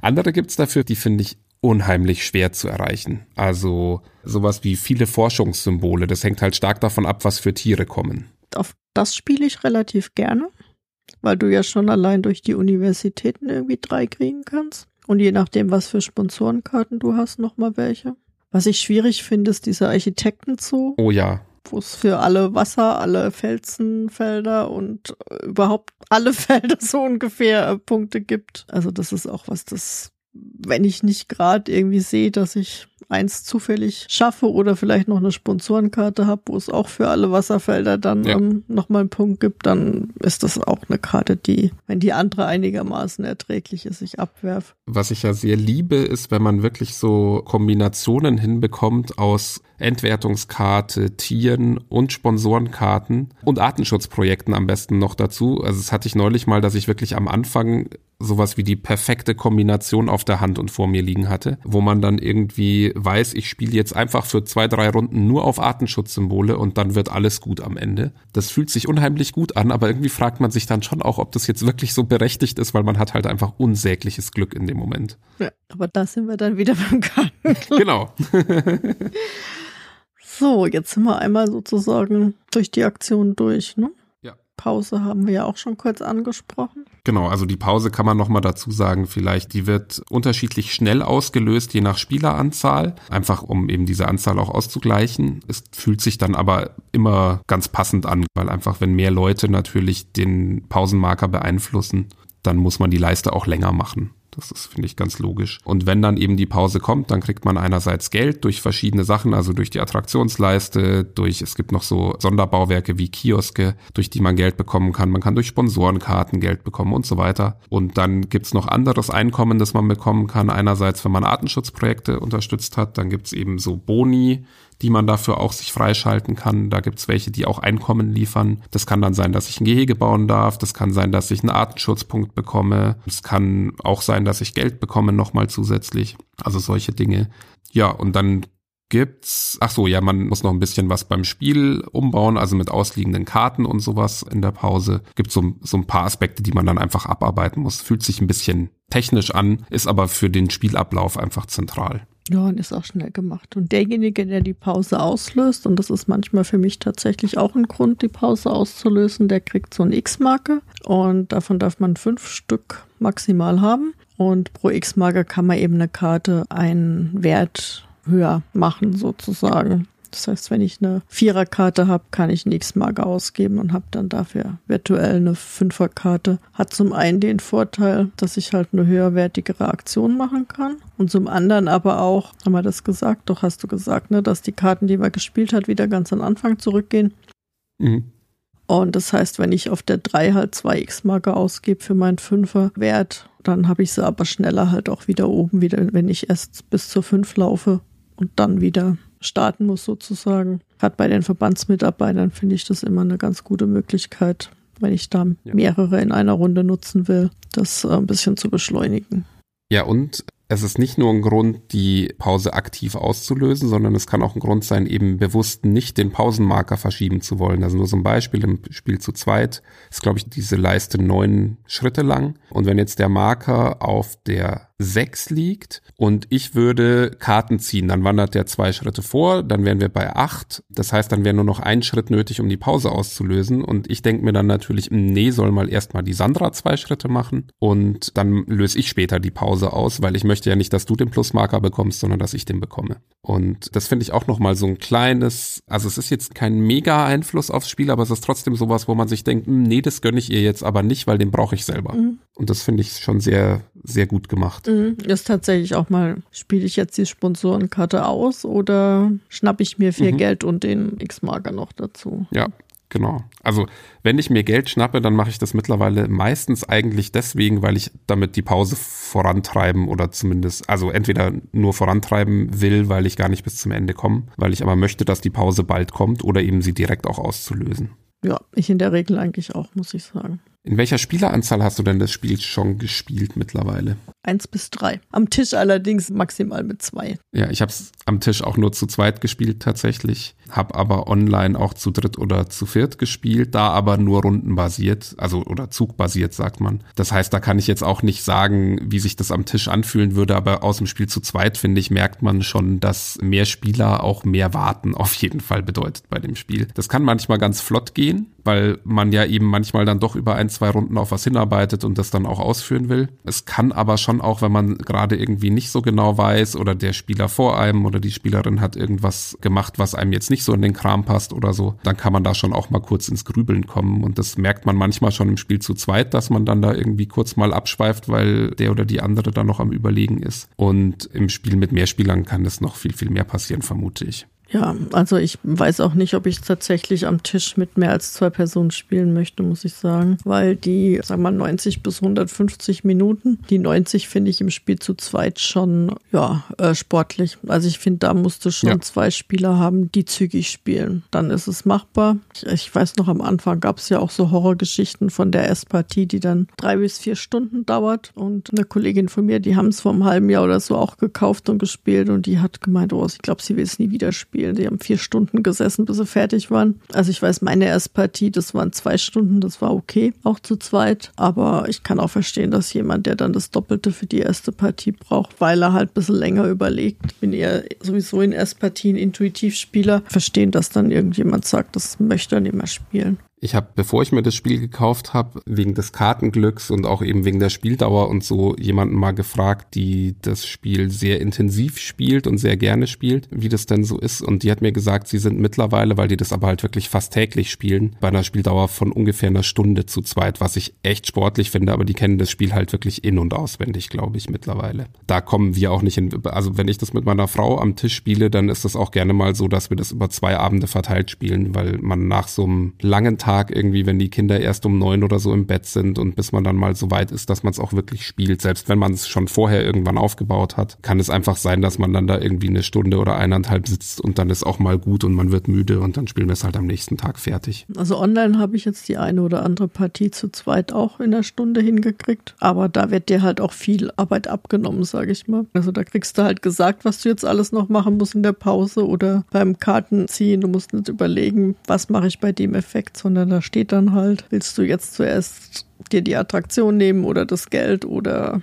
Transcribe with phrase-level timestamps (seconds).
[0.00, 3.26] Andere gibt's dafür, die finde ich unheimlich schwer zu erreichen.
[3.36, 8.26] Also sowas wie viele Forschungssymbole, das hängt halt stark davon ab, was für Tiere kommen.
[8.54, 10.48] Auf das spiele ich relativ gerne,
[11.22, 14.88] weil du ja schon allein durch die Universitäten irgendwie drei kriegen kannst.
[15.06, 18.16] Und je nachdem, was für Sponsorenkarten du hast, nochmal welche.
[18.50, 20.94] Was ich schwierig finde, ist dieser Architektenzoo.
[20.98, 21.40] Oh ja.
[21.64, 28.20] Wo es für alle Wasser, alle Felsenfelder und überhaupt alle Felder so ungefähr äh, Punkte
[28.20, 28.66] gibt.
[28.68, 33.44] Also das ist auch was, das, wenn ich nicht gerade irgendwie sehe, dass ich eins
[33.44, 38.24] zufällig schaffe oder vielleicht noch eine Sponsorenkarte habe, wo es auch für alle Wasserfelder dann
[38.24, 38.36] ja.
[38.36, 42.46] ähm, nochmal einen Punkt gibt, dann ist das auch eine Karte, die, wenn die andere
[42.46, 44.74] einigermaßen erträglich ist, ich abwerf.
[44.86, 51.78] Was ich ja sehr liebe, ist, wenn man wirklich so Kombinationen hinbekommt aus Entwertungskarte, Tieren
[51.78, 55.60] und Sponsorenkarten und Artenschutzprojekten am besten noch dazu.
[55.62, 57.88] Also das hatte ich neulich mal, dass ich wirklich am Anfang
[58.22, 62.00] sowas wie die perfekte Kombination auf der Hand und vor mir liegen hatte, wo man
[62.00, 66.78] dann irgendwie weiß, ich spiele jetzt einfach für zwei, drei Runden nur auf Artenschutzsymbole und
[66.78, 68.12] dann wird alles gut am Ende.
[68.32, 71.32] Das fühlt sich unheimlich gut an, aber irgendwie fragt man sich dann schon auch, ob
[71.32, 74.76] das jetzt wirklich so berechtigt ist, weil man hat halt einfach unsägliches Glück in dem
[74.76, 75.18] Moment.
[75.38, 77.56] Ja, aber da sind wir dann wieder beim Karten.
[77.76, 78.12] genau.
[80.34, 83.90] So, jetzt sind wir einmal sozusagen durch die Aktion durch, ne?
[84.62, 86.84] Pause haben wir ja auch schon kurz angesprochen.
[87.02, 91.74] Genau, also die Pause kann man nochmal dazu sagen, vielleicht, die wird unterschiedlich schnell ausgelöst,
[91.74, 95.40] je nach Spieleranzahl, einfach um eben diese Anzahl auch auszugleichen.
[95.48, 100.12] Es fühlt sich dann aber immer ganz passend an, weil einfach, wenn mehr Leute natürlich
[100.12, 102.06] den Pausenmarker beeinflussen,
[102.44, 104.10] dann muss man die Leiste auch länger machen.
[104.34, 105.60] Das ist, finde ich, ganz logisch.
[105.62, 109.34] Und wenn dann eben die Pause kommt, dann kriegt man einerseits Geld durch verschiedene Sachen,
[109.34, 114.34] also durch die Attraktionsleiste, durch, es gibt noch so Sonderbauwerke wie Kioske, durch die man
[114.34, 115.10] Geld bekommen kann.
[115.10, 117.60] Man kann durch Sponsorenkarten Geld bekommen und so weiter.
[117.68, 120.48] Und dann gibt's noch anderes Einkommen, das man bekommen kann.
[120.48, 124.46] Einerseits, wenn man Artenschutzprojekte unterstützt hat, dann gibt's eben so Boni,
[124.82, 126.68] die man dafür auch sich freischalten kann.
[126.68, 128.62] Da gibt's welche, die auch Einkommen liefern.
[128.72, 130.58] Das kann dann sein, dass ich ein Gehege bauen darf.
[130.58, 132.96] Das kann sein, dass ich einen Artenschutzpunkt bekomme.
[133.06, 136.16] Es kann auch sein, dass ich Geld bekomme nochmal zusätzlich.
[136.42, 137.30] Also solche Dinge.
[137.70, 138.44] Ja, und dann
[138.88, 142.70] gibt's, ach so, ja, man muss noch ein bisschen was beim Spiel umbauen, also mit
[142.70, 145.02] ausliegenden Karten und sowas in der Pause.
[145.14, 147.80] Gibt so, so ein paar Aspekte, die man dann einfach abarbeiten muss.
[147.80, 152.06] Fühlt sich ein bisschen technisch an, ist aber für den Spielablauf einfach zentral.
[152.30, 153.56] Ja, und ist auch schnell gemacht.
[153.56, 157.64] Und derjenige, der die Pause auslöst, und das ist manchmal für mich tatsächlich auch ein
[157.64, 160.62] Grund, die Pause auszulösen, der kriegt so eine X-Marke.
[160.84, 163.94] Und davon darf man fünf Stück maximal haben.
[164.16, 169.88] Und pro X-Marke kann man eben eine Karte einen Wert höher machen, sozusagen.
[170.12, 174.08] Das heißt, wenn ich eine Viererkarte habe, kann ich eine X-Marke ausgeben und habe dann
[174.08, 176.38] dafür virtuell eine Fünferkarte.
[176.52, 181.26] Hat zum einen den Vorteil, dass ich halt eine höherwertigere Aktion machen kann und zum
[181.28, 183.22] anderen aber auch, haben wir das gesagt?
[183.26, 186.20] Doch hast du gesagt, ne, dass die Karten, die man gespielt hat, wieder ganz am
[186.20, 187.14] Anfang zurückgehen.
[187.78, 188.04] Mhm.
[188.66, 193.28] Und das heißt, wenn ich auf der 3 halt zwei X-Marke ausgebe für meinen Fünfer-Wert,
[193.42, 196.88] dann habe ich sie aber schneller halt auch wieder oben, wieder, wenn ich erst bis
[196.88, 197.80] zur 5 laufe
[198.16, 200.60] und dann wieder starten muss sozusagen.
[200.78, 204.50] Gerade bei den Verbandsmitarbeitern finde ich das immer eine ganz gute Möglichkeit,
[204.80, 205.54] wenn ich da ja.
[205.54, 209.24] mehrere in einer Runde nutzen will, das äh, ein bisschen zu beschleunigen.
[209.70, 214.22] Ja, und es ist nicht nur ein Grund, die Pause aktiv auszulösen, sondern es kann
[214.22, 217.64] auch ein Grund sein, eben bewusst nicht den Pausenmarker verschieben zu wollen.
[217.64, 221.56] Also nur so ein Beispiel im Spiel zu zweit ist, glaube ich, diese Leiste neun
[221.64, 222.34] Schritte lang.
[222.50, 228.04] Und wenn jetzt der Marker auf der 6 liegt und ich würde Karten ziehen, dann
[228.04, 230.62] wandert der zwei Schritte vor, dann wären wir bei 8.
[230.68, 233.62] Das heißt, dann wäre nur noch ein Schritt nötig, um die Pause auszulösen.
[233.62, 237.48] Und ich denke mir dann natürlich, nee, soll mal erstmal die Sandra zwei Schritte machen
[237.58, 240.96] und dann löse ich später die Pause aus, weil ich möchte ja nicht, dass du
[240.96, 242.96] den Plusmarker bekommst, sondern dass ich den bekomme.
[243.20, 247.04] Und das finde ich auch nochmal so ein kleines, also es ist jetzt kein mega
[247.04, 250.02] Einfluss aufs Spiel, aber es ist trotzdem sowas, wo man sich denkt, hm, nee, das
[250.02, 251.94] gönne ich ihr jetzt aber nicht, weil den brauche ich selber.
[251.94, 252.18] Mhm.
[252.34, 254.66] Und das finde ich schon sehr, sehr gut gemacht.
[254.72, 254.96] Mhm.
[255.04, 260.12] Ist tatsächlich auch mal, spiele ich jetzt die Sponsorenkarte aus oder schnappe ich mir viel
[260.12, 260.16] mhm.
[260.16, 262.26] Geld und den X-Marker noch dazu?
[262.30, 262.48] Ja,
[262.88, 263.24] genau.
[263.42, 263.66] Also
[264.02, 267.90] wenn ich mir Geld schnappe, dann mache ich das mittlerweile meistens eigentlich deswegen, weil ich
[268.06, 273.44] damit die Pause vorantreiben oder zumindest, also entweder nur vorantreiben will, weil ich gar nicht
[273.44, 276.62] bis zum Ende komme, weil ich aber möchte, dass die Pause bald kommt oder eben
[276.62, 277.90] sie direkt auch auszulösen.
[278.24, 280.40] Ja, ich in der Regel eigentlich auch, muss ich sagen.
[280.64, 283.96] In welcher Spieleranzahl hast du denn das Spiel schon gespielt mittlerweile?
[284.22, 285.00] Eins bis drei.
[285.10, 287.18] Am Tisch allerdings maximal mit zwei.
[287.32, 290.36] Ja, ich habe es am Tisch auch nur zu zweit gespielt tatsächlich.
[290.52, 295.42] Habe aber online auch zu dritt oder zu viert gespielt, da aber nur rundenbasiert, also
[295.44, 296.80] oder zugbasiert sagt man.
[296.94, 300.14] Das heißt, da kann ich jetzt auch nicht sagen, wie sich das am Tisch anfühlen
[300.14, 304.04] würde, aber aus dem Spiel zu zweit, finde ich, merkt man schon, dass mehr Spieler
[304.04, 306.68] auch mehr warten auf jeden Fall bedeutet bei dem Spiel.
[306.74, 310.48] Das kann manchmal ganz flott gehen, weil man ja eben manchmal dann doch über ein,
[310.48, 313.08] zwei Runden auf was hinarbeitet und das dann auch ausführen will.
[313.24, 316.92] Es kann aber schon auch, wenn man gerade irgendwie nicht so genau weiß oder der
[316.92, 320.62] Spieler vor einem oder die Spielerin hat irgendwas gemacht, was einem jetzt nicht so in
[320.62, 323.66] den Kram passt oder so, dann kann man da schon auch mal kurz ins Grübeln
[323.66, 326.72] kommen und das merkt man manchmal schon im Spiel zu zweit, dass man dann da
[326.74, 330.48] irgendwie kurz mal abschweift, weil der oder die andere dann noch am Überlegen ist.
[330.56, 334.26] Und im Spiel mit mehr Spielern kann das noch viel, viel mehr passieren, vermute ich.
[334.52, 338.28] Ja, also ich weiß auch nicht, ob ich tatsächlich am Tisch mit mehr als zwei
[338.28, 343.38] Personen spielen möchte, muss ich sagen, weil die, sagen wir mal, 90 bis 150 Minuten,
[343.48, 347.38] die 90 finde ich im Spiel zu zweit schon, ja, äh, sportlich.
[347.48, 348.80] Also ich finde, da musst du schon ja.
[348.80, 351.02] zwei Spieler haben, die zügig spielen.
[351.10, 352.18] Dann ist es machbar.
[352.34, 356.06] Ich, ich weiß noch, am Anfang gab es ja auch so Horrorgeschichten von der S-Partie,
[356.06, 359.80] die dann drei bis vier Stunden dauert und eine Kollegin von mir, die haben es
[359.80, 363.06] vor einem halben Jahr oder so auch gekauft und gespielt und die hat gemeint, oh,
[363.06, 364.56] ich glaube, sie will es nie wieder spielen spielen.
[364.56, 366.80] Die haben vier Stunden gesessen, bis sie fertig waren.
[366.92, 370.56] Also ich weiß, meine erste Partie, das waren zwei Stunden, das war okay, auch zu
[370.56, 371.12] zweit.
[371.16, 374.92] Aber ich kann auch verstehen, dass jemand, der dann das Doppelte für die erste Partie
[374.92, 377.00] braucht, weil er halt ein bisschen länger überlegt.
[377.06, 380.02] Ich bin eher sowieso in Erstpartien Intuitivspieler.
[380.08, 383.18] Verstehen, dass dann irgendjemand sagt, das möchte er nicht mehr spielen.
[383.44, 387.24] Ich habe, bevor ich mir das Spiel gekauft habe, wegen des Kartenglücks und auch eben
[387.24, 392.38] wegen der Spieldauer und so jemanden mal gefragt, die das Spiel sehr intensiv spielt und
[392.38, 394.22] sehr gerne spielt, wie das denn so ist.
[394.22, 397.14] Und die hat mir gesagt, sie sind mittlerweile, weil die das aber halt wirklich fast
[397.14, 401.50] täglich spielen, bei einer Spieldauer von ungefähr einer Stunde zu zweit, was ich echt sportlich
[401.50, 404.86] finde, aber die kennen das Spiel halt wirklich in- und auswendig, glaube ich, mittlerweile.
[405.08, 406.10] Da kommen wir auch nicht hin.
[406.26, 409.14] Also wenn ich das mit meiner Frau am Tisch spiele, dann ist das auch gerne
[409.14, 412.74] mal so, dass wir das über zwei Abende verteilt spielen, weil man nach so einem
[412.80, 415.98] langen Tag Tag irgendwie, wenn die Kinder erst um neun oder so im Bett sind
[415.98, 418.42] und bis man dann mal so weit ist, dass man es auch wirklich spielt.
[418.42, 421.94] Selbst wenn man es schon vorher irgendwann aufgebaut hat, kann es einfach sein, dass man
[421.94, 425.14] dann da irgendwie eine Stunde oder eineinhalb sitzt und dann ist auch mal gut und
[425.14, 427.64] man wird müde und dann spielen wir es halt am nächsten Tag fertig.
[427.74, 431.22] Also online habe ich jetzt die eine oder andere Partie zu zweit auch in der
[431.22, 435.46] Stunde hingekriegt, aber da wird dir halt auch viel Arbeit abgenommen, sage ich mal.
[435.54, 438.32] Also da kriegst du halt gesagt, was du jetzt alles noch machen musst in der
[438.32, 440.42] Pause oder beim Kartenziehen.
[440.42, 443.92] Du musst nicht überlegen, was mache ich bei dem Effekt, sondern sondern da steht dann
[443.92, 448.42] halt, willst du jetzt zuerst dir die Attraktion nehmen oder das Geld oder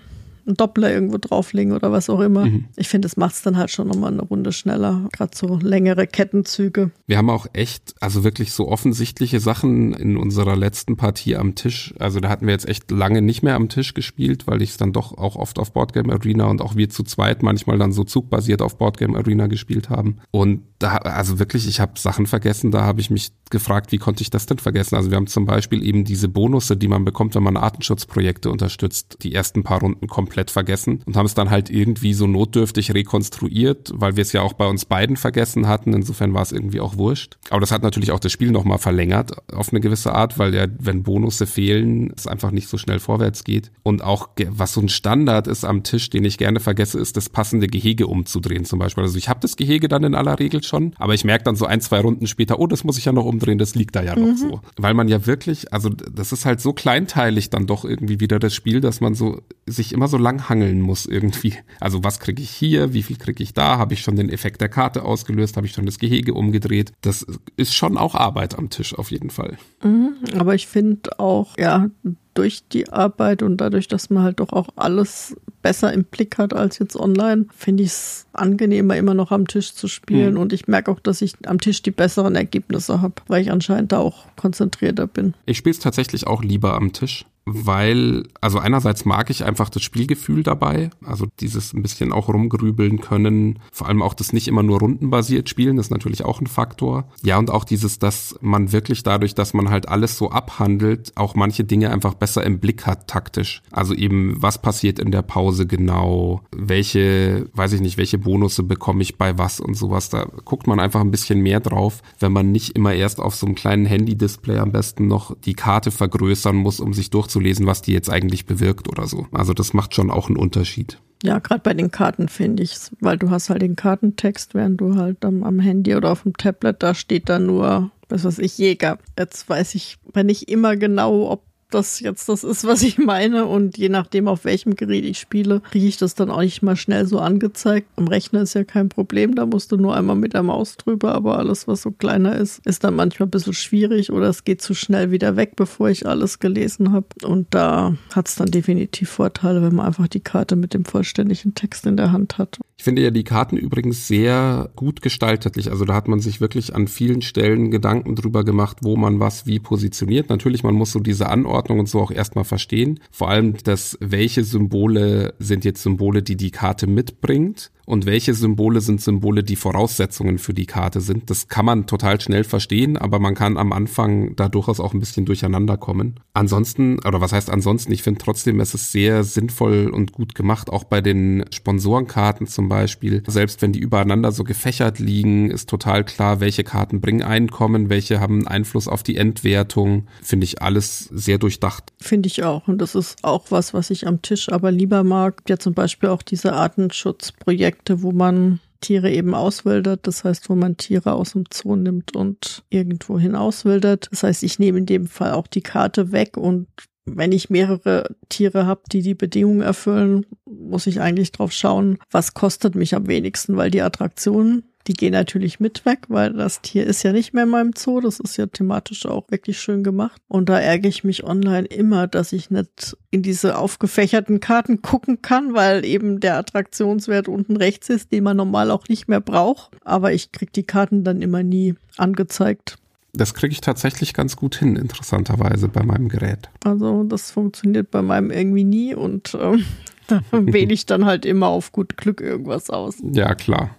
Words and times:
einen 0.50 0.58
Doppler 0.58 0.92
irgendwo 0.92 1.18
drauflegen 1.18 1.74
oder 1.74 1.92
was 1.92 2.10
auch 2.10 2.20
immer. 2.20 2.46
Mhm. 2.46 2.66
Ich 2.76 2.90
finde, 2.90 3.08
es 3.08 3.18
macht 3.18 3.36
es 3.36 3.42
dann 3.42 3.58
halt 3.58 3.72
schon 3.72 3.88
nochmal 3.88 4.12
eine 4.12 4.22
Runde 4.22 4.52
schneller, 4.52 5.08
gerade 5.14 5.36
so 5.36 5.58
längere 5.58 6.08
Kettenzüge. 6.08 6.92
Wir 7.08 7.18
haben 7.18 7.30
auch 7.30 7.48
echt, 7.54 7.96
also 8.02 8.24
wirklich 8.24 8.52
so 8.52 8.68
offensichtliche 8.68 9.40
Sachen 9.40 9.94
in 9.94 10.18
unserer 10.18 10.56
letzten 10.56 10.98
Partie 10.98 11.36
am 11.36 11.56
Tisch. 11.56 11.94
Also 12.00 12.20
da 12.20 12.30
hatten 12.30 12.46
wir 12.46 12.54
jetzt 12.54 12.68
echt 12.68 12.92
lange 12.92 13.22
nicht 13.22 13.44
mehr 13.44 13.56
am 13.56 13.70
Tisch 13.70 13.94
gespielt, 13.94 14.48
weil 14.48 14.62
ich 14.62 14.72
es 14.72 14.78
dann 14.78 14.92
doch 14.92 15.18
auch 15.18 15.36
oft 15.36 15.60
auf 15.60 15.72
Boardgame 15.72 16.12
Arena 16.12 16.46
und 16.46 16.62
auch 16.62 16.76
wir 16.76 16.90
zu 16.90 17.04
zweit 17.04 17.44
manchmal 17.44 17.78
dann 17.78 17.92
so 17.92 18.04
zugbasiert 18.04 18.62
auf 18.62 18.78
Boardgame 18.78 19.18
Arena 19.18 19.48
gespielt 19.48 19.90
haben. 19.90 20.18
Und 20.32 20.62
da, 20.80 20.96
also 20.98 21.40
wirklich, 21.40 21.68
ich 21.68 21.82
habe 21.82 22.00
Sachen 22.00 22.26
vergessen, 22.26 22.72
da 22.72 22.84
habe 22.84 23.02
ich 23.02 23.10
mich 23.10 23.32
gefragt, 23.50 23.92
wie 23.92 23.98
konnte 23.98 24.22
ich 24.22 24.30
das 24.30 24.46
denn 24.46 24.60
vergessen? 24.60 24.96
Also 24.96 25.12
wir 25.12 25.18
haben 25.18 25.28
zum 25.28 25.46
Beispiel 25.46 25.86
eben 25.86 26.06
diese 26.06 26.30
Bonusse, 26.30 26.78
die 26.78 26.88
man 26.88 27.04
bekommt, 27.04 27.36
wenn 27.36 27.44
man 27.44 27.58
Artenschutzprojekte 27.58 28.50
unterstützt, 28.50 29.18
die 29.22 29.36
ersten 29.36 29.64
paar 29.64 29.82
Runden 29.82 30.08
komplett 30.08 30.39
vergessen 30.48 31.02
und 31.06 31.16
haben 31.16 31.26
es 31.26 31.34
dann 31.34 31.50
halt 31.50 31.70
irgendwie 31.70 32.14
so 32.14 32.28
notdürftig 32.28 32.94
rekonstruiert, 32.94 33.92
weil 33.94 34.16
wir 34.16 34.22
es 34.22 34.32
ja 34.32 34.42
auch 34.42 34.54
bei 34.54 34.68
uns 34.68 34.86
beiden 34.86 35.18
vergessen 35.18 35.68
hatten. 35.68 35.94
Insofern 35.94 36.34
war 36.34 36.42
es 36.42 36.52
irgendwie 36.52 36.80
auch 36.80 36.98
wurscht. 36.98 37.38
Aber 37.50 37.60
das 37.60 37.72
hat 37.72 37.84
natürlich 37.84 38.12
auch 38.12 38.20
das 38.20 38.32
Spiel 38.32 38.52
nochmal 38.52 38.78
verlängert 38.78 39.34
auf 39.54 39.70
eine 39.72 39.80
gewisse 39.80 40.14
Art, 40.14 40.38
weil 40.40 40.56
ja, 40.56 40.68
wenn 40.80 41.04
Bonusse 41.04 41.48
fehlen, 41.48 42.14
es 42.16 42.28
einfach 42.28 42.52
nicht 42.52 42.68
so 42.70 42.78
schnell 42.78 43.00
vorwärts 43.00 43.44
geht. 43.44 43.72
Und 43.84 44.04
auch, 44.04 44.30
was 44.50 44.74
so 44.74 44.82
ein 44.82 44.90
Standard 44.90 45.48
ist 45.48 45.66
am 45.66 45.84
Tisch, 45.84 46.10
den 46.10 46.24
ich 46.24 46.38
gerne 46.38 46.60
vergesse, 46.60 47.00
ist 47.00 47.18
das 47.18 47.30
passende 47.30 47.68
Gehege 47.68 48.08
umzudrehen 48.08 48.66
zum 48.66 48.80
Beispiel. 48.80 49.04
Also 49.04 49.18
ich 49.18 49.30
habe 49.30 49.40
das 49.42 49.56
Gehege 49.56 49.88
dann 49.88 50.04
in 50.04 50.16
aller 50.16 50.40
Regel 50.40 50.64
schon. 50.64 50.94
Aber 50.98 51.14
ich 51.14 51.26
merke 51.26 51.44
dann 51.44 51.56
so 51.56 51.66
ein, 51.66 51.82
zwei 51.82 52.00
Runden 52.00 52.28
später, 52.28 52.60
oh, 52.60 52.68
das 52.68 52.84
muss 52.84 52.98
ich 52.98 53.06
ja 53.06 53.12
noch 53.12 53.26
umdrehen, 53.26 53.58
das 53.58 53.76
liegt 53.76 53.96
da 53.96 54.04
ja 54.04 54.16
noch 54.16 54.28
mhm. 54.28 54.38
so. 54.38 54.62
Weil 54.78 54.94
man 54.94 55.08
ja 55.08 55.26
wirklich, 55.26 55.74
also 55.74 55.90
das 55.90 56.32
ist 56.32 56.46
halt 56.46 56.62
so 56.62 56.74
kleinteilig 56.74 57.50
dann 57.50 57.68
doch 57.68 57.86
irgendwie 57.86 58.20
wieder 58.20 58.40
das 58.40 58.54
Spiel, 58.54 58.82
dass 58.82 59.02
man 59.02 59.16
so 59.16 59.42
sich 59.70 59.94
immer 59.94 60.08
so 60.08 60.18
lang 60.18 60.50
hangeln 60.50 60.82
muss 60.82 61.06
irgendwie. 61.06 61.56
Also 61.80 62.04
was 62.04 62.20
kriege 62.20 62.42
ich 62.42 62.50
hier, 62.50 62.94
wie 62.94 63.04
viel 63.04 63.18
kriege 63.18 63.44
ich 63.44 63.54
da, 63.54 63.78
habe 63.78 63.94
ich 63.94 64.02
schon 64.02 64.16
den 64.16 64.30
Effekt 64.30 64.62
der 64.62 64.70
Karte 64.70 65.04
ausgelöst, 65.04 65.58
habe 65.58 65.68
ich 65.68 65.74
schon 65.74 65.86
das 65.86 66.00
Gehege 66.00 66.34
umgedreht. 66.34 66.92
Das 67.02 67.26
ist 67.56 67.74
schon 67.74 67.98
auch 67.98 68.16
Arbeit 68.16 68.58
am 68.58 68.70
Tisch 68.70 68.94
auf 68.94 69.12
jeden 69.12 69.30
Fall. 69.30 69.58
Mhm, 69.84 70.16
aber 70.38 70.56
ich 70.56 70.68
finde 70.68 71.20
auch, 71.20 71.58
ja, 71.58 71.90
durch 72.34 72.68
die 72.70 72.90
Arbeit 72.90 73.44
und 73.44 73.58
dadurch, 73.58 73.88
dass 73.88 74.10
man 74.10 74.24
halt 74.24 74.40
doch 74.40 74.54
auch 74.54 74.70
alles 74.76 75.36
besser 75.62 75.92
im 75.92 76.06
Blick 76.06 76.38
hat 76.38 76.54
als 76.54 76.80
jetzt 76.80 76.96
online, 76.96 77.48
finde 77.54 77.84
ich 77.84 77.90
es 77.90 78.28
angenehmer, 78.32 78.96
immer 78.96 79.14
noch 79.14 79.32
am 79.32 79.48
Tisch 79.48 79.74
zu 79.74 79.88
spielen. 79.88 80.36
Mhm. 80.36 80.40
Und 80.40 80.54
ich 80.54 80.68
merke 80.68 80.90
auch, 80.92 81.02
dass 81.02 81.22
ich 81.22 81.34
am 81.46 81.60
Tisch 81.60 81.82
die 81.82 81.92
besseren 81.92 82.36
Ergebnisse 82.36 83.02
habe, 83.02 83.16
weil 83.28 83.42
ich 83.42 83.52
anscheinend 83.52 83.92
da 83.92 84.00
auch 84.00 84.26
konzentrierter 84.38 85.08
bin. 85.08 85.34
Ich 85.46 85.58
spiele 85.58 85.74
es 85.74 85.80
tatsächlich 85.80 86.28
auch 86.28 86.42
lieber 86.42 86.76
am 86.76 86.94
Tisch 86.94 87.26
weil, 87.52 88.28
also 88.42 88.60
einerseits 88.60 89.06
mag 89.06 89.30
ich 89.30 89.44
einfach 89.44 89.70
das 89.70 89.82
Spielgefühl 89.82 90.44
dabei, 90.44 90.90
also 91.04 91.26
dieses 91.40 91.74
ein 91.74 91.82
bisschen 91.82 92.12
auch 92.12 92.30
rumgrübeln 92.30 93.02
können, 93.02 93.60
vor 93.72 93.88
allem 93.88 94.02
auch 94.02 94.14
das 94.14 94.34
nicht 94.34 94.48
immer 94.48 94.64
nur 94.64 94.80
rundenbasiert 94.80 95.50
spielen, 95.50 95.78
ist 95.78 95.90
natürlich 95.90 96.24
auch 96.24 96.42
ein 96.42 96.48
Faktor. 96.48 97.10
Ja, 97.24 97.38
und 97.38 97.50
auch 97.50 97.64
dieses, 97.64 98.00
dass 98.00 98.36
man 98.42 98.72
wirklich 98.72 99.04
dadurch, 99.04 99.34
dass 99.34 99.54
man 99.54 99.70
halt 99.70 99.90
alles 99.90 100.18
so 100.18 100.30
abhandelt, 100.30 101.14
auch 101.16 101.36
manche 101.36 101.64
Dinge 101.64 101.92
einfach 101.92 102.14
besser 102.14 102.44
im 102.44 102.60
Blick 102.60 102.86
hat 102.86 103.08
taktisch. 103.08 103.62
Also 103.72 103.94
eben, 103.94 104.36
was 104.42 104.62
passiert 104.62 105.00
in 105.00 105.12
der 105.12 105.24
Pause 105.24 105.66
genau, 105.66 106.42
welche, 106.56 107.50
weiß 107.54 107.74
ich 107.74 107.82
nicht, 107.82 107.98
welche 107.98 108.20
Bonusse 108.20 108.64
bekomme 108.64 109.02
ich 109.02 109.18
bei 109.18 109.38
was 109.38 109.60
und 109.60 109.76
sowas. 109.76 110.10
Da 110.10 110.26
guckt 110.46 110.68
man 110.68 110.80
einfach 110.80 111.02
ein 111.02 111.12
bisschen 111.12 111.42
mehr 111.42 111.60
drauf, 111.60 112.02
wenn 112.20 112.32
man 112.32 112.52
nicht 112.52 112.76
immer 112.76 112.94
erst 112.94 113.20
auf 113.20 113.36
so 113.36 113.46
einem 113.46 113.56
kleinen 113.56 113.86
Handy-Display 113.86 114.60
am 114.60 114.72
besten 114.72 115.08
noch 115.08 115.36
die 115.46 115.56
Karte 115.56 115.92
vergrößern 115.92 116.56
muss, 116.56 116.80
um 116.80 116.94
sich 116.94 117.10
durchzuführen 117.10 117.39
nachzulesen, 117.40 117.66
was 117.66 117.82
die 117.82 117.94
jetzt 117.94 118.10
eigentlich 118.10 118.46
bewirkt 118.46 118.90
oder 118.90 119.08
so. 119.08 119.28
Also 119.32 119.54
das 119.54 119.74
macht 119.74 119.96
schon 119.96 120.12
auch 120.12 120.28
einen 120.28 120.38
Unterschied. 120.38 121.00
Ja, 121.24 121.40
gerade 121.40 121.62
bei 121.62 121.74
den 121.74 121.92
Karten 121.92 122.30
finde 122.30 122.64
ich 122.64 122.78
weil 123.02 123.18
du 123.18 123.30
hast 123.30 123.50
halt 123.50 123.62
den 123.62 123.76
Kartentext, 123.76 124.54
während 124.54 124.80
du 124.80 124.96
halt 124.96 125.26
am, 125.26 125.44
am 125.44 125.60
Handy 125.60 125.96
oder 125.96 126.12
auf 126.12 126.24
dem 126.24 126.36
Tablet, 126.36 126.82
da 126.82 126.94
steht 126.94 127.28
da 127.28 127.40
nur, 127.40 127.92
was 128.08 128.24
weiß 128.24 128.40
ich, 128.40 128.58
Jäger. 128.58 129.00
Jetzt 129.18 129.50
weiß 129.50 129.76
ich 129.76 129.98
nicht 130.16 130.50
immer 130.50 130.78
genau, 130.78 131.30
ob 131.30 131.44
das 131.70 132.00
jetzt 132.00 132.30
das 132.30 132.44
ist, 132.44 132.66
was 132.66 132.82
ich 132.82 132.98
meine. 132.98 133.46
Und 133.46 133.78
je 133.78 133.90
nachdem, 133.90 134.28
auf 134.28 134.46
welchem 134.46 134.76
Gerät 134.76 135.06
ich 135.06 135.20
spiele, 135.20 135.62
kriege 135.72 135.88
ich 135.88 135.98
das 135.98 136.16
dann 136.16 136.30
auch 136.30 136.42
nicht 136.42 136.62
mal 136.62 136.76
schnell 136.76 137.06
so 137.06 137.20
angezeigt. 137.20 137.88
Am 137.96 138.08
Rechner 138.08 138.42
ist 138.42 138.54
ja 138.54 138.64
kein 138.64 138.90
Problem, 138.90 139.36
da 139.36 139.46
musst 139.46 139.72
du 139.72 139.78
nur 139.78 139.96
einmal 139.96 140.16
mit 140.16 140.34
der 140.34 140.44
Maus 140.44 140.78
drüber, 140.78 141.14
aber 141.14 141.38
alles, 141.38 141.68
was 141.68 141.82
so 141.82 141.92
kleiner 141.92 142.36
ist, 142.36 142.66
ist 142.66 142.84
dann 142.84 142.96
manchmal 142.96 143.28
ein 143.28 143.32
bisschen 143.32 143.54
schwierig 143.54 144.12
oder 144.12 144.28
es 144.28 144.44
geht 144.44 144.62
zu 144.62 144.74
schnell 144.74 145.12
wieder 145.12 145.36
weg, 145.36 145.56
bevor 145.56 145.90
ich 145.90 146.06
alles 146.06 146.40
gelesen 146.40 146.92
habe. 146.92 147.08
Und 147.24 147.48
da 147.52 147.96
hat 148.14 148.28
es 148.28 148.36
dann 148.36 148.52
definitiv 148.52 149.10
Vorteile, 149.10 149.62
wenn 149.62 149.76
man 149.76 149.86
einfach 149.86 150.08
die 150.08 150.20
Karte 150.20 150.56
mit 150.56 150.74
dem 150.74 150.86
vollständigen 150.86 151.56
Text 151.56 151.86
in 151.86 151.98
der 151.98 152.12
Hand 152.12 152.38
hat. 152.38 152.60
Ich 152.80 152.86
finde 152.86 153.02
ja 153.02 153.12
die 153.12 153.26
Karten 153.26 153.58
übrigens 153.58 154.08
sehr 154.08 154.70
gut 154.78 155.02
gestaltetlich. 155.02 155.70
Also 155.70 155.84
da 155.84 155.94
hat 155.94 156.08
man 156.08 156.22
sich 156.22 156.40
wirklich 156.40 156.74
an 156.74 156.88
vielen 156.88 157.22
Stellen 157.22 157.72
Gedanken 157.72 158.16
drüber 158.16 158.46
gemacht, 158.46 158.78
wo 158.84 158.96
man 158.96 159.20
was 159.20 159.46
wie 159.46 159.60
positioniert. 159.60 160.30
Natürlich, 160.30 160.64
man 160.64 160.76
muss 160.76 160.94
so 160.94 161.02
diese 161.02 161.28
Anordnung 161.28 161.80
und 161.80 161.90
so 161.90 162.00
auch 162.00 162.10
erstmal 162.10 162.46
verstehen. 162.46 163.02
Vor 163.12 163.30
allem, 163.30 163.58
dass 163.66 163.98
welche 164.00 164.46
Symbole 164.46 165.34
sind 165.40 165.66
jetzt 165.66 165.84
Symbole, 165.84 166.24
die 166.24 166.38
die 166.38 166.52
Karte 166.52 166.88
mitbringt 166.88 167.70
und 167.90 168.06
welche 168.06 168.36
Symbole 168.36 168.82
sind 168.82 169.02
Symbole, 169.02 169.44
die 169.44 169.56
Voraussetzungen 169.56 170.38
für 170.38 170.54
die 170.54 170.68
Karte 170.68 171.02
sind. 171.02 171.32
Das 171.32 171.48
kann 171.48 171.66
man 171.66 171.88
total 171.88 172.22
schnell 172.22 172.44
verstehen, 172.44 172.98
aber 172.98 173.18
man 173.18 173.34
kann 173.34 173.58
am 173.58 173.74
Anfang 173.74 174.36
da 174.36 174.48
durchaus 174.48 174.80
auch 174.80 174.94
ein 174.94 175.00
bisschen 175.00 175.26
durcheinander 175.26 175.76
kommen. 175.76 176.20
Ansonsten, 176.34 177.00
oder 177.00 177.20
was 177.20 177.34
heißt 177.34 177.50
ansonsten, 177.50 177.92
ich 177.92 178.04
finde 178.04 178.20
trotzdem, 178.24 178.60
es 178.60 178.76
ist 178.76 178.92
sehr 178.92 179.24
sinnvoll 179.24 179.90
und 179.90 180.12
gut 180.12 180.36
gemacht, 180.36 180.70
auch 180.70 180.84
bei 180.84 181.02
den 181.02 181.46
Sponsorenkarten 181.52 182.46
zum 182.46 182.70
Beispiel. 182.70 183.24
Selbst 183.26 183.64
wenn 183.64 183.74
die 183.74 183.80
übereinander 183.80 184.32
so 184.32 184.44
gefächert 184.44 185.00
liegen, 185.00 185.50
ist 185.50 185.68
total 185.68 186.04
klar, 186.04 186.40
welche 186.40 186.64
Karten 186.64 187.02
bringen 187.02 187.24
Einkommen, 187.24 187.90
welche 187.90 188.20
haben 188.20 188.48
Einfluss 188.48 188.88
auf 188.88 189.02
die 189.02 189.18
Endwertung. 189.18 190.06
Finde 190.22 190.44
ich 190.44 190.62
alles 190.62 191.06
sehr 191.06 191.40
durchdacht. 191.40 191.92
Finde 192.00 192.28
ich 192.28 192.44
auch. 192.44 192.68
Und 192.68 192.78
das 192.78 192.94
ist 192.94 193.24
auch 193.24 193.46
was, 193.50 193.74
was 193.74 193.90
ich 193.90 194.06
am 194.06 194.22
Tisch 194.22 194.50
aber 194.50 194.72
lieber 194.72 195.04
mag. 195.04 195.42
Ja, 195.50 195.58
zum 195.58 195.74
Beispiel 195.74 196.10
auch 196.10 196.22
diese 196.22 196.54
Artenschutzprojekte 196.54 197.79
Projekte, 197.80 198.04
wo 198.04 198.12
man 198.12 198.60
Tiere 198.82 199.12
eben 199.12 199.34
auswildert, 199.34 200.08
das 200.08 200.24
heißt, 200.24 200.50
wo 200.50 200.56
man 200.56 200.78
Tiere 200.78 201.14
aus 201.14 201.34
dem 201.34 201.44
Zoo 201.52 201.76
nimmt 201.76 202.16
und 202.16 202.64
irgendwo 202.70 203.20
hin 203.20 203.36
auswildert. 203.36 204.08
Das 204.12 204.24
heißt, 204.24 204.44
ich 204.44 204.60
nehme 204.60 204.80
in 204.80 204.86
dem 204.86 205.08
Fall 205.08 205.34
auch 205.34 205.48
die 205.48 205.62
Karte 205.62 206.12
weg 206.12 206.38
und 206.38 206.68
wenn 207.06 207.32
ich 207.32 207.50
mehrere 207.50 208.16
Tiere 208.30 208.68
habe, 208.68 208.82
die 208.92 209.02
die 209.02 209.16
Bedingungen 209.16 209.62
erfüllen, 209.62 210.26
muss 210.46 210.88
ich 210.88 211.02
eigentlich 211.02 211.32
drauf 211.32 211.52
schauen, 211.52 211.98
was 212.12 212.36
kostet 212.36 212.76
mich 212.76 212.96
am 212.96 213.08
wenigsten, 213.08 213.58
weil 213.58 213.72
die 213.72 213.82
Attraktionen 213.82 214.64
die 214.88 214.94
gehen 214.94 215.14
natürlich 215.14 215.60
mit 215.60 215.86
weg, 215.86 216.06
weil 216.08 216.34
das 216.34 216.62
Tier 216.62 216.86
ist 216.86 217.04
ja 217.04 217.12
nicht 217.12 217.34
mehr 217.34 217.44
in 217.44 217.50
meinem 217.50 217.74
Zoo. 217.76 218.00
Das 218.00 218.20
ist 218.20 218.38
ja 218.38 218.48
thematisch 218.48 219.06
auch 219.06 219.30
wirklich 219.30 219.60
schön 219.60 219.84
gemacht. 219.84 220.22
Und 220.28 220.50
da 220.50 220.60
ärgere 220.60 220.90
ich 220.90 221.04
mich 221.04 221.24
online 221.24 221.68
immer, 221.68 222.08
dass 222.08 222.34
ich 222.34 222.50
nicht 222.50 222.98
in 223.12 223.22
diese 223.22 223.58
aufgefächerten 223.58 224.40
Karten 224.40 224.82
gucken 224.82 225.22
kann, 225.22 225.54
weil 225.54 225.86
eben 225.86 226.20
der 226.20 226.38
Attraktionswert 226.38 227.28
unten 227.28 227.58
rechts 227.58 227.90
ist, 227.90 228.12
den 228.12 228.24
man 228.24 228.38
normal 228.38 228.72
auch 228.72 228.88
nicht 228.88 229.08
mehr 229.08 229.22
braucht. 229.22 229.72
Aber 229.84 230.14
ich 230.14 230.32
kriege 230.32 230.52
die 230.52 230.64
Karten 230.64 231.04
dann 231.04 231.22
immer 231.22 231.44
nie 231.44 231.76
angezeigt. 231.98 232.78
Das 233.14 233.34
kriege 233.34 233.52
ich 233.52 233.62
tatsächlich 233.62 234.14
ganz 234.14 234.36
gut 234.36 234.56
hin, 234.56 234.76
interessanterweise 234.76 235.68
bei 235.68 235.84
meinem 235.84 236.10
Gerät. 236.10 236.50
Also 236.64 237.04
das 237.04 237.32
funktioniert 237.32 237.92
bei 237.92 238.02
meinem 238.02 238.32
irgendwie 238.32 238.64
nie 238.64 238.96
und 238.96 239.34
äh, 239.34 239.58
da 240.08 240.22
wähle 240.32 240.74
ich 240.74 240.86
dann 240.86 241.06
halt 241.06 241.26
immer 241.26 241.48
auf 241.48 241.72
gut 241.72 241.98
Glück 241.98 242.22
irgendwas 242.22 242.70
aus. 242.70 242.98
Ja, 243.02 243.36
klar. 243.36 243.76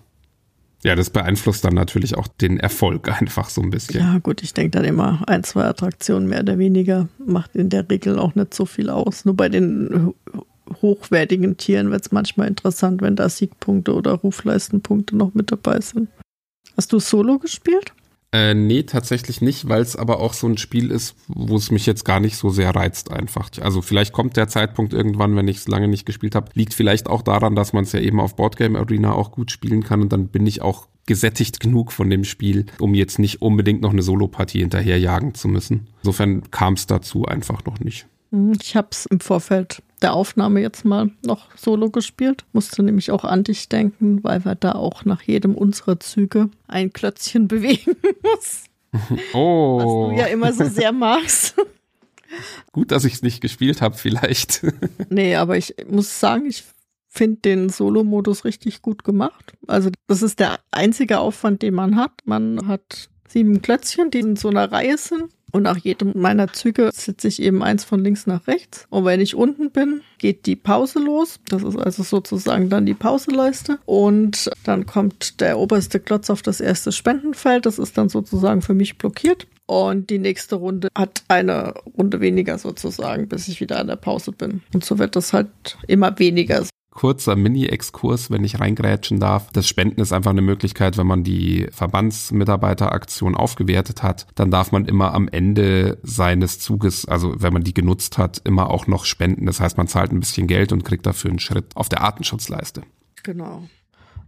Ja, 0.83 0.95
das 0.95 1.11
beeinflusst 1.11 1.65
dann 1.65 1.75
natürlich 1.75 2.17
auch 2.17 2.27
den 2.27 2.59
Erfolg 2.59 3.09
einfach 3.21 3.51
so 3.51 3.61
ein 3.61 3.71
bisschen. 3.71 4.01
Ja, 4.01 4.19
gut, 4.19 4.43
ich 4.43 4.55
denke 4.55 4.71
dann 4.71 4.85
immer, 4.85 5.23
ein, 5.27 5.45
zwei 5.45 5.65
Attraktionen 5.65 6.29
mehr 6.29 6.41
oder 6.41 6.59
weniger 6.59 7.09
macht 7.19 7.55
in 7.55 7.69
der 7.69 7.89
Regel 7.89 8.19
auch 8.19 8.35
nicht 8.35 8.55
so 8.55 8.65
viel 8.65 8.89
aus. 8.89 9.27
Nur 9.27 9.37
bei 9.37 9.51
den 9.51 10.15
hochwertigen 10.81 11.57
Tieren 11.57 11.91
wird 11.91 12.07
es 12.07 12.13
manchmal 12.13 12.49
interessant, 12.49 13.03
wenn 13.03 13.17
da 13.17 13.29
Siegpunkte 13.29 13.95
oder 13.95 14.13
Rufleistenpunkte 14.13 15.17
noch 15.17 15.35
mit 15.35 15.53
dabei 15.53 15.81
sind. 15.81 16.09
Hast 16.77 16.93
du 16.93 16.99
Solo 16.99 17.39
gespielt? 17.39 17.93
Äh, 18.33 18.55
nee, 18.55 18.85
tatsächlich 18.85 19.41
nicht, 19.41 19.69
weil 19.69 19.83
es 19.83 19.97
aber 19.97 20.21
auch 20.21 20.35
so 20.35 20.47
ein 20.47 20.57
Spiel 20.57 20.93
ist, 20.93 21.17
wo 21.27 21.57
es 21.57 21.73
mich 21.73 21.85
jetzt 21.85 22.05
gar 22.05 22.21
nicht 22.21 22.37
so 22.37 22.49
sehr 22.49 22.75
reizt 22.75 23.11
einfach. 23.11 23.51
Also 23.61 23.83
vielleicht 23.83 24.13
kommt 24.13 24.37
der 24.37 24.47
Zeitpunkt 24.47 24.93
irgendwann, 24.93 25.35
wenn 25.35 25.49
ich 25.49 25.57
es 25.57 25.69
lange 25.69 25.89
nicht 25.89 26.07
gespielt 26.07 26.37
habe. 26.37 26.51
Liegt 26.55 26.73
vielleicht 26.73 27.09
auch 27.09 27.23
daran, 27.23 27.57
dass 27.57 27.73
man 27.73 27.83
es 27.85 27.93
ja 27.93 27.99
eben 27.99 28.21
auf 28.21 28.37
Boardgame 28.37 28.79
Arena 28.79 29.13
auch 29.13 29.33
gut 29.33 29.51
spielen 29.51 29.83
kann 29.83 30.01
und 30.01 30.13
dann 30.13 30.29
bin 30.29 30.47
ich 30.47 30.63
auch 30.63 30.87
gesättigt 31.07 31.59
genug 31.59 31.91
von 31.91 32.09
dem 32.09 32.23
Spiel, 32.23 32.67
um 32.79 32.95
jetzt 32.95 33.19
nicht 33.19 33.43
unbedingt 33.43 33.83
noch 33.83 33.91
eine 33.91 34.03
Solopartie 34.03 34.61
hinterherjagen 34.61 35.35
zu 35.35 35.49
müssen. 35.49 35.89
Insofern 36.03 36.49
kam 36.53 36.75
es 36.75 36.87
dazu 36.87 37.25
einfach 37.25 37.65
noch 37.65 37.81
nicht. 37.81 38.07
Hm, 38.31 38.53
ich 38.63 38.77
habe 38.77 38.89
es 38.93 39.07
im 39.07 39.19
Vorfeld 39.19 39.83
der 40.03 40.15
Aufnahme 40.15 40.61
jetzt 40.61 40.85
mal 40.85 41.11
noch 41.25 41.55
solo 41.57 41.91
gespielt. 41.91 42.45
Musste 42.53 42.83
nämlich 42.83 43.11
auch 43.11 43.25
an 43.25 43.45
dich 43.45 43.69
denken, 43.69 44.23
weil 44.25 44.45
wir 44.45 44.55
da 44.55 44.73
auch 44.73 45.05
nach 45.05 45.23
jedem 45.23 45.55
unserer 45.55 46.01
Züge 46.01 46.51
ein 46.67 46.93
Klötzchen 46.93 47.49
bewegen 47.49 47.97
muss. 48.23 48.65
Oh. 49.35 49.79
Was 49.79 49.85
du 50.17 50.21
ja 50.21 50.27
immer 50.27 50.53
so 50.53 50.65
sehr 50.65 50.91
magst. 50.91 51.55
Gut, 52.73 52.91
dass 52.91 53.05
ich 53.05 53.15
es 53.15 53.23
nicht 53.23 53.41
gespielt 53.41 53.81
habe, 53.81 53.97
vielleicht. 53.97 54.63
nee, 55.11 55.37
aber 55.37 55.57
ich 55.57 55.77
muss 55.89 56.19
sagen, 56.19 56.47
ich 56.47 56.65
finde 57.09 57.41
den 57.41 57.69
Solo-Modus 57.69 58.45
richtig 58.45 58.83
gut 58.83 59.05
gemacht. 59.05 59.53
Also 59.67 59.91
das 60.09 60.23
ist 60.23 60.41
der 60.41 60.59
einzige 60.71 61.19
Aufwand, 61.19 61.63
den 61.63 61.75
man 61.75 61.97
hat. 61.97 62.13
Man 62.25 62.69
hat 62.69 63.11
sieben 63.29 63.63
Klötzchen, 63.63 64.11
die 64.11 64.21
in 64.21 64.37
so 64.37 64.49
einer 64.49 64.71
Reihe 64.71 64.97
sind. 64.97 65.31
Und 65.53 65.63
nach 65.63 65.79
jedem 65.79 66.13
meiner 66.15 66.53
Züge 66.53 66.91
sitze 66.93 67.29
ich 67.29 67.43
eben 67.43 67.63
eins 67.63 67.85
von 67.85 68.03
links 68.03 68.27
nach 68.27 68.47
rechts. 68.47 68.87
Und 68.91 69.05
wenn 69.05 69.21
ich 69.21 69.35
unten 69.35 69.71
bin, 69.71 70.03
geht 70.19 70.47
die 70.47 70.57
Pause 70.57 70.99
los. 70.99 71.41
Das 71.49 71.63
ist 71.63 71.77
also 71.77 72.03
sozusagen 72.03 72.69
dann 72.69 72.87
die 72.87 72.95
Pauseleiste. 72.95 73.79
Und 73.87 74.51
dann 74.65 74.87
kommt 74.87 75.41
der 75.41 75.59
oberste 75.59 76.01
Klotz 76.01 76.31
auf 76.31 76.43
das 76.43 76.61
erste 76.61 76.93
Spendenfeld. 76.93 77.67
Das 77.67 77.79
ist 77.79 77.99
dann 77.99 78.09
sozusagen 78.09 78.63
für 78.63 78.75
mich 78.75 78.99
blockiert. 78.99 79.47
Und 79.67 80.11
die 80.11 80.19
nächste 80.19 80.57
Runde 80.57 80.89
hat 80.99 81.23
eine 81.29 81.75
Runde 81.97 82.21
weniger 82.21 82.59
sozusagen, 82.59 83.29
bis 83.29 83.47
ich 83.47 83.61
wieder 83.61 83.79
an 83.79 83.87
der 83.87 83.97
Pause 83.97 84.33
bin. 84.33 84.63
Und 84.75 84.85
so 84.85 84.99
wird 84.99 85.15
das 85.15 85.33
halt 85.33 85.79
immer 85.87 86.19
weniger 86.19 86.65
kurzer 87.01 87.35
Mini-Exkurs, 87.35 88.31
wenn 88.31 88.45
ich 88.45 88.61
reingrätschen 88.61 89.21
darf. 89.21 89.51
Das 89.53 89.67
Spenden 89.67 90.03
ist 90.03 90.13
einfach 90.13 90.33
eine 90.33 90.43
Möglichkeit, 90.43 90.99
wenn 90.99 91.07
man 91.07 91.25
die 91.25 91.67
Verbandsmitarbeiteraktion 91.73 93.35
aufgewertet 93.35 94.03
hat, 94.03 94.27
dann 94.35 94.51
darf 94.51 94.71
man 94.71 94.85
immer 94.85 95.15
am 95.15 95.27
Ende 95.27 95.97
seines 96.03 96.59
Zuges, 96.59 97.09
also 97.09 97.35
wenn 97.39 97.55
man 97.55 97.65
die 97.65 97.73
genutzt 97.73 98.19
hat, 98.19 98.43
immer 98.45 98.69
auch 98.69 98.87
noch 98.87 99.07
spenden. 99.07 99.47
Das 99.47 99.61
heißt, 99.61 99.79
man 99.79 99.89
zahlt 99.89 100.13
ein 100.13 100.21
bisschen 100.21 100.47
Geld 100.47 100.73
und 100.73 100.85
kriegt 100.85 101.07
dafür 101.07 101.31
einen 101.31 101.39
Schritt 101.39 101.75
auf 101.75 101.89
der 101.89 102.03
Artenschutzleiste. 102.03 102.83
Genau. 103.23 103.63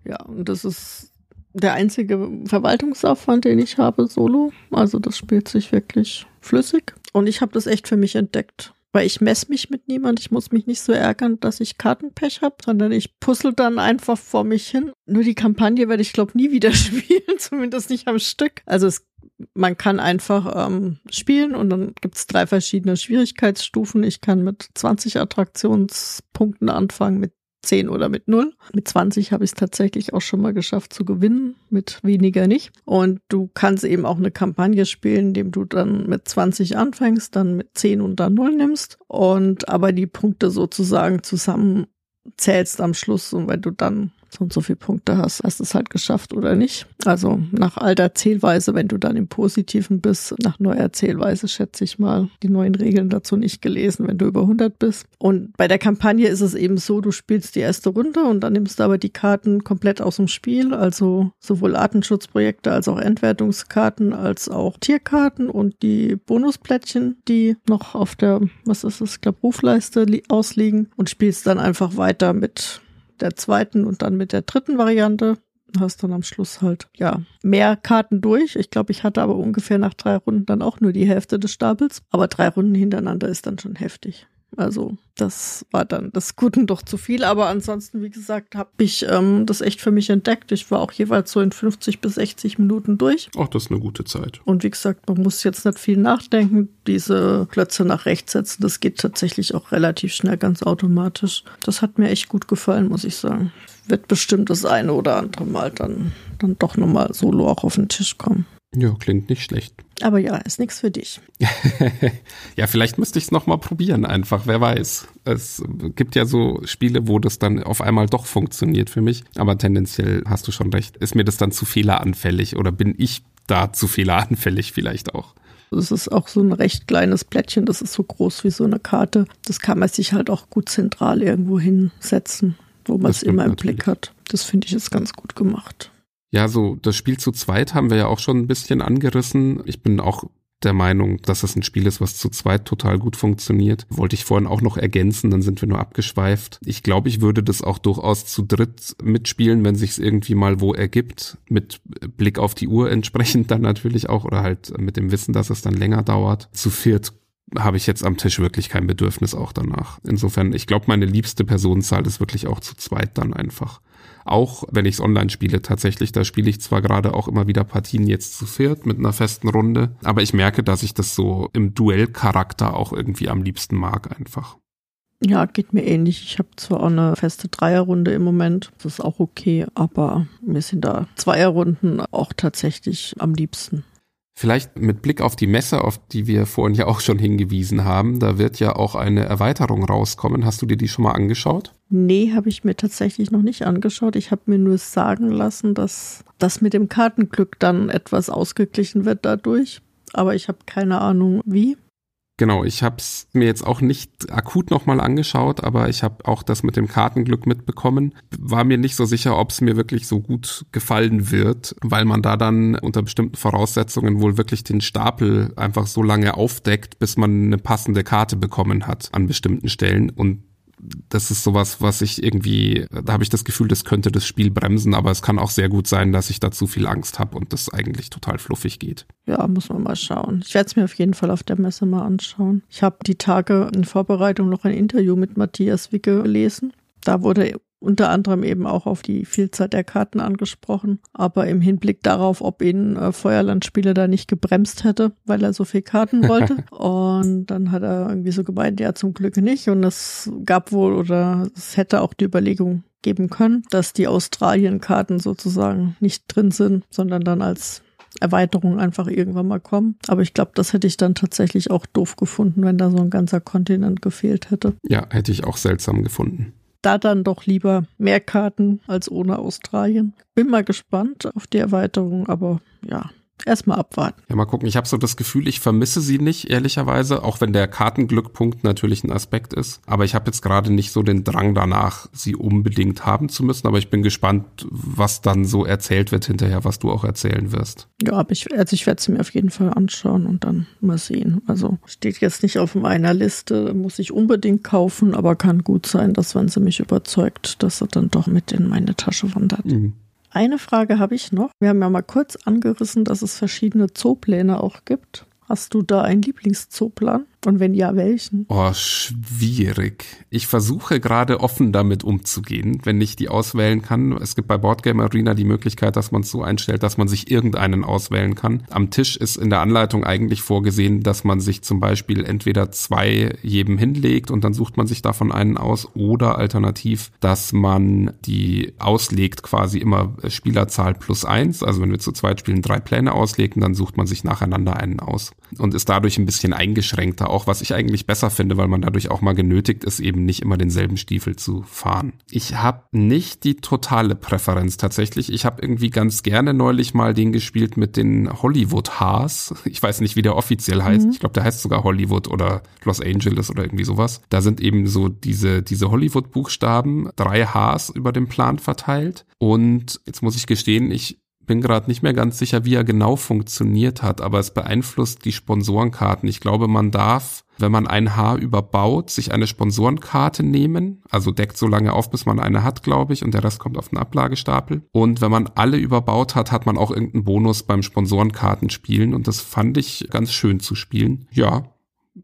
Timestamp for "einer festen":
168.98-169.48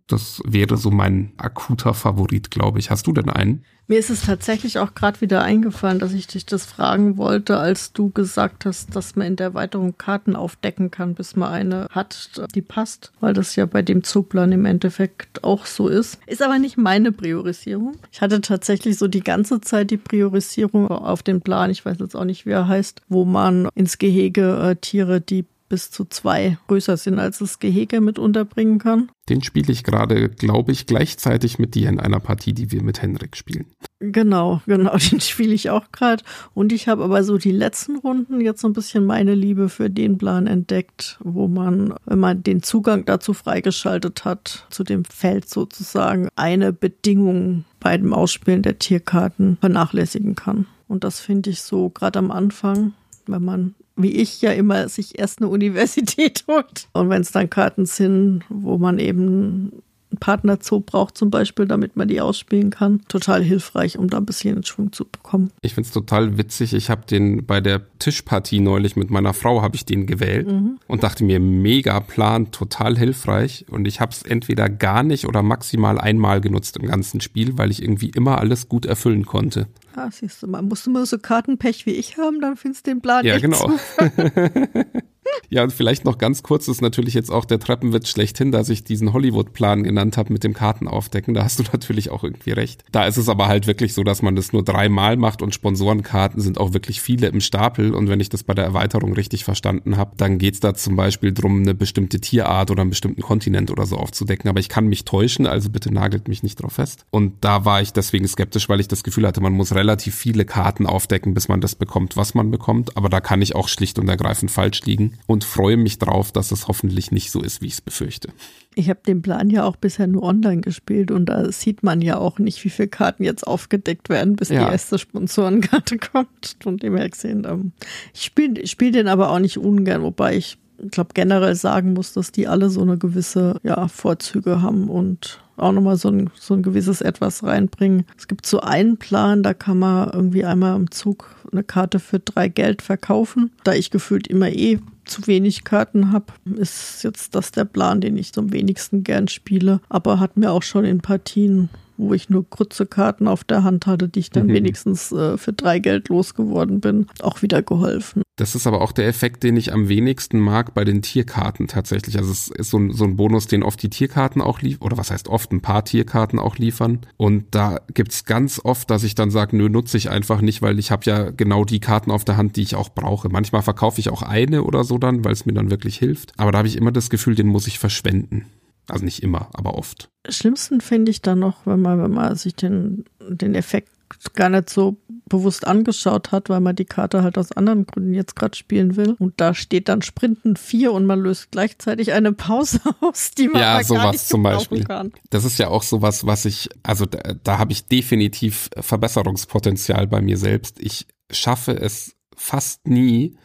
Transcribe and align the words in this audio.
das 0.08 0.40
wäre 0.44 0.76
so 0.76 0.90
mein 0.90 1.32
akuter 1.36 1.94
Favorit, 1.94 2.50
glaube 2.50 2.78
ich. 2.78 2.90
Hast 2.90 3.06
du 3.06 3.12
denn 3.12 3.28
einen? 3.28 3.64
Mir 3.90 3.98
ist 3.98 4.10
es 4.10 4.22
tatsächlich 4.22 4.78
auch 4.78 4.94
gerade 4.94 5.22
wieder 5.22 5.42
eingefallen, 5.42 5.98
dass 5.98 6.12
ich 6.12 6.26
dich 6.26 6.44
das 6.44 6.66
fragen 6.66 7.16
wollte, 7.16 7.56
als 7.56 7.94
du 7.94 8.10
gesagt 8.10 8.66
hast, 8.66 8.94
dass 8.94 9.16
man 9.16 9.28
in 9.28 9.36
der 9.36 9.48
Erweiterung 9.48 9.96
Karten 9.96 10.36
aufdecken 10.36 10.90
kann, 10.90 11.14
bis 11.14 11.36
man 11.36 11.50
eine 11.50 11.86
hat, 11.90 12.42
die 12.54 12.60
passt, 12.60 13.12
weil 13.20 13.32
das 13.32 13.56
ja 13.56 13.64
bei 13.64 13.80
dem 13.80 14.04
Zugplan 14.04 14.52
im 14.52 14.66
Endeffekt 14.66 15.42
auch 15.42 15.64
so 15.64 15.88
ist. 15.88 16.18
Ist 16.26 16.42
aber 16.42 16.58
nicht 16.58 16.76
meine 16.76 17.12
Priorisierung. 17.12 17.96
Ich 18.12 18.20
hatte 18.20 18.42
tatsächlich 18.42 18.98
so 18.98 19.08
die 19.08 19.24
ganze 19.24 19.62
Zeit 19.62 19.90
die 19.90 19.96
Priorisierung 19.96 20.88
auf 20.88 21.22
den 21.22 21.40
Plan, 21.40 21.70
ich 21.70 21.86
weiß 21.86 21.96
jetzt 22.00 22.14
auch 22.14 22.24
nicht, 22.24 22.44
wie 22.44 22.50
er 22.50 22.68
heißt, 22.68 23.00
wo 23.08 23.24
man 23.24 23.70
ins 23.74 23.96
Gehege 23.96 24.70
äh, 24.70 24.76
Tiere, 24.76 25.22
die 25.22 25.46
bis 25.68 25.90
zu 25.90 26.04
zwei 26.04 26.58
größer 26.66 26.96
sind, 26.96 27.18
als 27.18 27.38
das 27.38 27.58
Gehege 27.58 28.00
mit 28.00 28.18
unterbringen 28.18 28.78
kann. 28.78 29.10
Den 29.28 29.42
spiele 29.42 29.72
ich 29.72 29.84
gerade, 29.84 30.28
glaube 30.30 30.72
ich, 30.72 30.86
gleichzeitig 30.86 31.58
mit 31.58 31.74
dir 31.74 31.88
in 31.88 32.00
einer 32.00 32.20
Partie, 32.20 32.54
die 32.54 32.72
wir 32.72 32.82
mit 32.82 33.02
Henrik 33.02 33.36
spielen. 33.36 33.66
Genau, 34.00 34.62
genau, 34.66 34.96
den 35.10 35.20
spiele 35.20 35.52
ich 35.52 35.70
auch 35.70 35.92
gerade. 35.92 36.24
Und 36.54 36.72
ich 36.72 36.88
habe 36.88 37.04
aber 37.04 37.22
so 37.24 37.36
die 37.36 37.52
letzten 37.52 37.96
Runden 37.96 38.40
jetzt 38.40 38.60
so 38.60 38.68
ein 38.68 38.72
bisschen 38.72 39.04
meine 39.04 39.34
Liebe 39.34 39.68
für 39.68 39.90
den 39.90 40.18
Plan 40.18 40.46
entdeckt, 40.46 41.18
wo 41.22 41.48
man, 41.48 41.94
wenn 42.06 42.18
man 42.18 42.42
den 42.42 42.62
Zugang 42.62 43.04
dazu 43.04 43.34
freigeschaltet 43.34 44.24
hat, 44.24 44.66
zu 44.70 44.84
dem 44.84 45.04
Feld 45.04 45.48
sozusagen, 45.48 46.28
eine 46.36 46.72
Bedingung 46.72 47.64
bei 47.80 47.96
dem 47.96 48.14
Ausspielen 48.14 48.62
der 48.62 48.78
Tierkarten 48.78 49.58
vernachlässigen 49.60 50.34
kann. 50.34 50.66
Und 50.86 51.04
das 51.04 51.20
finde 51.20 51.50
ich 51.50 51.60
so 51.60 51.90
gerade 51.90 52.18
am 52.18 52.30
Anfang, 52.30 52.94
wenn 53.26 53.44
man 53.44 53.74
wie 53.98 54.12
ich 54.12 54.40
ja 54.40 54.52
immer 54.52 54.88
sich 54.88 55.18
erst 55.18 55.40
eine 55.40 55.48
Universität 55.48 56.44
holt. 56.48 56.88
Und 56.92 57.10
wenn 57.10 57.22
es 57.22 57.32
dann 57.32 57.50
Karten 57.50 57.84
sind, 57.84 58.44
wo 58.48 58.78
man 58.78 58.98
eben 58.98 59.82
Partnerzoo 60.20 60.80
braucht 60.80 61.18
zum 61.18 61.30
Beispiel, 61.30 61.66
damit 61.66 61.96
man 61.96 62.08
die 62.08 62.20
ausspielen 62.20 62.70
kann. 62.70 63.02
Total 63.08 63.42
hilfreich, 63.42 63.98
um 63.98 64.08
da 64.08 64.16
ein 64.18 64.26
bisschen 64.26 64.56
in 64.56 64.64
Schwung 64.64 64.92
zu 64.92 65.04
bekommen. 65.04 65.50
Ich 65.60 65.74
finde 65.74 65.88
es 65.88 65.92
total 65.92 66.38
witzig. 66.38 66.72
Ich 66.74 66.90
habe 66.90 67.06
den 67.06 67.44
bei 67.46 67.60
der 67.60 67.82
Tischpartie 67.98 68.60
neulich 68.60 68.96
mit 68.96 69.10
meiner 69.10 69.34
Frau 69.34 69.62
habe 69.62 69.76
ich 69.76 69.84
den 69.84 70.06
gewählt 70.06 70.48
mhm. 70.50 70.78
und 70.86 71.02
dachte 71.02 71.24
mir, 71.24 71.40
mega 71.40 72.00
Plan, 72.00 72.50
total 72.50 72.96
hilfreich. 72.96 73.66
Und 73.70 73.86
ich 73.86 74.00
habe 74.00 74.12
es 74.12 74.22
entweder 74.22 74.68
gar 74.68 75.02
nicht 75.02 75.26
oder 75.26 75.42
maximal 75.42 75.98
einmal 75.98 76.40
genutzt 76.40 76.76
im 76.76 76.86
ganzen 76.86 77.20
Spiel, 77.20 77.58
weil 77.58 77.70
ich 77.70 77.82
irgendwie 77.82 78.10
immer 78.10 78.38
alles 78.38 78.68
gut 78.68 78.86
erfüllen 78.86 79.26
konnte. 79.26 79.66
Ah, 79.94 80.10
siehst 80.10 80.42
du 80.42 80.46
mal, 80.46 80.62
musst 80.62 80.86
du 80.86 80.90
mal 80.90 81.06
so 81.06 81.18
Kartenpech 81.18 81.84
wie 81.84 81.92
ich 81.92 82.18
haben, 82.18 82.40
dann 82.40 82.56
findest 82.56 82.86
du 82.86 82.92
den 82.92 83.00
Plan 83.00 83.24
Ja, 83.26 83.38
genau. 83.38 83.72
Ja, 85.50 85.62
und 85.62 85.72
vielleicht 85.72 86.04
noch 86.04 86.18
ganz 86.18 86.42
kurz 86.42 86.68
ist 86.68 86.82
natürlich 86.82 87.14
jetzt 87.14 87.30
auch 87.30 87.46
der 87.46 87.58
Treppenwitz 87.58 88.08
schlechthin, 88.08 88.52
dass 88.52 88.68
ich 88.68 88.84
diesen 88.84 89.14
Hollywood-Plan 89.14 89.82
genannt 89.82 90.18
habe 90.18 90.32
mit 90.32 90.44
dem 90.44 90.52
Kartenaufdecken. 90.52 91.32
Da 91.32 91.44
hast 91.44 91.58
du 91.58 91.62
natürlich 91.72 92.10
auch 92.10 92.22
irgendwie 92.22 92.52
recht. 92.52 92.84
Da 92.92 93.06
ist 93.06 93.16
es 93.16 93.28
aber 93.28 93.48
halt 93.48 93.66
wirklich 93.66 93.94
so, 93.94 94.04
dass 94.04 94.20
man 94.20 94.36
das 94.36 94.52
nur 94.52 94.62
dreimal 94.62 95.16
macht 95.16 95.40
und 95.40 95.54
Sponsorenkarten 95.54 96.40
sind 96.42 96.58
auch 96.58 96.74
wirklich 96.74 97.00
viele 97.00 97.28
im 97.28 97.40
Stapel. 97.40 97.94
Und 97.94 98.08
wenn 98.08 98.20
ich 98.20 98.28
das 98.28 98.42
bei 98.42 98.52
der 98.52 98.64
Erweiterung 98.64 99.14
richtig 99.14 99.44
verstanden 99.44 99.96
habe, 99.96 100.12
dann 100.16 100.38
geht's 100.38 100.60
da 100.60 100.74
zum 100.74 100.96
Beispiel 100.96 101.32
drum, 101.32 101.62
eine 101.62 101.74
bestimmte 101.74 102.20
Tierart 102.20 102.70
oder 102.70 102.82
einen 102.82 102.90
bestimmten 102.90 103.22
Kontinent 103.22 103.70
oder 103.70 103.86
so 103.86 103.96
aufzudecken. 103.96 104.50
Aber 104.50 104.60
ich 104.60 104.68
kann 104.68 104.86
mich 104.86 105.06
täuschen, 105.06 105.46
also 105.46 105.70
bitte 105.70 105.92
nagelt 105.92 106.28
mich 106.28 106.42
nicht 106.42 106.62
drauf 106.62 106.74
fest. 106.74 107.06
Und 107.10 107.32
da 107.40 107.64
war 107.64 107.80
ich 107.80 107.94
deswegen 107.94 108.28
skeptisch, 108.28 108.68
weil 108.68 108.80
ich 108.80 108.88
das 108.88 109.02
Gefühl 109.02 109.26
hatte, 109.26 109.40
man 109.40 109.54
muss 109.54 109.74
relativ 109.74 110.14
viele 110.14 110.44
Karten 110.44 110.86
aufdecken, 110.86 111.32
bis 111.32 111.48
man 111.48 111.62
das 111.62 111.74
bekommt, 111.74 112.18
was 112.18 112.34
man 112.34 112.50
bekommt. 112.50 112.96
Aber 112.98 113.08
da 113.08 113.20
kann 113.20 113.40
ich 113.40 113.54
auch 113.54 113.68
schlicht 113.68 113.98
und 113.98 114.08
ergreifend 114.08 114.50
falsch 114.50 114.82
liegen 114.82 115.17
und 115.26 115.44
freue 115.44 115.76
mich 115.76 115.98
drauf, 115.98 116.32
dass 116.32 116.50
es 116.50 116.68
hoffentlich 116.68 117.10
nicht 117.10 117.30
so 117.30 117.42
ist, 117.42 117.60
wie 117.62 117.66
ich 117.66 117.74
es 117.74 117.80
befürchte. 117.80 118.28
Ich 118.74 118.88
habe 118.88 119.00
den 119.06 119.22
Plan 119.22 119.50
ja 119.50 119.64
auch 119.64 119.76
bisher 119.76 120.06
nur 120.06 120.22
online 120.22 120.60
gespielt 120.60 121.10
und 121.10 121.26
da 121.26 121.50
sieht 121.50 121.82
man 121.82 122.00
ja 122.00 122.18
auch 122.18 122.38
nicht, 122.38 122.64
wie 122.64 122.70
viele 122.70 122.88
Karten 122.88 123.24
jetzt 123.24 123.46
aufgedeckt 123.46 124.08
werden, 124.08 124.36
bis 124.36 124.48
ja. 124.50 124.64
die 124.64 124.72
erste 124.72 124.98
Sponsorenkarte 124.98 125.98
kommt. 126.12 126.56
Von 126.62 126.76
dem 126.76 126.96
her 126.96 127.08
gesehen, 127.08 127.46
ähm, 127.48 127.72
ich 128.14 128.22
spiele 128.22 128.66
spiel 128.66 128.92
den 128.92 129.08
aber 129.08 129.30
auch 129.30 129.38
nicht 129.38 129.58
ungern, 129.58 130.02
wobei 130.02 130.36
ich 130.36 130.58
glaube 130.90 131.10
generell 131.14 131.54
sagen 131.54 131.92
muss, 131.92 132.12
dass 132.12 132.32
die 132.32 132.46
alle 132.46 132.70
so 132.70 132.82
eine 132.82 132.98
gewisse 132.98 133.60
ja, 133.62 133.88
Vorzüge 133.88 134.62
haben 134.62 134.88
und 134.88 135.40
auch 135.56 135.72
nochmal 135.72 135.96
so 135.96 136.08
ein, 136.08 136.30
so 136.38 136.54
ein 136.54 136.62
gewisses 136.62 137.00
Etwas 137.00 137.42
reinbringen. 137.42 138.04
Es 138.16 138.28
gibt 138.28 138.46
so 138.46 138.60
einen 138.60 138.96
Plan, 138.96 139.42
da 139.42 139.54
kann 139.54 139.78
man 139.78 140.10
irgendwie 140.12 140.44
einmal 140.44 140.76
im 140.76 140.90
Zug 140.90 141.34
eine 141.50 141.64
Karte 141.64 141.98
für 141.98 142.20
drei 142.20 142.48
Geld 142.48 142.82
verkaufen. 142.82 143.50
Da 143.64 143.72
ich 143.72 143.90
gefühlt 143.90 144.28
immer 144.28 144.50
eh 144.50 144.78
zu 145.08 145.26
wenig 145.26 145.64
Karten 145.64 146.12
habe, 146.12 146.26
ist 146.56 147.02
jetzt 147.02 147.34
das 147.34 147.50
der 147.50 147.64
Plan, 147.64 148.00
den 148.00 148.16
ich 148.16 148.32
zum 148.32 148.52
wenigsten 148.52 149.02
gern 149.02 149.28
spiele. 149.28 149.80
Aber 149.88 150.20
hat 150.20 150.36
mir 150.36 150.52
auch 150.52 150.62
schon 150.62 150.84
in 150.84 151.00
Partien 151.00 151.68
wo 151.98 152.14
ich 152.14 152.30
nur 152.30 152.48
kurze 152.48 152.86
Karten 152.86 153.28
auf 153.28 153.44
der 153.44 153.64
Hand 153.64 153.86
hatte, 153.86 154.08
die 154.08 154.20
ich 154.20 154.30
dann 154.30 154.46
mhm. 154.46 154.54
wenigstens 154.54 155.12
äh, 155.12 155.36
für 155.36 155.52
drei 155.52 155.78
Geld 155.80 156.08
losgeworden 156.08 156.80
bin, 156.80 157.06
auch 157.20 157.42
wieder 157.42 157.62
geholfen. 157.62 158.22
Das 158.36 158.54
ist 158.54 158.68
aber 158.68 158.80
auch 158.82 158.92
der 158.92 159.08
Effekt, 159.08 159.42
den 159.42 159.56
ich 159.56 159.72
am 159.72 159.88
wenigsten 159.88 160.38
mag 160.38 160.72
bei 160.72 160.84
den 160.84 161.02
Tierkarten 161.02 161.66
tatsächlich. 161.66 162.16
Also 162.16 162.30
es 162.30 162.48
ist 162.48 162.70
so 162.70 162.78
ein, 162.78 162.92
so 162.92 163.02
ein 163.02 163.16
Bonus, 163.16 163.48
den 163.48 163.64
oft 163.64 163.82
die 163.82 163.90
Tierkarten 163.90 164.40
auch 164.40 164.62
liefern, 164.62 164.86
oder 164.86 164.96
was 164.96 165.10
heißt 165.10 165.28
oft, 165.28 165.50
ein 165.50 165.60
paar 165.60 165.84
Tierkarten 165.84 166.38
auch 166.38 166.56
liefern. 166.56 167.00
Und 167.16 167.46
da 167.50 167.80
gibt's 167.92 168.24
ganz 168.24 168.60
oft, 168.62 168.90
dass 168.90 169.02
ich 169.02 169.16
dann 169.16 169.32
sage, 169.32 169.56
nö, 169.56 169.68
nutze 169.68 169.96
ich 169.96 170.08
einfach 170.08 170.40
nicht, 170.40 170.62
weil 170.62 170.78
ich 170.78 170.92
habe 170.92 171.02
ja 171.04 171.30
genau 171.30 171.64
die 171.64 171.80
Karten 171.80 172.12
auf 172.12 172.24
der 172.24 172.36
Hand, 172.36 172.54
die 172.54 172.62
ich 172.62 172.76
auch 172.76 172.90
brauche. 172.90 173.28
Manchmal 173.28 173.62
verkaufe 173.62 174.00
ich 174.00 174.08
auch 174.08 174.22
eine 174.22 174.62
oder 174.62 174.84
so 174.84 174.98
dann, 174.98 175.24
weil 175.24 175.32
es 175.32 175.44
mir 175.44 175.54
dann 175.54 175.70
wirklich 175.70 175.98
hilft. 175.98 176.32
Aber 176.36 176.52
da 176.52 176.58
habe 176.58 176.68
ich 176.68 176.76
immer 176.76 176.92
das 176.92 177.10
Gefühl, 177.10 177.34
den 177.34 177.48
muss 177.48 177.66
ich 177.66 177.80
verschwenden. 177.80 178.46
Also 178.88 179.04
nicht 179.04 179.22
immer, 179.22 179.48
aber 179.52 179.74
oft. 179.74 180.10
Schlimmsten 180.28 180.80
finde 180.80 181.10
ich 181.10 181.22
dann 181.22 181.38
noch, 181.38 181.66
wenn 181.66 181.80
man, 181.80 182.02
wenn 182.02 182.10
man 182.10 182.34
sich 182.36 182.54
den, 182.54 183.04
den 183.20 183.54
Effekt 183.54 183.90
gar 184.34 184.48
nicht 184.48 184.70
so 184.70 184.96
bewusst 185.28 185.66
angeschaut 185.66 186.32
hat, 186.32 186.48
weil 186.48 186.60
man 186.60 186.74
die 186.74 186.84
Karte 186.86 187.22
halt 187.22 187.36
aus 187.36 187.52
anderen 187.52 187.86
Gründen 187.86 188.14
jetzt 188.14 188.36
gerade 188.36 188.56
spielen 188.56 188.96
will. 188.96 189.14
Und 189.18 189.34
da 189.40 189.54
steht 189.54 189.88
dann 189.88 190.02
Sprinten 190.02 190.56
4 190.56 190.92
und 190.92 191.04
man 191.04 191.20
löst 191.20 191.50
gleichzeitig 191.50 192.12
eine 192.12 192.32
Pause 192.32 192.80
aus, 193.00 193.32
die 193.32 193.48
man 193.48 193.60
ja, 193.60 193.84
sowas 193.84 194.02
gar 194.02 194.12
nicht 194.12 194.26
zum 194.26 194.42
Beispiel. 194.42 194.84
Kann. 194.84 195.12
Das 195.30 195.44
ist 195.44 195.58
ja 195.58 195.68
auch 195.68 195.82
sowas, 195.82 196.26
was 196.26 196.44
ich, 196.44 196.70
also 196.82 197.06
da, 197.06 197.34
da 197.42 197.58
habe 197.58 197.72
ich 197.72 197.86
definitiv 197.86 198.70
Verbesserungspotenzial 198.78 200.06
bei 200.06 200.20
mir 200.20 200.38
selbst. 200.38 200.80
Ich 200.80 201.06
schaffe 201.30 201.72
es 201.72 202.16
fast 202.34 202.88
nie, 202.88 203.36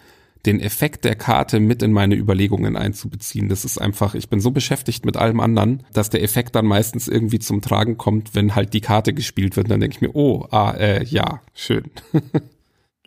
den 0.46 0.60
Effekt 0.60 1.06
der 1.06 1.16
Karte 1.16 1.60
mit 1.60 1.82
in 1.82 1.94
meine 1.94 2.16
Überlegungen 2.16 2.76
einzubeziehen. 2.76 3.48
Das 3.48 3.64
ist 3.64 3.78
einfach, 3.78 4.14
ich 4.14 4.30
bin 4.30 4.41
so 4.41 4.52
beschäftigt 4.52 5.06
mit 5.06 5.16
allem 5.16 5.39
anderen, 5.39 5.84
dass 5.94 6.10
der 6.10 6.22
Effekt 6.22 6.56
dann 6.56 6.66
meistens 6.66 7.08
irgendwie 7.08 7.39
zum 7.39 7.62
Tragen 7.62 7.98
kommt, 7.98 8.36
wenn 8.36 8.56
halt 8.56 8.74
die 8.74 8.82
Karte 8.82 9.14
gespielt 9.14 9.56
wird. 9.56 9.68
Und 9.68 9.72
dann 9.72 9.80
denke 9.80 9.96
ich 9.96 10.02
mir, 10.02 10.16
oh, 10.16 10.48
ah, 10.52 10.72
äh, 10.72 11.04
ja, 11.06 11.41
schön. 11.54 11.86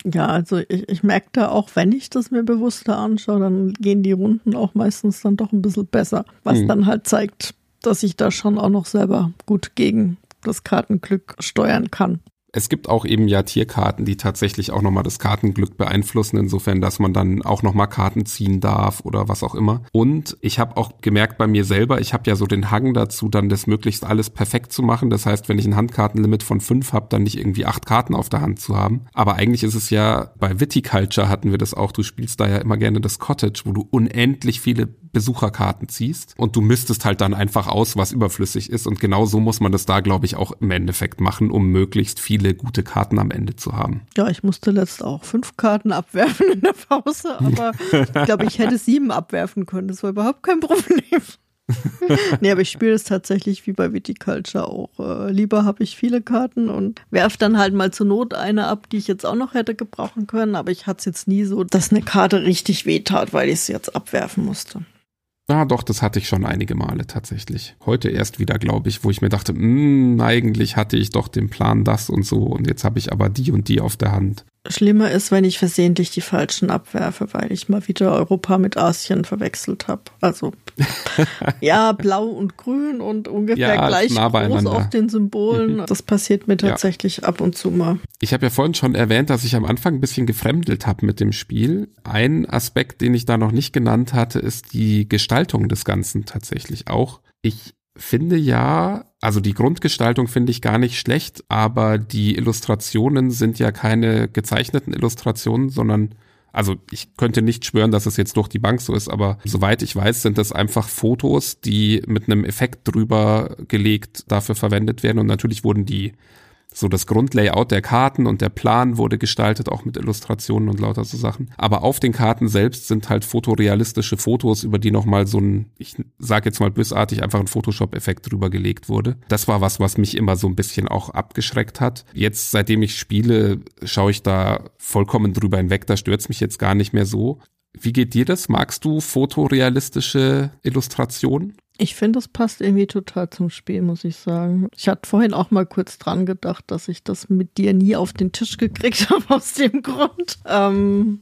Ja, 0.05 0.27
also 0.27 0.59
ich, 0.59 0.89
ich 0.89 1.03
merke 1.03 1.31
da 1.33 1.49
auch, 1.49 1.71
wenn 1.75 1.91
ich 1.91 2.11
das 2.11 2.31
mir 2.31 2.45
bewusster 2.45 2.97
anschaue, 2.97 3.41
dann 3.41 3.73
gehen 3.73 4.05
die 4.05 4.13
Runden 4.13 4.55
auch 4.55 4.75
meistens 4.75 5.23
dann 5.23 5.37
doch 5.37 5.51
ein 5.51 5.63
bisschen 5.63 5.87
besser. 5.87 6.25
Was 6.45 6.59
mhm. 6.59 6.69
dann 6.69 6.87
halt 6.87 7.09
zeigt, 7.09 7.55
dass 7.83 8.05
ich 8.05 8.15
da 8.15 8.31
schon 8.31 8.57
auch 8.59 8.69
noch 8.69 8.87
selber 8.87 9.33
gut 9.47 9.75
gegen 9.75 10.19
das 10.43 10.63
Kartenglück 10.63 11.35
steuern 11.41 11.91
kann 11.91 12.21
es 12.57 12.71
gibt 12.71 12.89
auch 12.89 13.05
eben 13.05 13.29
ja 13.29 13.43
Tierkarten, 13.43 14.07
die 14.07 14.17
tatsächlich 14.17 14.71
auch 14.71 14.81
nochmal 14.81 15.03
das 15.03 15.19
Kartenglück 15.19 15.77
beeinflussen, 15.77 16.39
insofern, 16.39 16.81
dass 16.81 16.99
man 16.99 17.13
dann 17.13 17.43
auch 17.43 17.63
nochmal 17.63 17.87
Karten 17.87 18.25
ziehen 18.25 18.61
darf 18.61 19.01
oder 19.05 19.29
was 19.29 19.43
auch 19.43 19.55
immer. 19.55 19.83
Und 19.93 20.39
ich 20.41 20.59
habe 20.59 20.79
auch 20.79 21.03
gemerkt 21.03 21.37
bei 21.37 21.47
mir 21.47 21.67
selber, 21.67 22.01
ich 22.01 22.15
habe 22.15 22.23
ja 22.27 22.35
so 22.35 22.47
den 22.47 22.71
Hang 22.71 22.95
dazu, 22.95 23.29
dann 23.29 23.51
das 23.51 23.67
möglichst 23.67 24.05
alles 24.05 24.31
perfekt 24.31 24.73
zu 24.73 24.83
machen. 24.83 25.11
Das 25.11 25.27
heißt, 25.27 25.51
wenn 25.51 25.59
ich 25.59 25.67
ein 25.67 25.77
Handkartenlimit 25.77 26.43
von 26.43 26.63
fünf 26.63 26.95
habe, 26.95 27.09
dann 27.11 27.25
nicht 27.25 27.37
irgendwie 27.37 27.67
acht 27.67 27.85
Karten 27.85 28.15
auf 28.15 28.31
der 28.31 28.41
Hand 28.41 28.59
zu 28.59 28.75
haben. 28.75 29.03
Aber 29.13 29.35
eigentlich 29.35 29.63
ist 29.63 29.75
es 29.75 29.91
ja, 29.91 30.31
bei 30.39 30.59
Viticulture 30.59 31.29
hatten 31.29 31.51
wir 31.51 31.59
das 31.59 31.75
auch, 31.75 31.93
du 31.93 32.03
spielst 32.03 32.41
da 32.41 32.49
ja 32.49 32.57
immer 32.57 32.79
gerne 32.79 33.03
das 33.03 33.19
Cottage, 33.19 33.65
wo 33.67 33.73
du 33.73 33.87
unendlich 33.91 34.63
viele 34.63 34.89
Besucherkarten 35.17 35.89
ziehst 35.89 36.35
und 36.37 36.57
du 36.57 36.61
misstest 36.61 37.07
halt 37.07 37.23
dann 37.23 37.33
einfach 37.33 37.69
aus, 37.69 37.97
was 37.97 38.13
überflüssig 38.13 38.69
ist. 38.69 38.87
Und 38.87 39.01
genau 39.01 39.25
so 39.25 39.41
muss 39.41 39.61
man 39.61 39.73
das 39.73 39.87
da, 39.87 40.01
glaube 40.01 40.27
ich, 40.27 40.37
auch 40.37 40.53
im 40.61 40.71
Endeffekt 40.71 41.23
machen, 41.23 41.51
um 41.51 41.69
möglichst 41.69 42.21
viele 42.21 42.46
viele 42.47 42.55
gute 42.55 42.83
Karten 42.83 43.19
am 43.19 43.31
Ende 43.31 43.57
zu 43.57 43.73
haben. 43.73 44.03
Ja, 44.17 44.29
ich 44.29 44.43
musste 44.43 44.71
letzt 44.71 45.03
auch 45.03 45.25
fünf 45.25 45.57
Karten 45.57 45.93
abwerfen 45.93 46.47
in 46.53 46.61
der 46.61 46.75
Pause, 46.75 47.39
aber 47.41 47.73
ich 47.93 48.25
glaube, 48.25 48.45
ich 48.45 48.59
hätte 48.59 48.79
sieben 48.79 49.11
abwerfen 49.11 49.67
können. 49.67 49.89
Das 49.89 50.03
war 50.03 50.11
überhaupt 50.11 50.43
kein 50.43 50.61
Problem. 50.61 51.23
nee, 52.41 52.53
aber 52.53 52.61
ich 52.61 52.71
spiele 52.71 52.93
es 52.93 53.03
tatsächlich 53.03 53.67
wie 53.67 53.73
bei 53.73 53.93
Viticulture 53.93 54.69
auch. 54.69 54.91
Äh, 55.01 55.33
lieber 55.33 55.65
habe 55.65 55.83
ich 55.83 55.97
viele 55.97 56.23
Karten 56.23 56.69
und 56.69 57.03
werfe 57.11 57.39
dann 57.39 57.59
halt 57.59 57.75
mal 57.75 57.91
zur 57.91 58.07
Not 58.07 58.35
eine 58.35 58.69
ab, 58.69 58.89
die 58.91 58.99
ich 58.99 59.09
jetzt 59.09 59.27
auch 59.27 59.35
noch 59.35 59.55
hätte 59.55 59.75
gebrauchen 59.75 60.29
können. 60.29 60.55
Aber 60.55 60.71
ich 60.71 60.87
hatte 60.87 61.01
es 61.01 61.05
jetzt 61.07 61.27
nie 61.27 61.43
so, 61.43 61.65
dass 61.65 61.91
eine 61.91 62.03
Karte 62.03 62.45
richtig 62.45 62.87
wehtat, 62.87 63.33
weil 63.33 63.49
ich 63.49 63.63
sie 63.63 63.73
jetzt 63.73 63.97
abwerfen 63.97 64.45
musste. 64.45 64.83
Ah, 65.49 65.65
doch, 65.65 65.85
das 65.85 66.03
hatte 66.03 66.19
ich 66.19 66.27
schon 66.27 66.45
einige 66.45 66.75
Male 66.75 67.07
tatsächlich. 67.07 67.77
Heute 67.87 68.09
erst 68.09 68.41
wieder, 68.41 68.59
glaube 68.59 68.89
ich, 68.89 69.05
wo 69.05 69.11
ich 69.11 69.23
mir 69.23 69.29
dachte, 69.29 69.53
mh, 69.53 69.61
hm, 69.61 70.21
eigentlich 70.21 70.77
hatte 70.77 70.97
ich 70.97 71.11
doch 71.11 71.29
den 71.29 71.51
Plan 71.51 71.85
das 71.85 72.11
und 72.11 72.25
so 72.27 72.43
und 72.43 72.67
jetzt 72.67 72.83
habe 72.83 72.99
ich 72.99 73.13
aber 73.13 73.29
die 73.29 73.53
und 73.53 73.69
die 73.69 73.81
auf 73.81 73.97
der 73.97 74.11
Hand. 74.11 74.45
Schlimmer 74.71 75.11
ist, 75.11 75.31
wenn 75.31 75.45
ich 75.45 75.59
versehentlich 75.59 76.11
die 76.11 76.21
falschen 76.21 76.71
abwerfe, 76.71 77.29
weil 77.33 77.53
ich 77.53 77.69
mal 77.69 77.87
wieder 77.89 78.13
Europa 78.13 78.59
mit 78.59 78.77
Asien 78.77 79.25
verwechselt 79.25 79.89
habe. 79.89 80.03
Also 80.21 80.53
ja, 81.61 81.93
blau 81.93 82.27
und 82.27 82.57
grün 82.57 83.01
und 83.01 83.29
ungefähr 83.29 83.75
ja, 83.75 83.87
gleich 83.89 84.15
nah 84.15 84.29
groß 84.29 84.67
auf 84.67 84.91
den 84.91 85.09
Symbolen. 85.09 85.77
Mhm. 85.77 85.87
Das 85.87 86.03
passiert 86.03 86.49
mir 86.49 86.57
tatsächlich 86.57 87.19
ja. 87.19 87.25
ab 87.25 87.41
und 87.41 87.57
zu 87.57 87.71
mal. 87.71 87.99
Ich 88.21 88.33
habe 88.33 88.47
ja 88.47 88.51
vorhin 88.51 88.75
schon 88.75 88.95
erwähnt, 88.95 89.31
dass 89.31 89.45
ich 89.45 89.57
am 89.57 89.65
Anfang 89.65 89.95
ein 89.95 90.01
bisschen 90.01 90.27
gefremdelt 90.27 90.87
habe 90.87 91.07
mit 91.07 91.21
dem 91.21 91.33
Spiel. 91.33 91.89
Ein 92.05 92.49
Aspekt, 92.49 93.01
den 93.01 93.15
ich 93.15 93.25
da 93.25 93.39
noch 93.39 93.53
nicht 93.53 93.73
genannt 93.73 94.13
hatte, 94.13 94.39
ist 94.39 94.73
die 94.73 95.09
Gestaltung 95.09 95.69
des 95.69 95.85
Ganzen 95.85 96.25
tatsächlich 96.25 96.89
auch. 96.89 97.21
Ich 97.43 97.76
finde 97.97 98.37
ja, 98.37 99.07
also 99.21 99.41
die 99.41 99.55
Grundgestaltung 99.55 100.29
finde 100.29 100.51
ich 100.51 100.63
gar 100.63 100.79
nicht 100.79 100.99
schlecht, 100.99 101.45
aber 101.49 101.99
die 101.99 102.37
Illustrationen 102.37 103.31
sind 103.31 103.59
ja 103.59 103.73
keine 103.73 104.29
gezeichneten 104.29 104.93
Illustrationen, 104.93 105.71
sondern 105.71 106.15
also 106.53 106.77
ich 106.91 107.15
könnte 107.17 107.43
nicht 107.43 107.67
schwören, 107.67 107.91
dass 107.91 108.07
es 108.07 108.17
jetzt 108.17 108.37
durch 108.39 108.49
die 108.49 108.59
Bank 108.59 108.81
so 108.81 108.95
ist, 108.95 109.09
aber 109.09 109.37
soweit 109.45 109.83
ich 109.83 109.95
weiß, 109.95 110.23
sind 110.23 110.39
das 110.39 110.53
einfach 110.53 110.89
Fotos, 110.89 111.61
die 111.61 112.03
mit 112.07 112.31
einem 112.31 112.47
Effekt 112.47 112.89
drüber 112.89 113.57
gelegt 113.69 114.25
dafür 114.29 114.55
verwendet 114.55 115.03
werden. 115.03 115.19
Und 115.19 115.27
natürlich 115.27 115.65
wurden 115.65 115.85
die 115.85 116.13
so 116.73 116.89
das 116.89 117.07
Grundlayout 117.07 117.71
der 117.71 117.81
Karten 117.81 118.27
und 118.27 118.43
der 118.43 118.51
Plan 118.51 118.99
wurde 118.99 119.17
gestaltet, 119.17 119.71
auch 119.71 119.85
mit 119.85 119.97
Illustrationen 119.97 120.69
und 120.69 120.79
lauter 120.79 121.05
so 121.05 121.17
Sachen. 121.17 121.51
Aber 121.57 121.83
auf 121.83 122.01
den 122.01 122.13
Karten 122.13 122.49
selbst 122.49 122.87
sind 122.87 123.09
halt 123.09 123.25
fotorealistische 123.25 124.19
Fotos, 124.19 124.63
über 124.63 124.79
die 124.79 124.91
nochmal 124.91 125.27
so 125.27 125.39
ein, 125.39 125.71
ich 125.79 125.97
sag 126.19 126.45
jetzt 126.45 126.61
mal 126.61 126.71
bösartig, 126.71 127.23
einfach 127.23 127.41
ein 127.41 127.47
Photoshop-Effekt 127.47 128.31
drüber 128.31 128.51
gelegt 128.51 128.91
wurde. 128.91 129.17
Das 129.29 129.49
war 129.49 129.63
was, 129.63 129.81
was 129.81 129.97
mich 129.97 130.17
immer 130.17 130.37
so 130.37 130.49
ein 130.49 130.57
bisschen 130.57 130.87
auch 130.87 131.11
abgeschreckt 131.11 131.81
hat. 131.81 132.05
Jetzt, 132.13 132.51
seitdem 132.51 132.83
ich 132.83 132.99
spiele, 132.99 133.61
schaue 133.83 134.11
ich 134.11 134.23
da 134.23 134.65
vollkommen 134.77 135.33
drüber 135.33 135.57
hinweg. 135.57 135.87
Da 135.87 135.97
stört's 135.97 136.29
mich 136.29 136.41
jetzt 136.41 136.59
gar 136.59 136.75
nicht 136.75 136.93
mehr 136.93 137.07
so. 137.07 137.39
Wie 137.79 137.93
geht 137.93 138.15
dir 138.15 138.25
das? 138.25 138.49
Magst 138.49 138.85
du 138.85 139.01
fotorealistische 139.01 140.51
Illustrationen? 140.63 141.57
Ich 141.79 141.95
finde, 141.95 142.19
es 142.19 142.29
passt 142.29 142.61
irgendwie 142.61 142.87
total 142.87 143.29
zum 143.31 143.51
Spiel, 143.51 143.83
muss 143.83 144.05
ich 144.05 144.17
sagen. 144.17 144.69
Ich 144.77 144.89
hatte 144.89 145.09
vorhin 145.09 145.35
auch 145.35 145.51
mal 145.51 145.67
kurz 145.67 145.99
dran 145.99 146.27
gedacht, 146.27 146.65
dass 146.69 146.89
ich 146.89 147.03
das 147.03 147.29
mit 147.29 147.59
dir 147.59 147.75
nie 147.75 147.97
auf 147.97 148.13
den 148.13 148.33
Tisch 148.33 148.57
gekriegt 148.57 149.11
habe 149.11 149.25
aus 149.29 149.55
dem 149.55 149.83
Grund. 149.83 150.39
Ähm, 150.47 151.21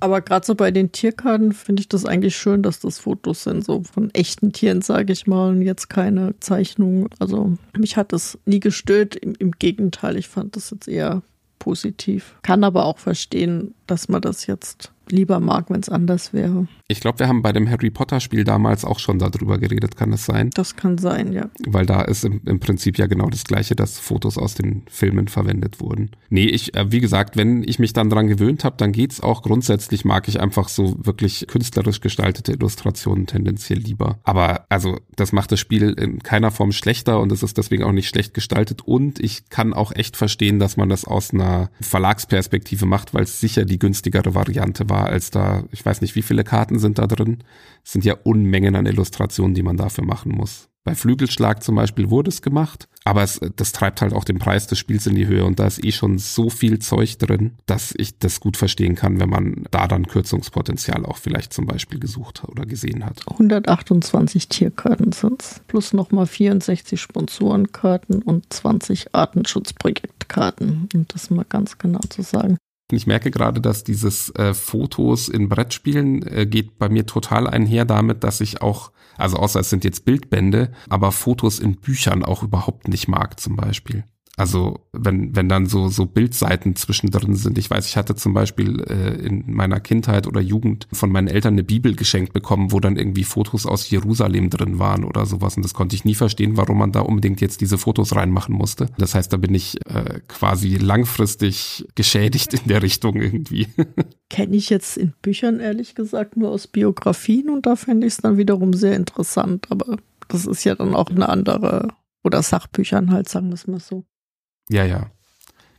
aber 0.00 0.20
gerade 0.20 0.44
so 0.44 0.54
bei 0.54 0.70
den 0.70 0.92
Tierkarten 0.92 1.52
finde 1.52 1.80
ich 1.80 1.88
das 1.88 2.04
eigentlich 2.04 2.36
schön, 2.36 2.62
dass 2.62 2.80
das 2.80 2.98
Fotos 2.98 3.44
sind, 3.44 3.64
so 3.64 3.82
von 3.84 4.10
echten 4.12 4.52
Tieren, 4.52 4.82
sage 4.82 5.12
ich 5.12 5.26
mal, 5.26 5.50
und 5.50 5.62
jetzt 5.62 5.88
keine 5.88 6.38
Zeichnung. 6.40 7.08
Also 7.20 7.56
mich 7.76 7.96
hat 7.96 8.12
das 8.12 8.38
nie 8.44 8.60
gestört. 8.60 9.14
Im, 9.16 9.34
Im 9.38 9.52
Gegenteil, 9.52 10.16
ich 10.16 10.28
fand 10.28 10.56
das 10.56 10.70
jetzt 10.70 10.88
eher 10.88 11.22
positiv. 11.58 12.34
Kann 12.42 12.64
aber 12.64 12.84
auch 12.84 12.98
verstehen, 12.98 13.74
dass 13.86 14.08
man 14.08 14.20
das 14.20 14.46
jetzt 14.46 14.92
lieber 15.08 15.40
mag, 15.40 15.70
wenn 15.70 15.80
es 15.80 15.88
anders 15.88 16.32
wäre. 16.32 16.66
Ich 16.94 17.00
glaube, 17.00 17.18
wir 17.18 17.26
haben 17.26 17.42
bei 17.42 17.50
dem 17.50 17.68
Harry 17.68 17.90
Potter 17.90 18.20
Spiel 18.20 18.44
damals 18.44 18.84
auch 18.84 19.00
schon 19.00 19.18
darüber 19.18 19.58
geredet, 19.58 19.96
kann 19.96 20.12
es 20.12 20.26
sein? 20.26 20.50
Das 20.54 20.76
kann 20.76 20.96
sein, 20.96 21.32
ja. 21.32 21.50
Weil 21.66 21.86
da 21.86 22.02
ist 22.02 22.24
im, 22.24 22.40
im 22.46 22.60
Prinzip 22.60 22.98
ja 22.98 23.06
genau 23.08 23.28
das 23.30 23.42
Gleiche, 23.42 23.74
dass 23.74 23.98
Fotos 23.98 24.38
aus 24.38 24.54
den 24.54 24.84
Filmen 24.88 25.26
verwendet 25.26 25.80
wurden. 25.80 26.10
Nee, 26.30 26.46
ich, 26.46 26.76
äh, 26.76 26.92
wie 26.92 27.00
gesagt, 27.00 27.36
wenn 27.36 27.64
ich 27.64 27.80
mich 27.80 27.94
dann 27.94 28.10
dran 28.10 28.28
gewöhnt 28.28 28.62
habe, 28.62 28.76
dann 28.78 28.92
geht's 28.92 29.20
auch. 29.20 29.42
Grundsätzlich 29.42 30.04
mag 30.04 30.28
ich 30.28 30.40
einfach 30.40 30.68
so 30.68 30.94
wirklich 31.04 31.46
künstlerisch 31.48 32.00
gestaltete 32.00 32.52
Illustrationen 32.52 33.26
tendenziell 33.26 33.80
lieber. 33.80 34.20
Aber 34.22 34.66
also, 34.68 35.00
das 35.16 35.32
macht 35.32 35.50
das 35.50 35.58
Spiel 35.58 35.94
in 35.98 36.22
keiner 36.22 36.52
Form 36.52 36.70
schlechter 36.70 37.18
und 37.18 37.32
es 37.32 37.42
ist 37.42 37.58
deswegen 37.58 37.82
auch 37.82 37.90
nicht 37.90 38.08
schlecht 38.08 38.34
gestaltet. 38.34 38.82
Und 38.82 39.18
ich 39.18 39.48
kann 39.48 39.74
auch 39.74 39.90
echt 39.90 40.16
verstehen, 40.16 40.60
dass 40.60 40.76
man 40.76 40.88
das 40.88 41.04
aus 41.04 41.34
einer 41.34 41.70
Verlagsperspektive 41.80 42.86
macht, 42.86 43.14
weil 43.14 43.24
es 43.24 43.40
sicher 43.40 43.64
die 43.64 43.80
günstigere 43.80 44.36
Variante 44.36 44.88
war, 44.88 45.06
als 45.06 45.32
da, 45.32 45.64
ich 45.72 45.84
weiß 45.84 46.00
nicht, 46.00 46.14
wie 46.14 46.22
viele 46.22 46.44
Karten 46.44 46.78
sind 46.84 46.98
da 46.98 47.06
drin. 47.06 47.42
Es 47.82 47.92
sind 47.92 48.04
ja 48.04 48.14
Unmengen 48.22 48.76
an 48.76 48.86
Illustrationen, 48.86 49.54
die 49.54 49.62
man 49.62 49.76
dafür 49.76 50.04
machen 50.04 50.32
muss. 50.32 50.68
Bei 50.84 50.94
Flügelschlag 50.94 51.62
zum 51.62 51.76
Beispiel 51.76 52.10
wurde 52.10 52.28
es 52.28 52.42
gemacht, 52.42 52.88
aber 53.04 53.22
es, 53.22 53.40
das 53.56 53.72
treibt 53.72 54.02
halt 54.02 54.12
auch 54.12 54.24
den 54.24 54.38
Preis 54.38 54.66
des 54.66 54.78
Spiels 54.78 55.06
in 55.06 55.14
die 55.14 55.26
Höhe 55.26 55.46
und 55.46 55.58
da 55.58 55.66
ist 55.66 55.82
eh 55.82 55.92
schon 55.92 56.18
so 56.18 56.50
viel 56.50 56.78
Zeug 56.78 57.16
drin, 57.18 57.52
dass 57.64 57.94
ich 57.96 58.18
das 58.18 58.38
gut 58.38 58.58
verstehen 58.58 58.94
kann, 58.94 59.18
wenn 59.18 59.30
man 59.30 59.64
da 59.70 59.88
dann 59.88 60.06
Kürzungspotenzial 60.06 61.06
auch 61.06 61.16
vielleicht 61.16 61.54
zum 61.54 61.64
Beispiel 61.64 61.98
gesucht 61.98 62.42
oder 62.46 62.66
gesehen 62.66 63.06
hat. 63.06 63.22
128 63.30 64.48
Tierkarten 64.48 65.12
sind's, 65.12 65.62
plus 65.68 65.94
nochmal 65.94 66.26
64 66.26 67.00
Sponsorenkarten 67.00 68.20
und 68.20 68.52
20 68.52 69.14
Artenschutzprojektkarten, 69.14 70.90
um 70.94 71.06
das 71.08 71.30
mal 71.30 71.46
ganz 71.48 71.78
genau 71.78 72.00
zu 72.10 72.20
sagen. 72.20 72.58
Ich 72.96 73.06
merke 73.06 73.30
gerade, 73.30 73.60
dass 73.60 73.84
dieses 73.84 74.30
äh, 74.36 74.54
Fotos 74.54 75.28
in 75.28 75.48
Brettspielen 75.48 76.22
äh, 76.26 76.46
geht 76.46 76.78
bei 76.78 76.88
mir 76.88 77.06
total 77.06 77.46
einher 77.46 77.84
damit, 77.84 78.24
dass 78.24 78.40
ich 78.40 78.62
auch, 78.62 78.92
also 79.16 79.36
außer 79.36 79.60
es 79.60 79.70
sind 79.70 79.84
jetzt 79.84 80.04
Bildbände, 80.04 80.72
aber 80.88 81.12
Fotos 81.12 81.58
in 81.58 81.76
Büchern 81.76 82.24
auch 82.24 82.42
überhaupt 82.42 82.88
nicht 82.88 83.08
mag 83.08 83.40
zum 83.40 83.56
Beispiel. 83.56 84.04
Also 84.36 84.80
wenn, 84.92 85.36
wenn 85.36 85.48
dann 85.48 85.66
so, 85.66 85.88
so 85.88 86.06
Bildseiten 86.06 86.74
zwischendrin 86.74 87.36
sind. 87.36 87.56
Ich 87.56 87.70
weiß, 87.70 87.86
ich 87.86 87.96
hatte 87.96 88.16
zum 88.16 88.34
Beispiel 88.34 88.82
äh, 88.82 89.24
in 89.24 89.44
meiner 89.54 89.78
Kindheit 89.78 90.26
oder 90.26 90.40
Jugend 90.40 90.88
von 90.92 91.10
meinen 91.10 91.28
Eltern 91.28 91.54
eine 91.54 91.62
Bibel 91.62 91.94
geschenkt 91.94 92.32
bekommen, 92.32 92.72
wo 92.72 92.80
dann 92.80 92.96
irgendwie 92.96 93.22
Fotos 93.22 93.64
aus 93.64 93.88
Jerusalem 93.90 94.50
drin 94.50 94.78
waren 94.80 95.04
oder 95.04 95.24
sowas. 95.24 95.56
Und 95.56 95.64
das 95.64 95.74
konnte 95.74 95.94
ich 95.94 96.04
nie 96.04 96.16
verstehen, 96.16 96.56
warum 96.56 96.78
man 96.78 96.90
da 96.90 97.00
unbedingt 97.00 97.40
jetzt 97.40 97.60
diese 97.60 97.78
Fotos 97.78 98.16
reinmachen 98.16 98.54
musste. 98.54 98.88
Das 98.98 99.14
heißt, 99.14 99.32
da 99.32 99.36
bin 99.36 99.54
ich 99.54 99.76
äh, 99.86 100.20
quasi 100.26 100.76
langfristig 100.76 101.86
geschädigt 101.94 102.54
in 102.54 102.66
der 102.66 102.82
Richtung 102.82 103.16
irgendwie. 103.16 103.68
Kenne 104.30 104.56
ich 104.56 104.68
jetzt 104.68 104.96
in 104.96 105.12
Büchern 105.22 105.60
ehrlich 105.60 105.94
gesagt 105.94 106.36
nur 106.36 106.50
aus 106.50 106.66
Biografien 106.66 107.50
und 107.50 107.66
da 107.66 107.76
fände 107.76 108.06
ich 108.06 108.14
es 108.14 108.18
dann 108.18 108.36
wiederum 108.36 108.72
sehr 108.72 108.96
interessant. 108.96 109.66
Aber 109.70 109.96
das 110.26 110.46
ist 110.46 110.64
ja 110.64 110.74
dann 110.74 110.96
auch 110.96 111.10
eine 111.10 111.28
andere 111.28 111.88
oder 112.24 112.42
Sachbüchern 112.42 113.12
halt, 113.12 113.28
sagen 113.28 113.48
wir 113.48 113.54
es 113.54 113.68
mal 113.68 113.78
so. 113.78 114.04
Ja, 114.68 114.84
ja. 114.84 115.10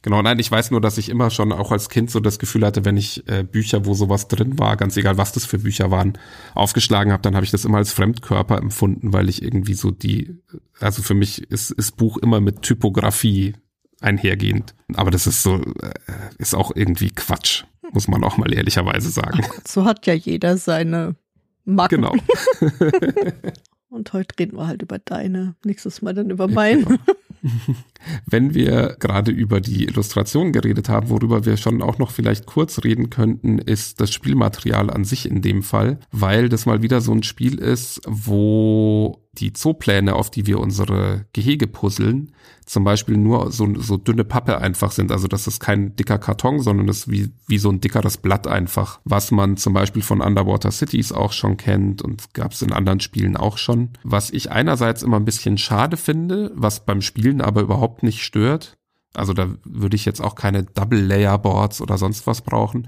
Genau, 0.05 0.21
nein, 0.21 0.37
ich 0.37 0.51
weiß 0.51 0.69
nur, 0.69 0.81
dass 0.81 0.99
ich 0.99 1.09
immer 1.09 1.31
schon 1.31 1.51
auch 1.51 1.71
als 1.71 1.89
Kind 1.89 2.11
so 2.11 2.19
das 2.19 2.37
Gefühl 2.37 2.63
hatte, 2.63 2.85
wenn 2.85 2.95
ich 2.95 3.27
äh, 3.27 3.43
Bücher, 3.43 3.87
wo 3.87 3.95
sowas 3.95 4.27
drin 4.27 4.59
war, 4.59 4.77
ganz 4.77 4.95
egal, 4.97 5.17
was 5.17 5.31
das 5.31 5.45
für 5.45 5.57
Bücher 5.57 5.89
waren, 5.89 6.13
aufgeschlagen 6.53 7.11
habe, 7.11 7.23
dann 7.23 7.33
habe 7.33 7.43
ich 7.43 7.49
das 7.49 7.65
immer 7.65 7.79
als 7.79 7.91
Fremdkörper 7.91 8.59
empfunden, 8.59 9.13
weil 9.13 9.29
ich 9.29 9.41
irgendwie 9.41 9.73
so 9.73 9.89
die, 9.89 10.37
also 10.79 11.01
für 11.01 11.15
mich 11.15 11.49
ist, 11.49 11.71
ist 11.71 11.97
Buch 11.97 12.17
immer 12.17 12.39
mit 12.39 12.61
Typografie 12.61 13.55
einhergehend. 13.99 14.75
Aber 14.93 15.09
das 15.09 15.25
ist 15.25 15.41
so, 15.41 15.55
äh, 15.55 15.93
ist 16.37 16.53
auch 16.53 16.71
irgendwie 16.75 17.09
Quatsch, 17.09 17.63
muss 17.91 18.07
man 18.07 18.23
auch 18.23 18.37
mal 18.37 18.53
ehrlicherweise 18.53 19.09
sagen. 19.09 19.43
So 19.67 19.85
hat 19.85 20.05
ja 20.05 20.13
jeder 20.13 20.57
seine 20.57 21.15
Macken. 21.63 22.03
Genau. 22.03 22.15
Und 23.89 24.13
heute 24.13 24.37
reden 24.37 24.57
wir 24.57 24.67
halt 24.67 24.83
über 24.83 24.99
deine, 24.99 25.55
nächstes 25.63 26.03
Mal 26.03 26.13
dann 26.13 26.29
über 26.29 26.47
meine. 26.47 26.99
Wenn 28.25 28.53
wir 28.53 28.97
gerade 28.99 29.31
über 29.31 29.61
die 29.61 29.85
Illustration 29.85 30.51
geredet 30.51 30.89
haben, 30.89 31.09
worüber 31.09 31.45
wir 31.45 31.57
schon 31.57 31.81
auch 31.81 31.97
noch 31.97 32.11
vielleicht 32.11 32.45
kurz 32.45 32.83
reden 32.83 33.09
könnten, 33.09 33.57
ist 33.57 34.01
das 34.01 34.13
Spielmaterial 34.13 34.89
an 34.89 35.05
sich 35.05 35.29
in 35.29 35.41
dem 35.41 35.63
Fall, 35.63 35.99
weil 36.11 36.49
das 36.49 36.65
mal 36.65 36.81
wieder 36.81 37.01
so 37.01 37.11
ein 37.11 37.23
Spiel 37.23 37.59
ist, 37.59 38.01
wo 38.07 39.25
die 39.37 39.53
Zoopläne, 39.53 40.15
auf 40.15 40.31
die 40.31 40.47
wir 40.47 40.59
unsere 40.59 41.25
Gehege 41.33 41.67
puzzeln, 41.67 42.31
zum 42.65 42.83
Beispiel 42.83 43.17
nur 43.17 43.51
so, 43.51 43.67
so 43.79 43.97
dünne 43.97 44.23
Pappe 44.23 44.57
einfach 44.57 44.91
sind. 44.91 45.11
Also 45.11 45.27
das 45.27 45.45
ist 45.45 45.59
kein 45.59 45.95
dicker 45.95 46.17
Karton, 46.17 46.59
sondern 46.59 46.87
das 46.87 46.99
ist 46.99 47.11
wie, 47.11 47.31
wie 47.47 47.59
so 47.59 47.69
ein 47.69 47.79
dickeres 47.79 48.17
Blatt 48.17 48.47
einfach, 48.47 48.99
was 49.03 49.31
man 49.31 49.57
zum 49.57 49.73
Beispiel 49.73 50.01
von 50.01 50.21
Underwater 50.21 50.71
Cities 50.71 51.11
auch 51.11 51.31
schon 51.31 51.57
kennt 51.57 52.01
und 52.01 52.33
gab 52.33 52.53
es 52.53 52.61
in 52.61 52.73
anderen 52.73 52.99
Spielen 52.99 53.37
auch 53.37 53.57
schon. 53.57 53.89
Was 54.03 54.31
ich 54.31 54.51
einerseits 54.51 55.03
immer 55.03 55.17
ein 55.17 55.25
bisschen 55.25 55.57
schade 55.57 55.97
finde, 55.97 56.51
was 56.55 56.85
beim 56.85 57.01
Spielen 57.01 57.41
aber 57.41 57.61
überhaupt 57.61 57.94
nicht 58.03 58.23
stört. 58.23 58.77
Also 59.13 59.33
da 59.33 59.47
würde 59.63 59.95
ich 59.95 60.05
jetzt 60.05 60.21
auch 60.21 60.35
keine 60.35 60.63
Double-Layer-Boards 60.63 61.81
oder 61.81 61.97
sonst 61.97 62.27
was 62.27 62.41
brauchen. 62.41 62.87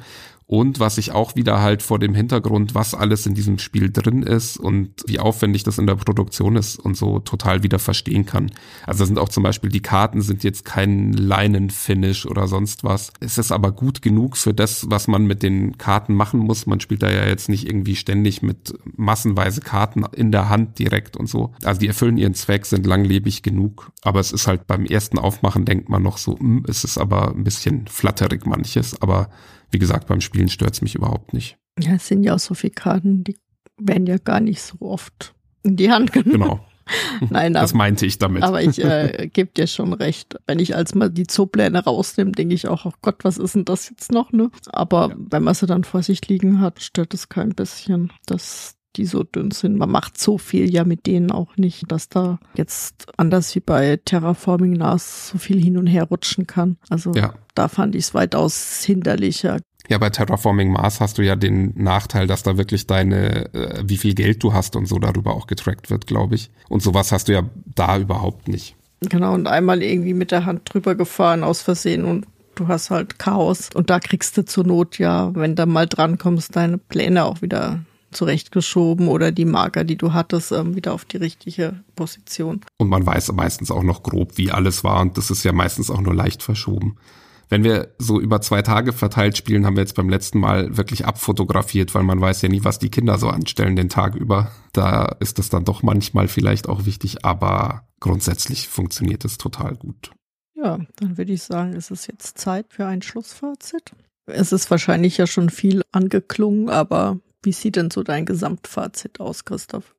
Und 0.50 0.80
was 0.80 0.98
ich 0.98 1.12
auch 1.12 1.36
wieder 1.36 1.62
halt 1.62 1.84
vor 1.84 2.00
dem 2.00 2.16
Hintergrund, 2.16 2.74
was 2.74 2.94
alles 2.94 3.26
in 3.26 3.34
diesem 3.34 3.60
Spiel 3.60 3.92
drin 3.92 4.24
ist 4.24 4.56
und 4.56 4.92
wie 5.06 5.20
aufwendig 5.20 5.64
das 5.64 5.78
in 5.78 5.88
der 5.88 5.96
Produktion 5.96 6.56
ist 6.56 6.80
und 6.80 6.96
so 6.96 7.20
total 7.20 7.64
wieder 7.64 7.80
verstehen 7.80 8.26
kann. 8.26 8.50
Also 8.86 9.04
sind 9.04 9.20
auch 9.20 9.28
zum 9.28 9.44
Beispiel 9.44 9.70
die 9.70 9.82
Karten 9.82 10.22
sind 10.22 10.46
jetzt 10.46 10.64
kein 10.64 11.12
Leinenfinish 11.12 12.26
oder 12.26 12.48
sonst 12.48 12.86
was. 12.86 13.12
Es 13.20 13.38
ist 13.38 13.52
aber 13.52 13.74
gut 13.74 14.02
genug 14.02 14.38
für 14.38 14.54
das, 14.54 14.90
was 14.90 15.10
man 15.10 15.26
mit 15.26 15.44
den 15.44 15.78
Karten 15.78 16.16
machen 16.16 16.40
muss. 16.40 16.66
Man 16.66 16.80
spielt 16.80 17.04
da 17.04 17.12
ja 17.12 17.26
jetzt 17.26 17.50
nicht 17.50 17.68
irgendwie 17.68 17.98
ständig 17.98 18.42
mit 18.42 18.74
massenweise 18.96 19.60
Karten 19.60 20.06
in 20.14 20.32
der 20.32 20.48
Hand 20.48 20.80
direkt 20.80 21.18
und 21.18 21.28
so. 21.28 21.54
Also 21.66 21.82
die 21.82 21.88
erfüllen 21.88 22.18
ihren 22.18 22.36
Zweck, 22.36 22.66
sind 22.66 22.86
langlebig 22.88 23.44
genug. 23.44 23.92
Aber 24.02 24.22
es 24.22 24.32
ist 24.32 24.48
halt 24.48 24.66
beim 24.66 24.86
ersten 24.86 25.20
Aufmachen 25.20 25.66
denkt 25.66 25.90
man 25.90 26.04
noch 26.04 26.18
so, 26.18 26.40
hm, 26.40 26.64
es 26.70 26.86
ist 26.86 26.98
aber 26.98 27.36
ein 27.36 27.44
bisschen 27.44 27.88
flatterig 27.88 28.46
manches. 28.46 29.02
Aber 29.02 29.30
wie 29.72 29.80
gesagt, 29.80 30.08
beim 30.08 30.22
Spielen 30.22 30.50
stört 30.50 30.74
es 30.74 30.82
mich 30.82 30.96
überhaupt 30.96 31.34
nicht. 31.34 31.58
Ja, 31.80 31.94
es 31.94 32.08
sind 32.08 32.24
ja 32.24 32.36
auch 32.36 32.40
so 32.40 32.54
viele 32.54 32.72
Karten, 32.72 33.24
die 33.24 33.38
werden 33.78 34.08
ja 34.08 34.18
gar 34.18 34.40
nicht 34.40 34.62
so 34.62 34.78
oft 34.80 35.36
in 35.64 35.76
die 35.76 35.92
Hand 35.92 36.12
genommen. 36.12 36.32
Genau. 36.32 36.66
Nein, 37.30 37.54
das 37.54 37.72
aber, 37.72 37.80
meinte 37.80 38.06
ich 38.06 38.18
damit. 38.18 38.44
Aber 38.44 38.62
ich 38.62 38.84
äh, 38.84 39.30
gebe 39.34 39.52
dir 39.52 39.68
schon 39.68 39.94
recht. 39.94 40.38
Wenn 40.48 40.60
ich 40.60 40.76
als 40.76 40.96
mal 40.96 41.10
die 41.10 41.28
Zoopläne 41.28 41.84
rausnehme, 41.84 42.32
denke 42.32 42.56
ich 42.56 42.68
auch, 42.68 42.86
oh 42.86 42.94
Gott, 43.02 43.24
was 43.24 43.38
ist 43.38 43.56
denn 43.56 43.66
das 43.66 43.90
jetzt 43.90 44.12
noch, 44.12 44.32
ne? 44.32 44.50
Aber 44.68 45.10
ja. 45.10 45.16
wenn 45.18 45.44
man 45.44 45.54
sie 45.54 45.68
dann 45.68 45.84
vor 45.84 46.02
sich 46.02 46.28
liegen 46.28 46.62
hat, 46.62 46.82
stört 46.82 47.14
es 47.14 47.30
kein 47.30 47.50
bisschen, 47.50 48.14
dass 48.26 48.77
die 48.98 49.06
so 49.06 49.24
dünn 49.24 49.52
sind. 49.52 49.78
Man 49.78 49.90
macht 49.90 50.18
so 50.18 50.38
viel 50.38 50.74
ja 50.74 50.84
mit 50.84 51.06
denen 51.06 51.32
auch 51.32 51.56
nicht, 51.58 51.92
dass 51.92 52.10
da 52.10 52.40
jetzt 52.56 53.06
anders 53.18 53.54
wie 53.56 53.60
bei 53.60 54.00
Terraforming 54.04 54.74
NAS 54.74 55.30
so 55.30 55.38
viel 55.38 55.62
hin 55.62 55.78
und 55.78 55.88
her 55.88 56.04
rutschen 56.04 56.48
kann. 56.48 56.78
Also 56.90 57.14
ja. 57.14 57.34
da 57.56 57.68
fand 57.68 57.96
ich 57.96 58.06
es 58.06 58.14
weitaus 58.14 58.84
hinderlicher. 58.84 59.60
Ja, 59.90 59.98
bei 59.98 60.10
Terraforming 60.10 60.72
Mars 60.72 61.00
hast 61.00 61.18
du 61.18 61.22
ja 61.22 61.36
den 61.36 61.74
Nachteil, 61.76 62.28
dass 62.28 62.44
da 62.44 62.58
wirklich 62.58 62.88
deine, 62.88 63.54
äh, 63.54 63.84
wie 63.86 63.98
viel 63.98 64.16
Geld 64.16 64.44
du 64.44 64.54
hast 64.54 64.76
und 64.76 64.86
so 64.86 65.00
darüber 65.00 65.34
auch 65.34 65.48
getrackt 65.48 65.90
wird, 65.90 66.08
glaube 66.08 66.36
ich. 66.36 66.52
Und 66.68 66.82
sowas 66.82 67.12
hast 67.12 67.30
du 67.30 67.34
ja 67.34 67.44
da 67.74 67.98
überhaupt 67.98 68.50
nicht. 68.50 68.76
Genau, 69.02 69.34
und 69.34 69.48
einmal 69.48 69.82
irgendwie 69.82 70.14
mit 70.14 70.32
der 70.32 70.46
Hand 70.46 70.62
drüber 70.66 70.96
gefahren 70.96 71.44
aus 71.44 71.62
Versehen 71.62 72.04
und 72.04 72.26
du 72.56 72.68
hast 72.68 72.90
halt 72.90 73.20
Chaos. 73.20 73.70
Und 73.74 73.90
da 73.90 74.00
kriegst 74.00 74.38
du 74.38 74.44
zur 74.44 74.66
Not 74.66 74.98
ja, 74.98 75.34
wenn 75.36 75.56
du 75.56 75.66
mal 75.66 75.88
dran 75.88 76.18
kommst, 76.18 76.56
deine 76.56 76.78
Pläne 76.78 77.24
auch 77.26 77.42
wieder 77.42 77.80
zurechtgeschoben 78.18 79.08
oder 79.08 79.32
die 79.32 79.46
Marker, 79.46 79.84
die 79.84 79.96
du 79.96 80.14
hattest, 80.14 80.52
ähm, 80.52 80.76
wieder 80.76 80.94
auf 80.94 81.06
die 81.06 81.18
richtige 81.18 81.84
Position. 81.96 82.62
Und 82.78 82.90
man 82.90 83.06
weiß 83.06 83.32
meistens 83.34 83.72
auch 83.72 83.84
noch 83.84 84.04
grob, 84.04 84.38
wie 84.38 84.52
alles 84.52 84.84
war 84.84 85.02
und 85.02 85.18
das 85.18 85.32
ist 85.32 85.44
ja 85.44 85.54
meistens 85.54 85.90
auch 85.90 86.02
nur 86.02 86.14
leicht 86.14 86.44
verschoben. 86.44 86.98
Wenn 87.50 87.64
wir 87.64 87.96
so 87.98 88.20
über 88.20 88.42
zwei 88.42 88.62
Tage 88.62 88.92
verteilt 88.92 89.38
spielen, 89.38 89.66
haben 89.66 89.78
wir 89.78 89.84
jetzt 89.84 89.96
beim 89.96 90.10
letzten 90.10 90.40
Mal 90.40 90.76
wirklich 90.76 91.06
abfotografiert, 91.06 91.96
weil 91.96 92.04
man 92.04 92.20
weiß 92.20 92.42
ja 92.42 92.50
nie, 92.50 92.64
was 92.66 92.80
die 92.80 92.90
Kinder 92.90 93.18
so 93.18 93.30
anstellen 93.30 93.78
den 93.78 93.88
Tag 93.88 94.16
über. 94.16 94.52
Da 94.74 95.06
ist 95.22 95.40
es 95.40 95.48
dann 95.48 95.64
doch 95.64 95.82
manchmal 95.82 96.28
vielleicht 96.28 96.68
auch 96.68 96.86
wichtig, 96.86 97.24
aber 97.24 97.88
grundsätzlich 98.02 98.68
funktioniert 98.68 99.24
es 99.24 99.38
total 99.38 99.76
gut. 99.76 100.12
Ja, 100.56 100.80
dann 100.98 101.18
würde 101.18 101.32
ich 101.32 101.44
sagen, 101.44 101.74
ist 101.74 101.92
es 101.92 102.08
jetzt 102.08 102.38
Zeit 102.38 102.66
für 102.70 102.86
ein 102.86 103.02
Schlussfazit. 103.02 103.94
Es 104.26 104.52
ist 104.52 104.70
wahrscheinlich 104.70 105.18
ja 105.18 105.28
schon 105.28 105.50
viel 105.50 105.84
angeklungen, 105.94 106.70
aber 106.70 107.20
wie 107.44 107.52
sieht 107.52 107.76
denn 107.76 107.92
so 107.92 108.04
dein 108.04 108.26
Gesamtfazit 108.26 109.20
aus, 109.20 109.46
Christoph? 109.46 109.97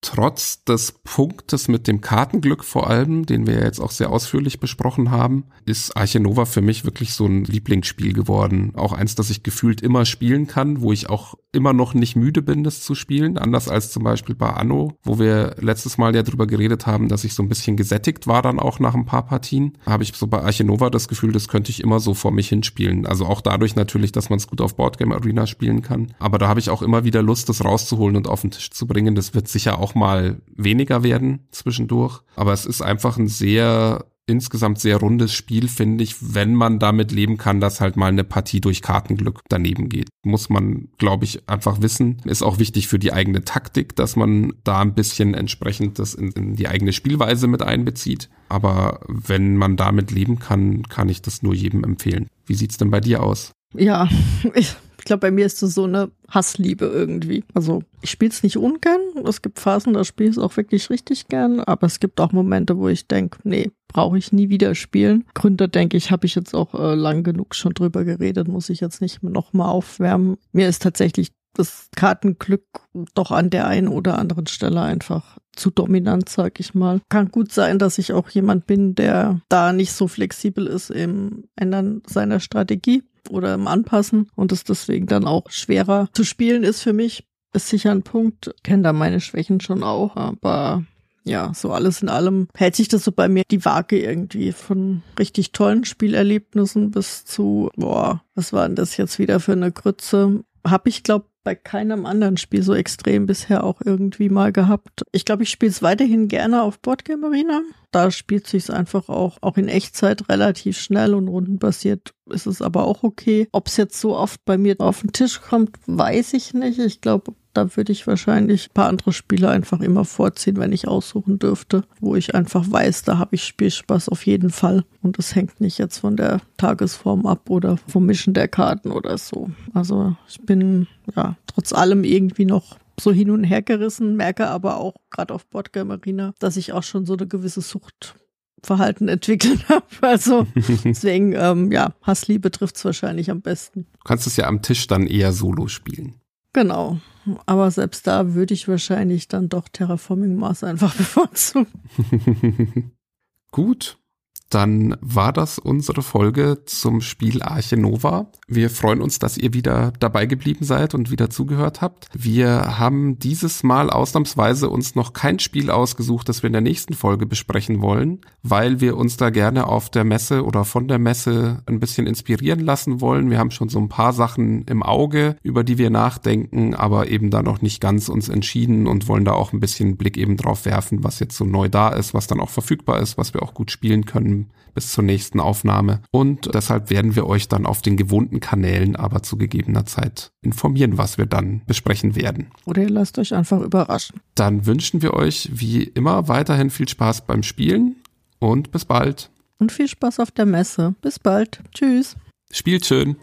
Trotz 0.00 0.64
des 0.64 0.92
Punktes 0.92 1.68
mit 1.68 1.86
dem 1.86 2.00
Kartenglück 2.00 2.64
vor 2.64 2.88
allem, 2.88 3.26
den 3.26 3.46
wir 3.46 3.62
jetzt 3.62 3.80
auch 3.80 3.90
sehr 3.90 4.10
ausführlich 4.10 4.60
besprochen 4.60 5.10
haben, 5.10 5.44
ist 5.66 5.96
Arche 5.96 6.20
Nova 6.20 6.44
für 6.44 6.62
mich 6.62 6.84
wirklich 6.84 7.12
so 7.12 7.26
ein 7.26 7.44
Lieblingsspiel 7.44 8.12
geworden. 8.12 8.72
Auch 8.76 8.92
eins, 8.92 9.14
das 9.14 9.30
ich 9.30 9.42
gefühlt 9.42 9.80
immer 9.80 10.04
spielen 10.04 10.46
kann, 10.46 10.80
wo 10.80 10.92
ich 10.92 11.10
auch 11.10 11.34
immer 11.52 11.72
noch 11.72 11.94
nicht 11.94 12.16
müde 12.16 12.42
bin, 12.42 12.64
das 12.64 12.82
zu 12.82 12.94
spielen. 12.94 13.36
Anders 13.36 13.68
als 13.68 13.90
zum 13.90 14.04
Beispiel 14.04 14.34
bei 14.34 14.50
Anno, 14.50 14.94
wo 15.02 15.18
wir 15.18 15.56
letztes 15.58 15.98
Mal 15.98 16.14
ja 16.14 16.22
drüber 16.22 16.46
geredet 16.46 16.86
haben, 16.86 17.08
dass 17.08 17.24
ich 17.24 17.34
so 17.34 17.42
ein 17.42 17.48
bisschen 17.48 17.76
gesättigt 17.76 18.26
war 18.26 18.42
dann 18.42 18.60
auch 18.60 18.78
nach 18.78 18.94
ein 18.94 19.04
paar 19.04 19.26
Partien. 19.26 19.76
Habe 19.84 20.04
ich 20.04 20.12
so 20.14 20.26
bei 20.26 20.42
Arche 20.42 20.64
Nova 20.64 20.90
das 20.90 21.08
Gefühl, 21.08 21.32
das 21.32 21.48
könnte 21.48 21.70
ich 21.70 21.82
immer 21.82 22.00
so 22.00 22.14
vor 22.14 22.30
mich 22.30 22.48
hinspielen. 22.48 23.06
Also 23.06 23.26
auch 23.26 23.40
dadurch 23.40 23.74
natürlich, 23.74 24.12
dass 24.12 24.30
man 24.30 24.38
es 24.38 24.46
gut 24.46 24.60
auf 24.60 24.76
Boardgame 24.76 25.14
Arena 25.14 25.46
spielen 25.46 25.82
kann. 25.82 26.14
Aber 26.18 26.38
da 26.38 26.48
habe 26.48 26.60
ich 26.60 26.70
auch 26.70 26.82
immer 26.82 27.04
wieder 27.04 27.22
Lust, 27.22 27.48
das 27.48 27.64
rauszuholen 27.64 28.16
und 28.16 28.28
auf 28.28 28.42
den 28.42 28.52
Tisch 28.52 28.70
zu 28.70 28.86
bringen. 28.86 29.14
Das 29.14 29.34
wird 29.34 29.48
sicher 29.48 29.78
auch 29.78 29.89
auch 29.90 29.94
mal 29.94 30.40
weniger 30.56 31.02
werden 31.02 31.40
zwischendurch. 31.50 32.20
Aber 32.36 32.52
es 32.52 32.66
ist 32.66 32.82
einfach 32.82 33.18
ein 33.18 33.28
sehr 33.28 34.06
insgesamt 34.26 34.78
sehr 34.78 34.98
rundes 34.98 35.34
Spiel, 35.34 35.66
finde 35.66 36.04
ich, 36.04 36.14
wenn 36.20 36.54
man 36.54 36.78
damit 36.78 37.10
leben 37.10 37.36
kann, 37.36 37.60
dass 37.60 37.80
halt 37.80 37.96
mal 37.96 38.06
eine 38.06 38.22
Partie 38.22 38.60
durch 38.60 38.80
Kartenglück 38.80 39.40
daneben 39.48 39.88
geht. 39.88 40.08
Muss 40.24 40.48
man, 40.48 40.88
glaube 40.98 41.24
ich, 41.24 41.48
einfach 41.48 41.82
wissen. 41.82 42.18
Ist 42.24 42.42
auch 42.42 42.60
wichtig 42.60 42.86
für 42.86 43.00
die 43.00 43.12
eigene 43.12 43.44
Taktik, 43.44 43.96
dass 43.96 44.14
man 44.14 44.52
da 44.62 44.80
ein 44.80 44.94
bisschen 44.94 45.34
entsprechend 45.34 45.98
das 45.98 46.14
in, 46.14 46.30
in 46.30 46.54
die 46.54 46.68
eigene 46.68 46.92
Spielweise 46.92 47.48
mit 47.48 47.62
einbezieht. 47.62 48.30
Aber 48.48 49.00
wenn 49.08 49.56
man 49.56 49.76
damit 49.76 50.12
leben 50.12 50.38
kann, 50.38 50.84
kann 50.84 51.08
ich 51.08 51.22
das 51.22 51.42
nur 51.42 51.54
jedem 51.54 51.82
empfehlen. 51.82 52.28
Wie 52.46 52.54
sieht's 52.54 52.76
denn 52.76 52.92
bei 52.92 53.00
dir 53.00 53.24
aus? 53.24 53.50
Ja, 53.74 54.08
ich 54.54 54.76
ich 55.00 55.06
glaube, 55.06 55.20
bei 55.20 55.30
mir 55.30 55.46
ist 55.46 55.62
das 55.62 55.72
so 55.74 55.84
eine 55.84 56.10
Hassliebe 56.28 56.84
irgendwie. 56.84 57.42
Also 57.54 57.82
ich 58.02 58.10
spiele 58.10 58.30
es 58.30 58.42
nicht 58.42 58.58
ungern. 58.58 59.00
Es 59.26 59.40
gibt 59.40 59.58
Phasen, 59.58 59.94
da 59.94 60.04
spiele 60.04 60.28
ich 60.28 60.36
es 60.36 60.42
auch 60.42 60.58
wirklich 60.58 60.90
richtig 60.90 61.28
gern. 61.28 61.60
Aber 61.60 61.86
es 61.86 62.00
gibt 62.00 62.20
auch 62.20 62.32
Momente, 62.32 62.76
wo 62.76 62.86
ich 62.86 63.08
denke, 63.08 63.38
nee, 63.44 63.70
brauche 63.88 64.18
ich 64.18 64.30
nie 64.30 64.50
wieder 64.50 64.74
spielen. 64.74 65.24
Gründer, 65.32 65.68
denke 65.68 65.96
ich, 65.96 66.10
habe 66.10 66.26
ich 66.26 66.34
jetzt 66.34 66.54
auch 66.54 66.74
äh, 66.74 66.94
lang 66.94 67.22
genug 67.22 67.54
schon 67.54 67.72
drüber 67.72 68.04
geredet, 68.04 68.46
muss 68.46 68.68
ich 68.68 68.80
jetzt 68.80 69.00
nicht 69.00 69.22
noch 69.22 69.54
mal 69.54 69.70
aufwärmen. 69.70 70.36
Mir 70.52 70.68
ist 70.68 70.82
tatsächlich 70.82 71.32
das 71.54 71.88
Kartenglück 71.96 72.64
doch 73.14 73.30
an 73.30 73.48
der 73.48 73.66
einen 73.66 73.88
oder 73.88 74.18
anderen 74.18 74.46
Stelle 74.46 74.82
einfach 74.82 75.38
zu 75.56 75.70
dominant, 75.70 76.28
sag 76.28 76.60
ich 76.60 76.74
mal. 76.74 77.00
Kann 77.08 77.30
gut 77.30 77.52
sein, 77.52 77.78
dass 77.78 77.96
ich 77.96 78.12
auch 78.12 78.28
jemand 78.28 78.66
bin, 78.66 78.94
der 78.94 79.40
da 79.48 79.72
nicht 79.72 79.92
so 79.92 80.08
flexibel 80.08 80.66
ist 80.66 80.90
im 80.90 81.44
Ändern 81.56 82.02
seiner 82.06 82.38
Strategie 82.38 83.02
oder 83.28 83.54
im 83.54 83.66
Anpassen 83.66 84.30
und 84.36 84.52
es 84.52 84.64
deswegen 84.64 85.06
dann 85.06 85.26
auch 85.26 85.50
schwerer 85.50 86.08
zu 86.12 86.24
spielen 86.24 86.62
ist 86.62 86.82
für 86.82 86.92
mich. 86.92 87.24
Ist 87.52 87.68
sicher 87.68 87.90
ein 87.90 88.02
Punkt. 88.02 88.54
Kenne 88.62 88.84
da 88.84 88.92
meine 88.92 89.20
Schwächen 89.20 89.60
schon 89.60 89.82
auch, 89.82 90.14
aber 90.14 90.84
ja, 91.24 91.52
so 91.54 91.72
alles 91.72 92.02
in 92.02 92.08
allem 92.08 92.48
hält 92.54 92.76
sich 92.76 92.88
das 92.88 93.04
so 93.04 93.12
bei 93.12 93.28
mir 93.28 93.42
die 93.50 93.64
Waage 93.64 94.00
irgendwie 94.00 94.52
von 94.52 95.02
richtig 95.18 95.52
tollen 95.52 95.84
Spielerlebnissen 95.84 96.90
bis 96.90 97.24
zu, 97.24 97.70
boah, 97.76 98.22
was 98.34 98.52
war 98.52 98.66
denn 98.66 98.76
das 98.76 98.96
jetzt 98.96 99.18
wieder 99.18 99.40
für 99.40 99.52
eine 99.52 99.72
Grütze? 99.72 100.44
Hab 100.64 100.86
ich, 100.86 101.02
glaube 101.02 101.26
bei 101.42 101.54
keinem 101.54 102.06
anderen 102.06 102.36
Spiel 102.36 102.62
so 102.62 102.74
extrem 102.74 103.26
bisher 103.26 103.64
auch 103.64 103.80
irgendwie 103.84 104.28
mal 104.28 104.52
gehabt. 104.52 105.04
Ich 105.12 105.24
glaube, 105.24 105.42
ich 105.42 105.50
spiele 105.50 105.70
es 105.70 105.82
weiterhin 105.82 106.28
gerne 106.28 106.62
auf 106.62 106.80
Boardgame 106.80 107.26
Arena. 107.26 107.62
Da 107.90 108.10
spielt 108.10 108.46
sich 108.46 108.70
einfach 108.70 109.08
auch, 109.08 109.38
auch 109.40 109.56
in 109.56 109.68
Echtzeit 109.68 110.28
relativ 110.28 110.78
schnell 110.78 111.14
und 111.14 111.28
rundenbasiert 111.28 112.14
ist 112.26 112.46
es 112.46 112.62
aber 112.62 112.84
auch 112.84 113.02
okay. 113.02 113.48
Ob 113.52 113.66
es 113.66 113.76
jetzt 113.76 114.00
so 114.00 114.16
oft 114.16 114.44
bei 114.44 114.56
mir 114.56 114.76
auf 114.78 115.00
den 115.00 115.12
Tisch 115.12 115.40
kommt, 115.40 115.76
weiß 115.86 116.34
ich 116.34 116.54
nicht. 116.54 116.78
Ich 116.78 117.00
glaube, 117.00 117.34
da 117.52 117.76
würde 117.76 117.92
ich 117.92 118.06
wahrscheinlich 118.06 118.68
ein 118.68 118.74
paar 118.74 118.88
andere 118.88 119.12
Spiele 119.12 119.48
einfach 119.48 119.80
immer 119.80 120.04
vorziehen, 120.04 120.56
wenn 120.58 120.72
ich 120.72 120.86
aussuchen 120.86 121.38
dürfte, 121.38 121.84
wo 122.00 122.14
ich 122.16 122.34
einfach 122.34 122.70
weiß, 122.70 123.02
da 123.02 123.18
habe 123.18 123.34
ich 123.34 123.44
Spielspaß 123.44 124.08
auf 124.08 124.26
jeden 124.26 124.50
Fall. 124.50 124.84
Und 125.02 125.18
es 125.18 125.34
hängt 125.34 125.60
nicht 125.60 125.78
jetzt 125.78 125.98
von 125.98 126.16
der 126.16 126.40
Tagesform 126.56 127.26
ab 127.26 127.50
oder 127.50 127.76
vom 127.88 128.06
Mischen 128.06 128.34
der 128.34 128.48
Karten 128.48 128.90
oder 128.92 129.18
so. 129.18 129.50
Also 129.74 130.16
ich 130.28 130.40
bin 130.42 130.86
ja 131.16 131.36
trotz 131.46 131.72
allem 131.72 132.04
irgendwie 132.04 132.44
noch 132.44 132.78
so 133.00 133.12
hin 133.12 133.30
und 133.30 133.44
her 133.44 133.62
gerissen, 133.62 134.16
merke 134.16 134.48
aber 134.48 134.76
auch 134.76 134.94
gerade 135.10 135.34
auf 135.34 135.46
Boardgame 135.46 135.94
Arena, 135.94 136.34
dass 136.38 136.56
ich 136.56 136.72
auch 136.72 136.82
schon 136.82 137.06
so 137.06 137.14
eine 137.14 137.26
gewisse 137.26 137.62
Sucht 137.62 138.14
Verhalten 138.62 139.08
entwickelt 139.08 139.68
habe. 139.68 139.86
Also 140.02 140.46
deswegen, 140.84 141.32
ähm, 141.32 141.72
ja, 141.72 141.94
Hassliebe 142.02 142.50
trifft 142.50 142.76
es 142.76 142.84
wahrscheinlich 142.84 143.30
am 143.30 143.40
besten. 143.40 143.86
Du 143.92 144.04
kannst 144.04 144.26
es 144.26 144.36
ja 144.36 144.46
am 144.46 144.62
Tisch 144.62 144.86
dann 144.86 145.06
eher 145.06 145.32
solo 145.32 145.66
spielen. 145.66 146.14
Genau. 146.52 146.98
Aber 147.46 147.70
selbst 147.70 148.06
da 148.06 148.34
würde 148.34 148.54
ich 148.54 148.66
wahrscheinlich 148.66 149.28
dann 149.28 149.48
doch 149.48 149.68
Terraforming 149.68 150.36
Mars 150.36 150.64
einfach 150.64 150.94
bevorzugen. 150.96 151.68
Gut, 153.52 153.98
dann 154.50 154.96
war 155.00 155.32
das 155.32 155.58
unsere 155.58 156.02
Folge 156.02 156.64
zum 156.66 157.00
Spiel 157.00 157.40
Arche 157.40 157.76
Nova. 157.76 158.26
Wir 158.48 158.68
freuen 158.68 159.00
uns, 159.00 159.20
dass 159.20 159.38
ihr 159.38 159.54
wieder 159.54 159.92
dabei 160.00 160.26
geblieben 160.26 160.64
seid 160.64 160.92
und 160.92 161.10
wieder 161.10 161.30
zugehört 161.30 161.80
habt. 161.80 162.08
Wir 162.12 162.78
haben 162.78 163.18
dieses 163.20 163.62
Mal 163.62 163.90
ausnahmsweise 163.90 164.68
uns 164.68 164.96
noch 164.96 165.12
kein 165.12 165.38
Spiel 165.38 165.70
ausgesucht, 165.70 166.28
das 166.28 166.42
wir 166.42 166.48
in 166.48 166.52
der 166.52 166.62
nächsten 166.62 166.94
Folge 166.94 167.26
besprechen 167.26 167.80
wollen, 167.80 168.20
weil 168.42 168.80
wir 168.80 168.96
uns 168.96 169.16
da 169.16 169.30
gerne 169.30 169.68
auf 169.68 169.88
der 169.88 170.04
Messe 170.04 170.44
oder 170.44 170.64
von 170.64 170.88
der 170.88 170.98
Messe 170.98 171.62
ein 171.66 171.78
bisschen 171.78 172.08
inspirieren 172.08 172.60
lassen 172.60 173.00
wollen. 173.00 173.30
Wir 173.30 173.38
haben 173.38 173.52
schon 173.52 173.68
so 173.68 173.78
ein 173.78 173.88
paar 173.88 174.12
Sachen 174.12 174.64
im 174.64 174.82
Auge, 174.82 175.36
über 175.44 175.62
die 175.62 175.78
wir 175.78 175.90
nachdenken, 175.90 176.74
aber 176.74 177.08
eben 177.08 177.30
da 177.30 177.42
noch 177.42 177.62
nicht 177.62 177.80
ganz 177.80 178.08
uns 178.08 178.28
entschieden 178.28 178.88
und 178.88 179.06
wollen 179.06 179.24
da 179.24 179.32
auch 179.32 179.52
ein 179.52 179.60
bisschen 179.60 179.96
Blick 179.96 180.16
eben 180.16 180.36
drauf 180.36 180.64
werfen, 180.64 181.04
was 181.04 181.20
jetzt 181.20 181.36
so 181.36 181.44
neu 181.44 181.68
da 181.68 181.90
ist, 181.90 182.14
was 182.14 182.26
dann 182.26 182.40
auch 182.40 182.50
verfügbar 182.50 182.98
ist, 182.98 183.16
was 183.16 183.32
wir 183.32 183.42
auch 183.42 183.54
gut 183.54 183.70
spielen 183.70 184.06
können 184.06 184.39
bis 184.74 184.92
zur 184.92 185.04
nächsten 185.04 185.40
Aufnahme. 185.40 186.02
Und 186.10 186.54
deshalb 186.54 186.90
werden 186.90 187.16
wir 187.16 187.26
euch 187.26 187.48
dann 187.48 187.66
auf 187.66 187.82
den 187.82 187.96
gewohnten 187.96 188.40
Kanälen 188.40 188.96
aber 188.96 189.22
zu 189.22 189.36
gegebener 189.36 189.86
Zeit 189.86 190.32
informieren, 190.42 190.98
was 190.98 191.18
wir 191.18 191.26
dann 191.26 191.62
besprechen 191.66 192.14
werden. 192.14 192.48
Oder 192.66 192.82
ihr 192.82 192.90
lasst 192.90 193.18
euch 193.18 193.34
einfach 193.34 193.60
überraschen. 193.60 194.20
Dann 194.34 194.66
wünschen 194.66 195.02
wir 195.02 195.14
euch 195.14 195.50
wie 195.52 195.82
immer 195.82 196.28
weiterhin 196.28 196.70
viel 196.70 196.88
Spaß 196.88 197.26
beim 197.26 197.42
Spielen 197.42 197.96
und 198.38 198.70
bis 198.70 198.84
bald. 198.84 199.30
Und 199.58 199.72
viel 199.72 199.88
Spaß 199.88 200.20
auf 200.20 200.30
der 200.30 200.46
Messe. 200.46 200.94
Bis 201.02 201.18
bald. 201.18 201.60
Tschüss. 201.74 202.16
Spielt 202.50 202.86
schön. 202.86 203.16